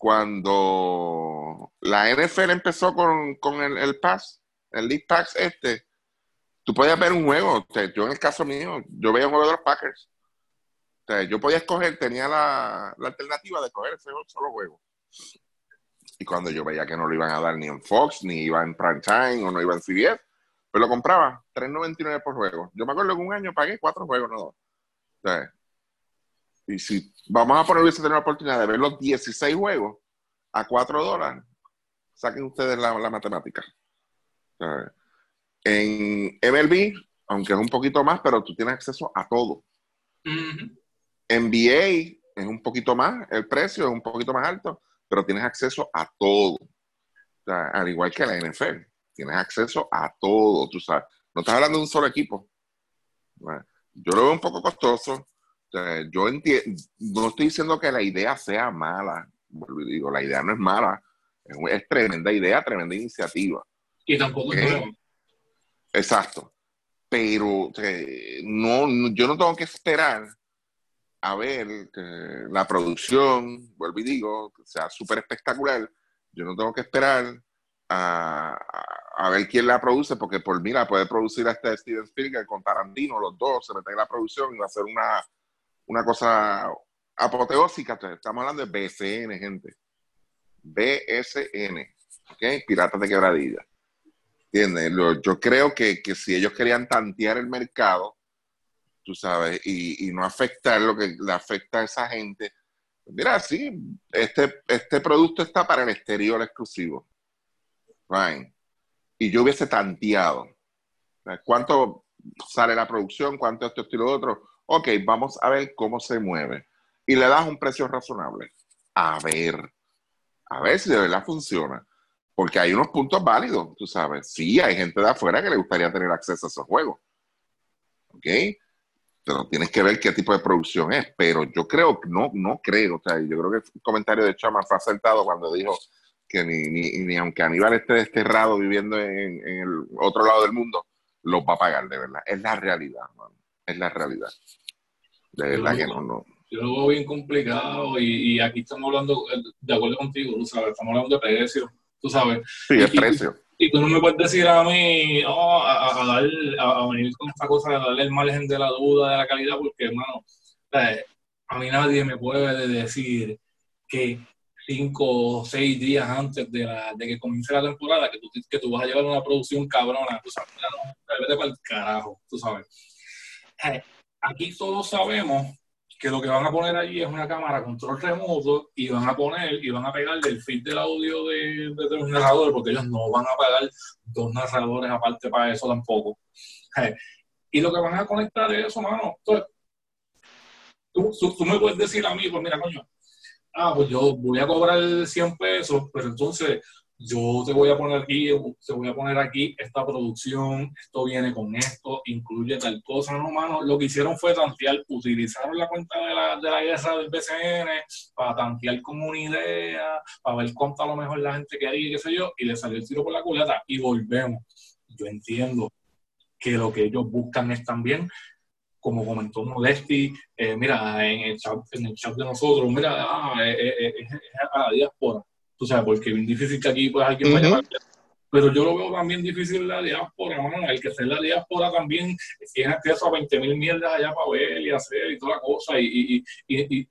[0.00, 4.42] cuando la NFL empezó con, el, el, Pass,
[4.72, 5.86] el League Pass este,
[6.64, 7.66] tú podías ver un juego.
[7.94, 10.08] yo en el caso mío, yo veía un juego de los Packers.
[11.28, 14.80] yo podía escoger, tenía la, alternativa de escoger ese solo juego.
[16.20, 18.62] Y cuando yo veía que no lo iban a dar ni en Fox, ni iba
[18.62, 20.20] en Prime Time, o no iba en CBS,
[20.70, 22.70] pues lo compraba, $3.99 por juego.
[22.74, 25.48] Yo me acuerdo que un año pagué cuatro juegos, no dos.
[26.66, 29.96] Y si vamos a poner, hubiese tenido la oportunidad de ver los 16 juegos
[30.52, 31.42] a 4 dólares,
[32.12, 33.64] saquen ustedes la, matemática.
[35.64, 36.92] en MLB,
[37.28, 39.64] aunque es un poquito más, pero tú tienes acceso a todo.
[41.30, 45.90] NBA es un poquito más, el precio es un poquito más alto, pero tienes acceso
[45.92, 46.56] a todo.
[47.46, 51.04] al igual que la NFL, tienes acceso a todo, tú sabes.
[51.34, 52.48] No estás hablando de un solo equipo.
[53.92, 55.28] Yo lo veo un poco costoso,
[56.12, 60.58] yo entiendo, no estoy diciendo que la idea sea mala, digo, la idea no es
[60.58, 61.02] mala,
[61.44, 63.64] es, tremenda idea, tremenda iniciativa.
[64.06, 64.80] Y tampoco es
[65.92, 66.54] Exacto.
[67.08, 67.72] Pero
[68.44, 70.28] no, yo no tengo que esperar
[71.20, 72.00] a ver que
[72.50, 75.90] la producción, vuelvo y digo, sea súper espectacular.
[76.32, 77.40] Yo no tengo que esperar
[77.88, 78.56] a,
[79.16, 83.18] a, ver quién la produce, porque por mira, puede producir hasta Steven Spielberg con Tarantino,
[83.18, 85.22] los dos se meten en la producción y va a ser una,
[85.86, 86.70] una cosa
[87.16, 87.98] apoteósica.
[88.14, 89.76] Estamos hablando de BSN, gente.
[90.62, 91.78] BSN,
[92.30, 92.64] ¿ok?
[92.66, 93.66] Piratas de Quebradilla.
[94.52, 95.20] ¿Entiendes?
[95.22, 98.16] Yo creo que, si ellos querían tantear el mercado,
[99.02, 102.52] tú sabes, y, no afectar lo que le afecta a esa gente,
[103.06, 103.72] mira, sí,
[104.10, 107.06] este, este producto está para el exterior exclusivo.
[108.08, 108.54] Fine.
[109.18, 110.48] Y yo hubiese tanteado.
[111.44, 112.06] ¿Cuánto
[112.48, 113.38] sale la producción?
[113.38, 114.50] ¿Cuánto esto, esto y lo otro?
[114.72, 116.68] ok, vamos a ver cómo se mueve.
[117.04, 118.52] Y le das un precio razonable.
[118.94, 119.72] A ver,
[120.48, 121.84] a ver si de verdad funciona.
[122.36, 124.32] Porque hay unos puntos válidos, tú sabes.
[124.32, 127.00] Sí, hay gente de afuera que le gustaría tener acceso a esos juegos.
[128.08, 128.26] ¿Ok?
[129.30, 131.12] Pero tienes que ver qué tipo de producción es.
[131.16, 132.96] Pero yo creo, no, no creo.
[132.96, 135.78] O sea, yo creo que el comentario de Chama fue acertado cuando dijo
[136.28, 136.68] que ni,
[137.04, 140.84] ni, aunque Aníbal esté desterrado viviendo en, en, el otro lado del mundo,
[141.22, 142.22] los va a pagar, de verdad.
[142.26, 143.30] Es la realidad, man.
[143.64, 144.28] Es la realidad.
[145.32, 146.24] De verdad que no, no.
[146.50, 150.70] Yo lo veo bien complicado y, aquí estamos hablando, eh, de acuerdo contigo, tú sabes,
[150.70, 151.70] estamos hablando de precio,
[152.00, 152.40] tú sabes.
[152.66, 153.36] Sí, es precio.
[153.62, 156.24] Y, tú no me puedes decir a mí, oh, a, dar,
[156.58, 159.58] a, venir con esta cosa de darle el margen de la duda de la calidad,
[159.58, 160.24] porque, hermano,
[161.48, 163.38] a mí nadie me puede decir
[163.86, 164.18] que
[164.66, 168.58] cinco o seis días antes de, la, de que comience la temporada, que tú, que
[168.58, 172.66] tú vas a llevar una producción cabrona, tú sabes, no, para el carajo, tú sabes.
[173.64, 173.82] Eh,
[174.22, 175.54] aquí todos sabemos
[176.00, 179.14] que lo que van a poner allí es una cámara control remoto y van a
[179.14, 182.86] poner y van a pegar del feed del audio de, de, los narradores, porque ellos
[182.86, 183.70] no van a pagar
[184.02, 186.18] dos narradores aparte para eso tampoco.
[187.52, 189.16] Y lo que van a conectar es eso, mano.
[189.18, 189.44] Entonces,
[190.92, 192.88] tú, tú, me puedes decir a mí, pues mira, coño,
[193.56, 196.60] ah, pues yo voy a cobrar 100 pesos, pero entonces
[197.02, 198.28] yo te voy a poner aquí,
[198.66, 203.30] te voy a poner aquí esta producción, esto viene con esto, incluye tal cosa, no,
[203.30, 203.62] mano.
[203.62, 207.68] Lo que hicieron fue tantear, utilizaron la cuenta de la, de la guerra del BCN
[208.14, 211.98] para tantear como una idea, para ver cuánto a lo mejor la gente quería, qué
[211.98, 214.42] sé yo, y le salió el tiro por la culata y volvemos.
[214.88, 215.72] Yo entiendo
[216.38, 218.10] que lo que ellos buscan es también,
[218.78, 223.34] como comentó Modesti, eh, mira, en el, chat, en el chat de nosotros, mira, ah,
[223.46, 223.94] es
[224.52, 225.24] a la diáspora,
[225.60, 227.62] tú sabes, porque es bien difícil que aquí pues alguien vaya a
[228.32, 230.64] pero yo lo veo también difícil la diáspora, man.
[230.64, 232.16] el que esté en la diáspora también
[232.54, 235.80] tiene acceso a 20 mil mierdas allá para ver y hacer y toda la cosa,
[235.80, 236.88] y, y, y,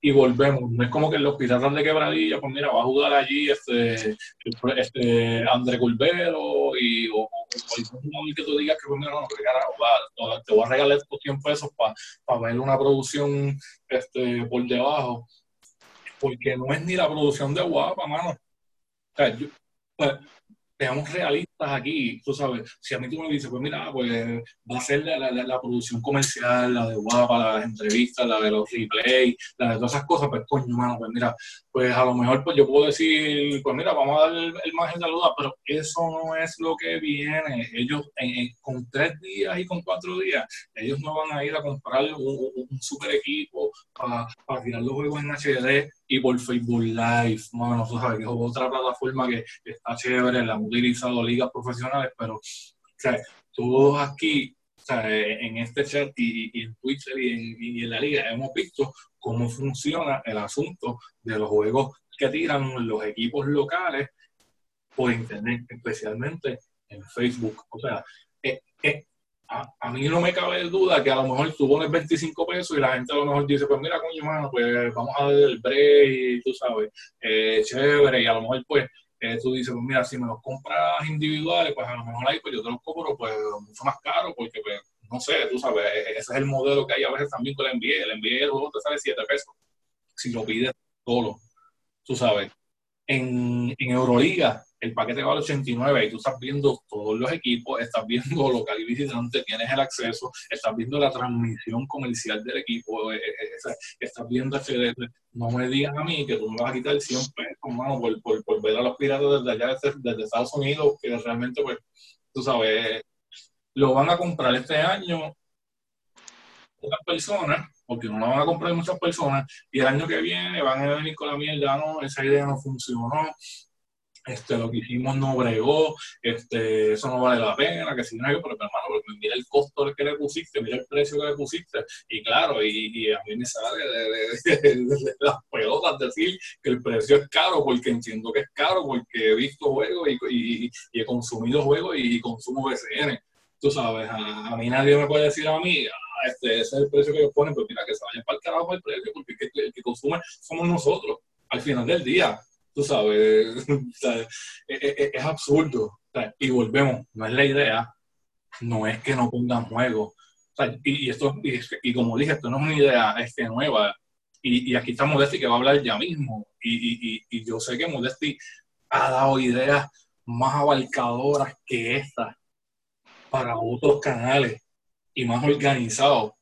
[0.00, 0.70] y, volvemos.
[0.70, 4.16] No es como que los piratas de quebradilla, pues mira, va a jugar allí este,
[4.76, 7.48] este André Culvero y o, o,
[8.36, 11.70] que tú digas que pues mira, no, va, te voy a regalar estos 100 pesos
[11.76, 13.58] para ver una producción
[13.88, 15.26] este, por debajo,
[16.20, 18.30] porque no es ni la producción de guapa, mano.
[18.30, 19.48] O sea, yo,
[19.96, 20.12] pues,
[20.78, 24.78] seamos realistas aquí, tú sabes, si a mí tú me dices, pues mira, pues va
[24.78, 28.70] a ser la, la, la, producción comercial, la de guapa, las entrevistas, la de los
[28.70, 31.34] replays, la de todas esas cosas, pues coño, mano, pues mira,
[31.78, 34.98] pues a lo mejor pues yo puedo decir, pues mira, vamos a dar el, margen
[35.00, 37.70] de duda, pero eso no es lo que viene.
[37.72, 38.10] Ellos
[38.60, 40.44] con tres días y con cuatro días,
[40.74, 44.26] ellos no van a ir a comprar un, super equipo para
[44.64, 48.68] tirar los juegos en HD y por Facebook Live, mano, tú sabes que es otra
[48.68, 52.40] plataforma que, está chévere, la han utilizado ligas profesionales, pero o
[52.96, 53.16] sea,
[53.52, 54.57] todos aquí
[54.90, 60.38] en este chat y, en Twitter y en, la liga hemos visto cómo funciona el
[60.38, 64.08] asunto de los juegos que tiran los equipos locales
[64.94, 66.58] por internet, especialmente
[66.88, 67.64] en Facebook.
[67.70, 68.04] O sea,
[68.42, 69.04] eh, eh,
[69.48, 72.80] a, mí no me cabe duda que a lo mejor tú pones 25 pesos y
[72.80, 75.58] la gente a lo mejor dice, pues mira, coño, mano, pues vamos a dar el
[75.58, 76.90] break, tú sabes,
[77.20, 78.86] eh, chévere, y a lo mejor pues
[79.42, 82.54] tú dices, pues mira, si me los compras individuales, pues a lo mejor ahí pues
[82.54, 84.80] yo te los compro pues mucho más caro, porque pues,
[85.10, 87.66] no sé, tú sabes, e, ese es el modelo que hay a veces también con
[87.66, 89.54] el envío, el envío el juego te sale 7 pesos,
[90.14, 90.72] si lo pides
[91.04, 91.40] solo,
[92.04, 92.52] tú sabes.
[93.06, 98.06] En, en Euroliga, el paquete vale 89 y tú estás viendo todos los equipos, estás
[98.06, 103.16] viendo local y visitante, tienes el acceso, estás viendo la transmisión comercial del equipo, eh,
[103.16, 104.94] eh, eh, estás viendo HD.
[105.32, 108.44] No me digas a mí que tú me vas a quitar 100 pesos, mano, por,
[108.44, 111.78] por, ver a los piratas desde allá, desde, Estados Unidos, que realmente, pues,
[112.32, 113.02] tú sabes,
[113.74, 115.34] lo van a comprar este año
[116.80, 120.62] otras personas, porque no lo van a comprar muchas personas, y el año que viene
[120.62, 123.10] van a venir con la mierda, no, esa idea no funcionó,
[124.28, 128.24] este, lo que hicimos no bregó, este, eso no vale la pena, que si no,
[128.26, 131.84] pero hermano, porque mira el costo que le pusiste, mira el precio que le pusiste,
[132.08, 134.86] y claro, y, a mí me sale de,
[135.20, 139.34] las pelotas decir que el precio es caro, porque entiendo que es caro, porque he
[139.34, 143.18] visto juegos y, he consumido juegos y consumo BCN.
[143.60, 146.90] Tú sabes, a, mí nadie me puede decir a mí, ah, este, ese es el
[146.90, 149.34] precio que ellos ponen, pero mira, que se vayan para el carajo el precio, porque
[149.36, 151.18] que, el que consume somos nosotros,
[151.50, 152.38] al final del día
[152.74, 153.66] tú sabes,
[154.68, 155.98] es, absurdo.
[156.38, 157.94] y volvemos, no es la idea,
[158.60, 160.14] no es que no pongan juego.
[160.84, 161.34] y, esto,
[161.82, 163.94] y, como dije, esto no es una idea este, nueva.
[164.42, 166.46] Y, aquí está Modesti que va a hablar ya mismo.
[166.62, 168.36] Y, yo sé que Modesti
[168.90, 169.88] ha dado ideas
[170.24, 172.36] más abarcadoras que esta
[173.30, 174.62] para otros canales
[175.14, 176.32] y más organizados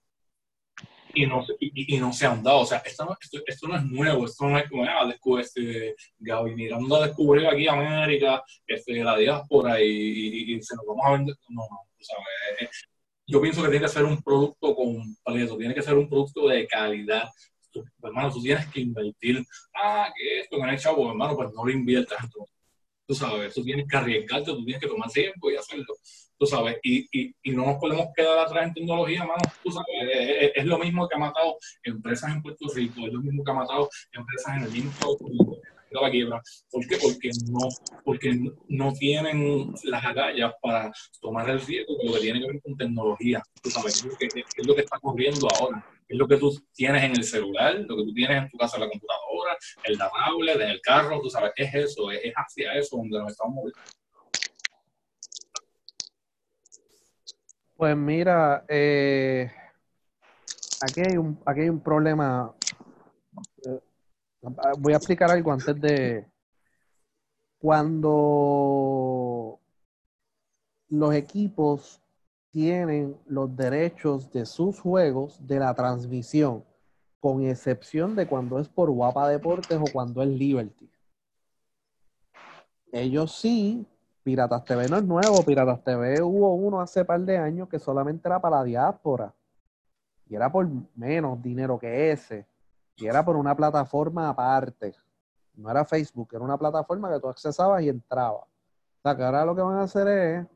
[1.16, 2.60] y no, y, no se han dado.
[2.60, 3.16] O sea, esto no,
[3.46, 8.44] esto, no es nuevo, esto no es como, ah, este, Gaby Miranda descubrió aquí América,
[8.66, 11.34] este, la diáspora y, y, se nos vamos a vender.
[11.48, 12.70] No, no, ¿sabes?
[13.26, 16.66] Yo pienso que tiene que ser un producto completo, tiene que ser un producto de
[16.66, 17.30] calidad.
[18.02, 19.42] hermano, tú tienes que invertir.
[19.74, 22.18] Ah, que esto, no hay chavo, hermano, pues no lo inviertas.
[23.06, 25.94] Tú sabes, tú tienes que arriesgarte, tú tienes que tomar tiempo y hacerlo
[26.38, 29.86] tú sabes, y, y, y, no nos podemos quedar atrás en tecnología, mano, tú sabes,
[30.54, 33.54] es, lo mismo que ha matado empresas en Puerto Rico, es lo mismo que ha
[33.54, 34.92] matado empresas en el mismo
[35.90, 36.42] de la quiebra.
[36.70, 36.98] ¿Por qué?
[37.00, 37.68] Porque no,
[38.04, 38.38] porque
[38.68, 42.76] no tienen las agallas para tomar el riesgo de lo que tiene que ver con
[42.76, 43.42] tecnología.
[43.62, 47.12] Tú sabes, es, es lo que está ocurriendo ahora es lo que tú tienes en
[47.12, 50.60] el celular, lo que tú tienes en tu casa, en la computadora, el la tablet,
[50.60, 53.80] en el carro, tú sabes, es eso, es, hacia eso donde nos estamos moviendo.
[57.76, 59.50] Pues mira, eh,
[60.80, 62.54] aquí, hay un, aquí hay un problema.
[63.66, 63.80] Eh,
[64.78, 66.26] voy a explicar algo antes de...
[67.58, 69.58] Cuando
[70.88, 72.00] los equipos
[72.56, 76.64] tienen los derechos de sus juegos de la transmisión,
[77.20, 80.90] con excepción de cuando es por Guapa Deportes o cuando es Liberty.
[82.92, 83.86] Ellos sí
[84.22, 88.26] Piratas TV no es nuevo, Piratas TV hubo uno hace par de años que solamente
[88.26, 89.34] era para la diáspora.
[90.26, 92.46] Y era por menos dinero que ese.
[92.96, 94.94] Y era por una plataforma aparte.
[95.56, 98.44] No era Facebook, era una plataforma que tú accesabas y entrabas.
[98.44, 100.46] O sea, que ahora lo que van a hacer es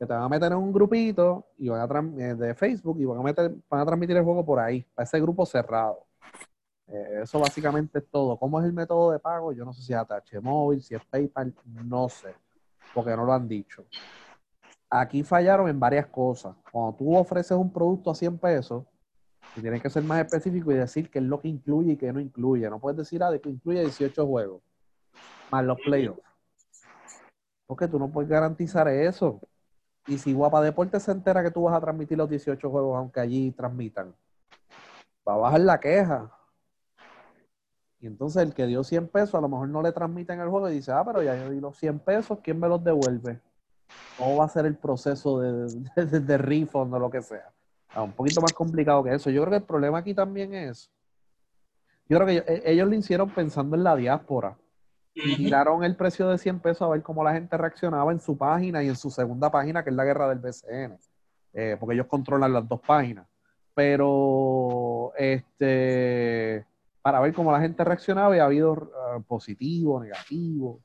[0.00, 3.04] que te van a meter en un grupito y van a eh, de Facebook y
[3.04, 6.06] van a meter, van a transmitir el juego por ahí, para ese grupo cerrado.
[6.86, 8.38] Eh, eso básicamente es todo.
[8.38, 9.52] ¿Cómo es el método de pago?
[9.52, 11.54] Yo no sé si es ATH móvil, si es PayPal,
[11.84, 12.34] no sé,
[12.94, 13.84] porque no lo han dicho.
[14.88, 16.56] Aquí fallaron en varias cosas.
[16.72, 18.84] Cuando tú ofreces un producto a 100 pesos,
[19.60, 22.20] tienes que ser más específico y decir qué es lo que incluye y qué no
[22.20, 22.70] incluye.
[22.70, 24.62] No puedes decir, ah, de que incluye 18 juegos,
[25.50, 26.22] más los playoffs.
[27.66, 29.42] Porque tú no puedes garantizar eso.
[30.06, 33.20] Y si Guapa Deportes se entera que tú vas a transmitir los 18 juegos, aunque
[33.20, 34.14] allí transmitan,
[35.28, 36.30] va a bajar la queja.
[38.00, 40.70] Y entonces el que dio 100 pesos, a lo mejor no le transmiten el juego
[40.70, 43.40] y dice, ah, pero ya yo di los 100 pesos, ¿quién me los devuelve?
[44.16, 45.66] ¿Cómo va a ser el proceso de,
[45.96, 47.52] de, de refund o lo que sea?
[47.92, 49.30] Ah, un poquito más complicado que eso.
[49.30, 50.90] Yo creo que el problema aquí también es,
[52.10, 54.58] yo creo que ellos, lo hicieron pensando en la diáspora.
[55.14, 58.38] Y tiraron el precio de 100 pesos a ver cómo la gente reaccionaba en su
[58.38, 60.98] página y en su segunda página, que es la guerra del BCN.
[61.52, 63.26] Eh, porque ellos controlan las dos páginas.
[63.74, 66.64] Pero, este,
[67.02, 70.80] para ver cómo la gente reaccionaba y ha habido ah, positivo, negativo,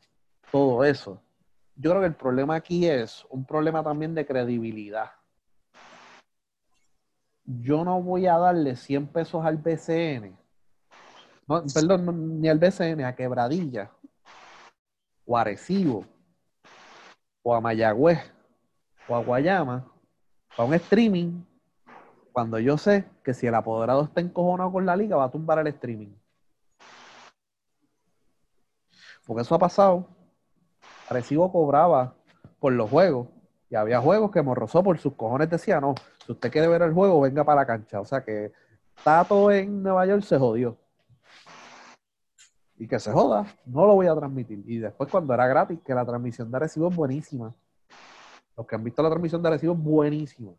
[0.51, 1.21] todo eso.
[1.75, 5.11] Yo creo que el problema aquí es un problema también de credibilidad
[7.45, 10.35] yo no voy a darle 100 pesos al BCN,
[11.73, 13.91] perdón, ni al BCN, a Quebradilla,
[15.25, 16.05] o a Recibo,
[17.43, 18.19] o a Mayagüez,
[19.07, 19.91] o a Guayama,
[20.55, 21.43] para un streaming,
[22.31, 25.59] cuando yo sé que si el apoderado está encojonado con la liga, va a tumbar
[25.59, 26.13] el streaming.
[29.25, 30.07] Porque eso ha pasado.
[31.09, 32.15] Recibo cobraba
[32.59, 33.27] por los juegos
[33.69, 35.95] y había juegos que Morrosó por sus cojones decía, no,
[36.25, 37.99] si usted quiere ver el juego, venga para la cancha.
[37.99, 38.51] O sea que
[39.03, 40.77] Tato en Nueva York se jodió.
[42.77, 44.63] Y que se joda, no lo voy a transmitir.
[44.65, 47.53] Y después cuando era gratis, que la transmisión de recibo es buenísima.
[48.57, 50.51] Los que han visto la transmisión de recibo es buenísima.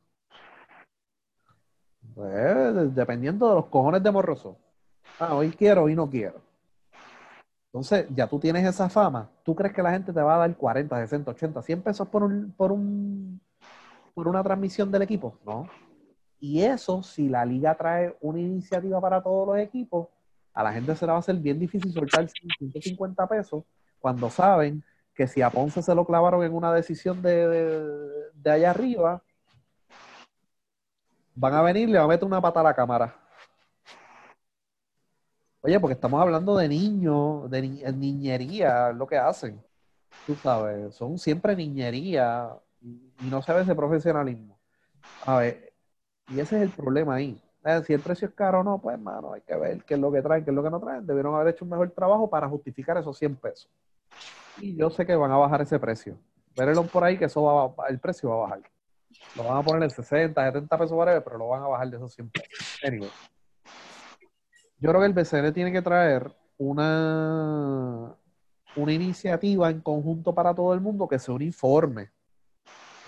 [2.15, 4.57] Pues, dependiendo de los cojones de Morroso.
[5.19, 6.41] Ah, hoy quiero, hoy no quiero.
[7.67, 9.31] Entonces, ya tú tienes esa fama.
[9.43, 12.23] ¿Tú crees que la gente te va a dar 40, 60, 80, 100 pesos por
[12.23, 13.41] un, por un
[14.15, 15.39] por una transmisión del equipo?
[15.45, 15.69] No.
[16.41, 20.09] Y eso, si la liga trae una iniciativa para todos los equipos,
[20.57, 23.63] a la gente se le va a hacer bien difícil soltar 150 pesos
[23.99, 24.83] cuando saben
[25.15, 29.23] que si a Ponce se lo clavaron en una decisión de, de allá arriba,
[31.35, 33.15] van a venir le van a meter una pata a la cámara.
[35.61, 39.63] Oye, porque estamos hablando de niños, de niñería, lo que hacen.
[40.27, 42.49] Tú sabes, son siempre niñería
[42.81, 44.59] y no se ve ese profesionalismo.
[45.27, 45.75] A ver,
[46.29, 47.43] y ese es el problema ahí.
[47.85, 50.13] Si el precio es caro o no, pues, hermano, hay que ver qué es lo
[50.13, 51.05] que traen, qué es lo que no traen.
[51.05, 53.69] Debieron haber hecho un mejor trabajo para justificar esos 100 pesos.
[54.59, 56.17] Y yo sé que van a bajar ese precio.
[56.57, 58.61] Vérenlo por ahí que eso va el precio va a bajar.
[59.35, 62.15] Lo van a poner en 60, 70 pesos, pero lo van a bajar de esos
[62.15, 62.79] 100 pesos.
[62.85, 63.11] Anyway.
[64.79, 68.15] Yo creo que el BCN tiene que traer una,
[68.77, 72.11] una iniciativa en conjunto para todo el mundo que sea un informe.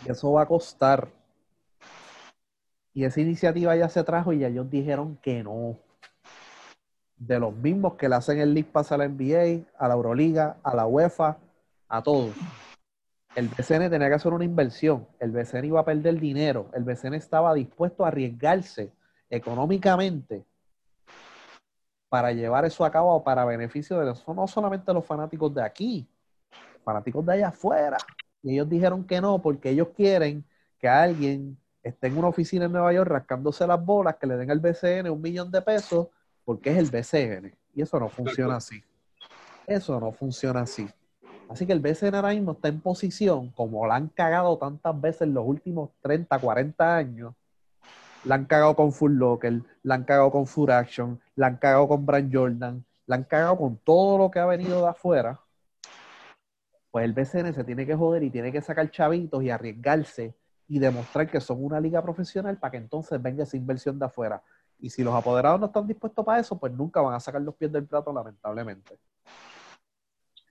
[0.05, 1.09] Y eso va a costar.
[2.99, 5.79] Y esa iniciativa ya se trajo y ya ellos dijeron que no.
[7.17, 10.57] De los mismos que le hacen el League Pass a la NBA, a la Euroliga,
[10.65, 11.39] a la UEFA,
[11.87, 12.35] a todos.
[13.37, 15.07] El BCN tenía que hacer una inversión.
[15.21, 16.71] El BCN iba a perder dinero.
[16.75, 18.91] El BCN estaba dispuesto a arriesgarse
[19.31, 20.45] económicamente
[22.09, 26.09] para llevar eso a cabo para beneficio de los, no solamente los fanáticos de aquí,
[26.83, 27.99] fanáticos de allá afuera.
[28.43, 30.45] Y ellos dijeron que no, porque ellos quieren
[30.81, 34.51] que alguien esté en una oficina en Nueva York rascándose las bolas, que le den
[34.51, 36.09] al BCN un millón de pesos,
[36.45, 37.57] porque es el BCN.
[37.75, 38.83] Y eso no funciona así.
[39.67, 40.89] Eso no funciona así.
[41.49, 45.23] Así que el BCN ahora mismo está en posición, como la han cagado tantas veces
[45.23, 47.35] en los últimos 30, 40 años,
[48.25, 51.89] la han cagado con Full Locker, la han cagado con Full Action, la han cagado
[51.89, 55.41] con Brand Jordan, la han cagado con todo lo que ha venido de afuera.
[56.91, 60.35] Pues el BCN se tiene que joder y tiene que sacar chavitos y arriesgarse
[60.69, 64.43] y demostrar que son una liga profesional para que entonces venga esa inversión de afuera.
[64.79, 67.55] Y si los apoderados no están dispuestos para eso, pues nunca van a sacar los
[67.55, 68.99] pies del plato, lamentablemente.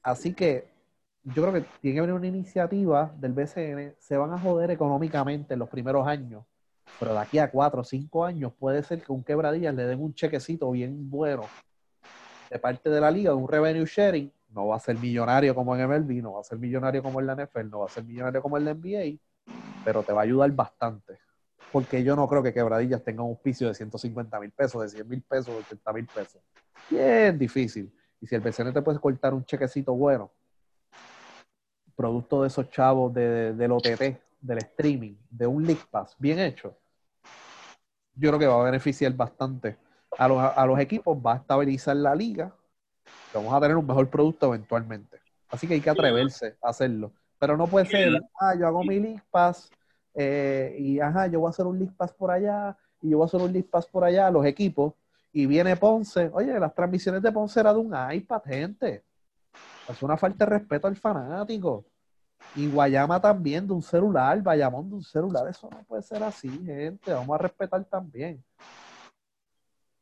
[0.04, 0.70] Así que
[1.24, 3.96] yo creo que tiene que haber una iniciativa del BCN.
[4.00, 6.44] Se van a joder económicamente en los primeros años
[7.00, 10.02] pero de aquí a cuatro o cinco años puede ser que un quebradilla le den
[10.02, 11.44] un chequecito bien bueno
[12.50, 14.32] de parte de la liga, un revenue sharing.
[14.50, 17.28] No va a ser millonario como en MLB, no va a ser millonario como en
[17.28, 19.20] la NFL, no va a ser millonario como en la NBA,
[19.88, 21.18] pero te va a ayudar bastante.
[21.72, 25.08] Porque yo no creo que quebradillas tengan un piso de 150 mil pesos, de 100
[25.08, 26.42] mil pesos, de 80 mil pesos.
[26.90, 27.90] Bien difícil.
[28.20, 30.30] Y si el PCN te puede cortar un chequecito bueno,
[31.96, 36.78] producto de esos chavos de, del OTT, del streaming, de un League Pass bien hecho,
[38.14, 39.78] yo creo que va a beneficiar bastante
[40.18, 42.54] a los, a los equipos, va a estabilizar la liga,
[43.34, 45.22] vamos a tener un mejor producto eventualmente.
[45.48, 47.14] Así que hay que atreverse a hacerlo.
[47.40, 49.70] Pero no puede ser, ah, yo hago mi League Pass
[50.20, 53.26] eh, y ajá, yo voy a hacer un League Pass por allá y yo voy
[53.26, 54.94] a hacer un League Pass por allá, los equipos,
[55.32, 56.32] y viene Ponce.
[56.34, 59.04] Oye, las transmisiones de Ponce eran de un iPad, gente.
[59.88, 61.86] Es una falta de respeto al fanático.
[62.56, 65.48] Y Guayama también de un celular, Bayamón de un celular.
[65.48, 67.14] Eso no puede ser así, gente.
[67.14, 68.44] Vamos a respetar también.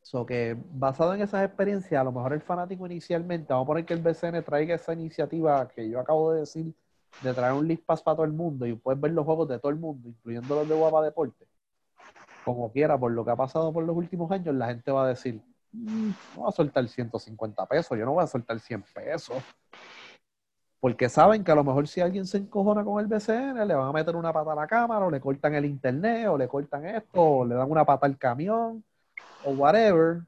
[0.02, 3.86] So que basado en esas experiencias, a lo mejor el fanático inicialmente, vamos a poner
[3.86, 6.74] que el BCN traiga esa iniciativa que yo acabo de decir,
[7.22, 9.60] de traer un League Pass para todo el mundo y puedes ver los juegos de
[9.60, 11.48] todo el mundo, incluyendo los de Guapa Deporte.
[12.44, 15.08] Como quiera, por lo que ha pasado por los últimos años, la gente va a
[15.10, 19.38] decir, mm, no voy a soltar 150 pesos, yo no voy a soltar 100 pesos.
[20.80, 23.88] Porque saben que a lo mejor si alguien se encojona con el BCN, le van
[23.88, 26.86] a meter una pata a la cámara, o le cortan el internet, o le cortan
[26.86, 28.84] esto, o le dan una pata al camión,
[29.44, 30.22] o whatever.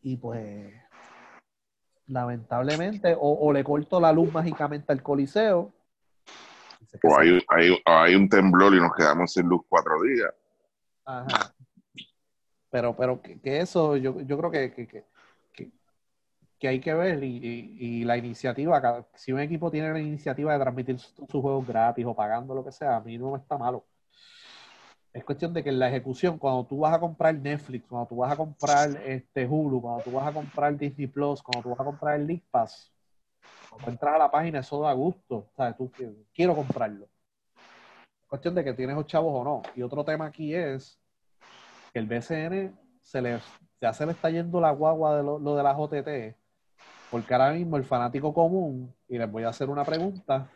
[0.00, 0.72] Y pues,
[2.06, 5.72] lamentablemente, o, le corto la luz mágicamente al coliseo.
[7.02, 7.40] O hay,
[7.84, 10.32] hay, un temblor y nos quedamos sin luz cuatro días.
[11.04, 11.54] Ajá.
[12.70, 15.04] Pero, pero que, eso, yo, yo creo que, que,
[16.64, 20.98] que hay que ver y, la iniciativa, si un equipo tiene la iniciativa de transmitir
[20.98, 23.84] sus juegos gratis o pagando lo que sea, a mí no está malo.
[25.14, 28.16] Es cuestión de que en la ejecución, cuando tú vas a comprar Netflix, cuando tú
[28.16, 31.80] vas a comprar este Hulu, cuando tú vas a comprar Disney Plus, cuando tú vas
[31.80, 32.92] a comprar el League Pass,
[33.70, 35.48] cuando entras a la página, eso da gusto.
[35.56, 35.76] ¿sabes?
[35.76, 35.90] Tú
[36.34, 37.08] quiero comprarlo.
[37.54, 39.62] Es cuestión de que tienes los chavos o no.
[39.76, 41.00] Y otro tema aquí es
[41.92, 43.38] que el BCN se le,
[43.80, 46.36] ya se le está yendo la guagua de lo, lo de las OTT
[47.14, 50.50] porque ahora mismo el fanático común, y les voy a hacer una pregunta,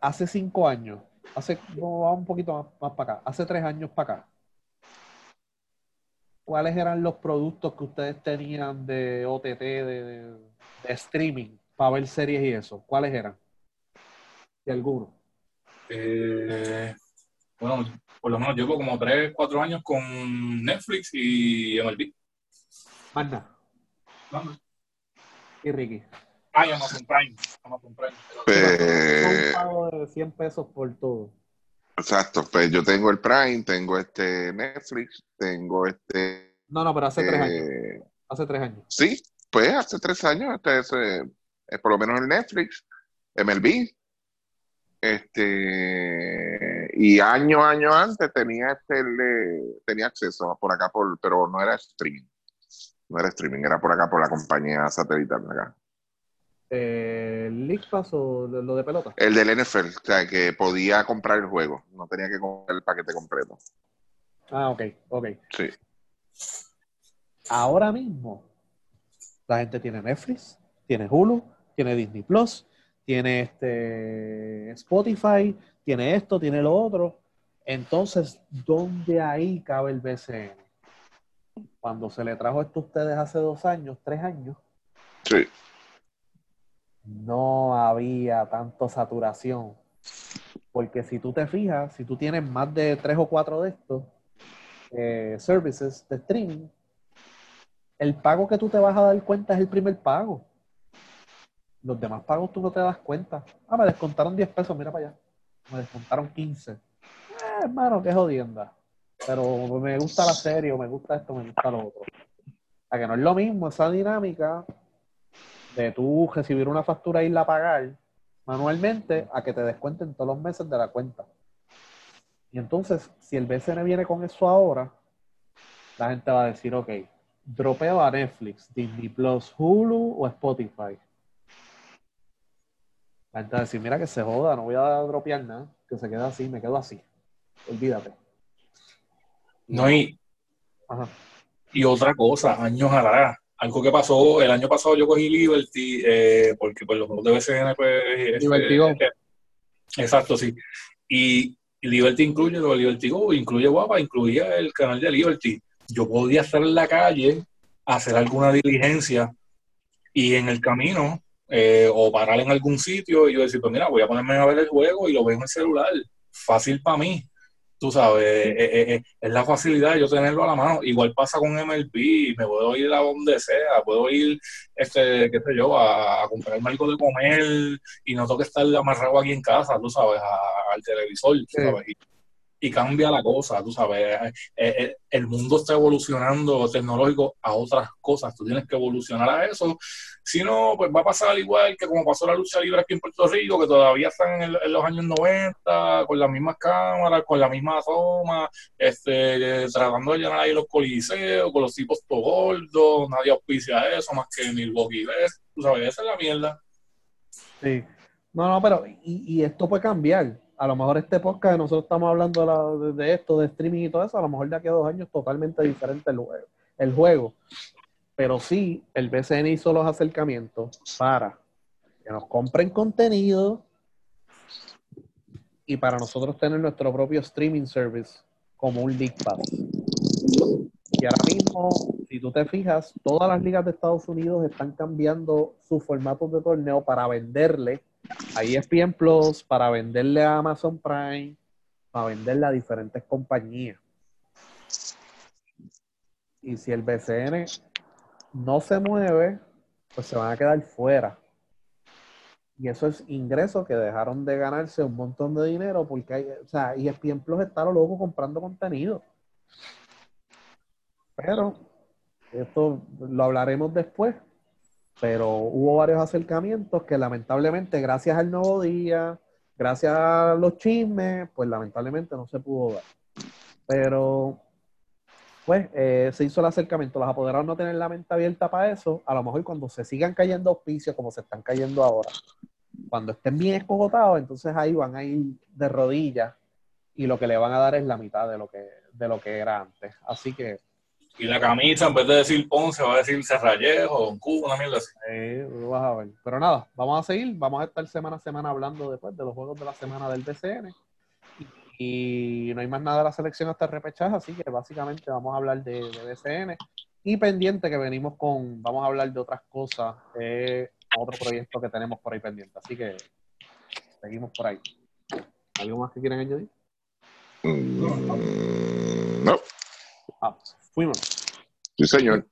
[0.00, 1.02] hace cinco años,
[1.34, 4.28] hace, un poquito más, para acá, hace tres años para acá,
[6.44, 10.36] ¿cuáles eran los productos que ustedes tenían de OTT, de,
[10.84, 12.82] streaming, para ver series y eso?
[12.86, 13.36] ¿Cuáles eran?
[14.64, 15.14] ¿Y alguno?
[15.90, 16.94] Eh,
[17.60, 17.84] bueno,
[18.20, 22.12] por lo menos llevo como tres, cuatro años con Netflix y MLB.
[23.14, 23.58] Manda.
[25.62, 26.02] ¿Y Ricky?
[26.58, 27.36] Ay, Amazon Prime.
[27.62, 28.16] Amazon Prime.
[28.44, 31.30] Pues, un pago de 100 pesos por todo.
[31.96, 36.56] Exacto, pues yo tengo el Prime, tengo este Netflix, tengo este...
[36.68, 37.62] No, no, pero hace tres años.
[37.62, 38.84] Eh, hace tres años.
[38.88, 42.84] Sí, pues hace tres años, este es, eh, por lo menos el Netflix,
[43.36, 43.88] MLB,
[45.00, 49.04] este y año año antes tenía este
[49.86, 52.26] tenía acceso por acá por pero no era streaming
[53.08, 55.76] no era streaming, era por acá, por la compañía satelital de acá.
[56.70, 59.14] ¿El League Pass o lo de pelota?
[59.16, 62.82] El del NFL, o sea, que podía comprar el juego, no tenía que comprar el
[62.82, 63.58] paquete completo.
[64.50, 65.26] Ah, ok, ok.
[65.56, 65.70] Sí.
[67.48, 68.44] Ahora mismo,
[69.46, 71.42] la gente tiene Netflix, tiene Hulu,
[71.74, 72.66] tiene Disney Plus,
[73.04, 77.18] tiene este Spotify, tiene esto, tiene lo otro.
[77.64, 80.68] Entonces, ¿dónde ahí cabe el BCN?
[81.80, 84.56] cuando se le trajo esto a ustedes hace dos años, tres años,
[85.24, 85.46] sí.
[87.08, 89.74] No había tanto saturación.
[90.72, 94.02] Porque si tú te fijas, si tú tienes más de tres o cuatro de estos
[94.90, 96.68] eh, services de streaming,
[97.98, 100.44] el pago que tú te vas a dar cuenta es el primer pago.
[101.82, 103.44] Los demás pagos tú no te das cuenta.
[103.66, 105.16] Ah, me descontaron 10 pesos, mira para allá.
[105.70, 106.72] Me descontaron 15.
[106.72, 106.78] Eh,
[107.64, 108.72] hermano, qué jodienda
[109.28, 112.00] pero me gusta la serie, o me gusta esto, me gusta lo otro.
[112.88, 114.64] A que no es lo mismo esa dinámica
[115.82, 117.96] de tú recibir una factura y e irla a pagar
[118.46, 121.26] manualmente a que te descuenten todos los meses de la cuenta.
[122.50, 124.90] Y entonces, si el BCN viene con eso ahora,
[125.98, 126.88] la gente va a decir, ok,
[127.44, 130.98] dropeo a Netflix, Disney Plus, Hulu o Spotify.
[133.32, 135.98] La gente va a decir, mira que se joda, no voy a dropear nada, que
[135.98, 136.98] se quede así, me quedo así.
[137.68, 138.12] Olvídate.
[139.66, 140.18] No, y,
[141.74, 146.54] y otra cosa, años atrás, algo que pasó, el año pasado yo cogí Liberty, eh,
[146.58, 148.02] porque pues los juegos de BCN, pues...
[148.16, 148.94] Este, Liberty Go.
[149.96, 150.54] exacto, sí.
[151.08, 155.60] Y Liberty incluye lo de Liberty Go, incluye Guapa, incluía el canal de Liberty.
[155.88, 157.44] Yo podía estar en la calle,
[157.84, 159.34] hacer alguna diligencia
[160.12, 163.88] y en el camino eh, o parar en algún sitio y yo decir, pues mira,
[163.88, 165.88] voy a ponerme a ver el juego y lo veo en el celular.
[166.30, 167.24] Fácil para mí
[167.78, 170.80] tú sabes, eh, eh, eh, es la facilidad de yo tenerlo a la mano.
[170.82, 174.38] Igual pasa con MLB, me puedo ir a donde sea, puedo ir,
[174.74, 178.66] este, qué sé yo, a, a comprarme algo de comer y no tengo que estar
[178.76, 180.20] amarrado aquí en casa, tú sabes,
[180.72, 181.88] al televisor, tú sabes.
[181.88, 181.92] Y,
[182.60, 184.32] y cambia la cosa, tú sabes.
[184.56, 189.78] el mundo está evolucionando tecnológico a otras cosas, tú tienes que evolucionar a eso
[190.28, 193.00] si no, pues va a pasar igual que como pasó la lucha libre aquí en
[193.00, 197.48] Puerto Rico, que todavía están en, los años 90, con las mismas cámaras, con la
[197.48, 198.46] misma toma,
[198.76, 204.12] este, tratando de llenar ahí los coliseos, con los tipos todo gordos, nadie auspicia eso
[204.12, 206.60] más que Milwaukee Best, tú sabes, esa es la mierda.
[207.62, 207.82] Sí.
[208.34, 210.38] No, no, pero, y, esto puede cambiar.
[210.58, 214.18] A lo mejor este podcast nosotros estamos hablando de, esto, de streaming y todo eso,
[214.18, 216.20] a lo mejor de aquí a dos años totalmente diferente el.
[216.76, 217.32] El juego.
[218.18, 221.38] Pero sí, el BCN hizo los acercamientos para
[222.02, 223.62] que nos compren contenido
[225.64, 228.18] y para nosotros tener nuestro propio streaming service
[228.56, 229.38] como un League Pass.
[229.52, 231.70] Y ahora mismo,
[232.08, 236.42] si tú te fijas, todas las ligas de Estados Unidos están cambiando sus formatos de
[236.42, 237.84] torneo para venderle
[238.34, 241.36] a ESPN Plus, para venderle a Amazon Prime,
[241.92, 243.78] para venderle a diferentes compañías.
[246.42, 247.46] Y si el BCN
[248.32, 249.38] no se mueve,
[249.94, 251.18] pues se van a quedar fuera.
[252.58, 256.48] Y eso es ingreso que dejaron de ganarse un montón de dinero porque hay, o
[256.48, 259.02] sea, ESPN Plus está lo loco comprando contenido.
[261.14, 261.54] Pero
[262.32, 264.16] esto lo hablaremos después.
[265.00, 269.18] Pero hubo varios acercamientos que lamentablemente, gracias al nuevo día,
[269.56, 272.82] gracias a los chismes, pues lamentablemente no se pudo dar.
[273.66, 274.40] Pero
[275.48, 276.98] pues eh, se hizo el acercamiento.
[276.98, 279.02] Los apoderados no tienen la mente abierta para eso.
[279.06, 282.10] A lo mejor cuando se sigan cayendo auspicios como se están cayendo ahora,
[282.90, 286.34] cuando estén bien escogotados, entonces ahí van a ir de rodillas
[286.94, 288.62] y lo que le van a dar es la mitad de lo que,
[288.92, 289.94] de lo que era antes.
[290.06, 290.58] Así que.
[291.16, 294.58] Y la camisa, en vez de decir Ponce, va a decir Cerrallejo, Don Cuba, una
[294.58, 294.92] mierda así.
[295.66, 296.08] vas a ver.
[296.22, 297.34] Pero nada, vamos a seguir.
[297.38, 300.20] Vamos a estar semana a semana hablando después de los juegos de la semana del
[300.20, 300.74] BCN.
[301.78, 305.32] Y no hay más nada de la selección hasta el repechaje, así que básicamente vamos
[305.32, 306.56] a hablar de, de BCN.
[307.04, 309.94] Y pendiente que venimos con, vamos a hablar de otras cosas,
[310.96, 312.58] otro proyecto que tenemos por ahí pendiente.
[312.58, 312.96] Así que
[314.00, 314.58] seguimos por ahí.
[315.60, 316.48] ¿Algo más que quieran añadir?
[317.44, 319.40] Mm, no.
[320.20, 320.36] Ah,
[320.74, 320.98] fuimos.
[321.76, 322.26] Sí, señor.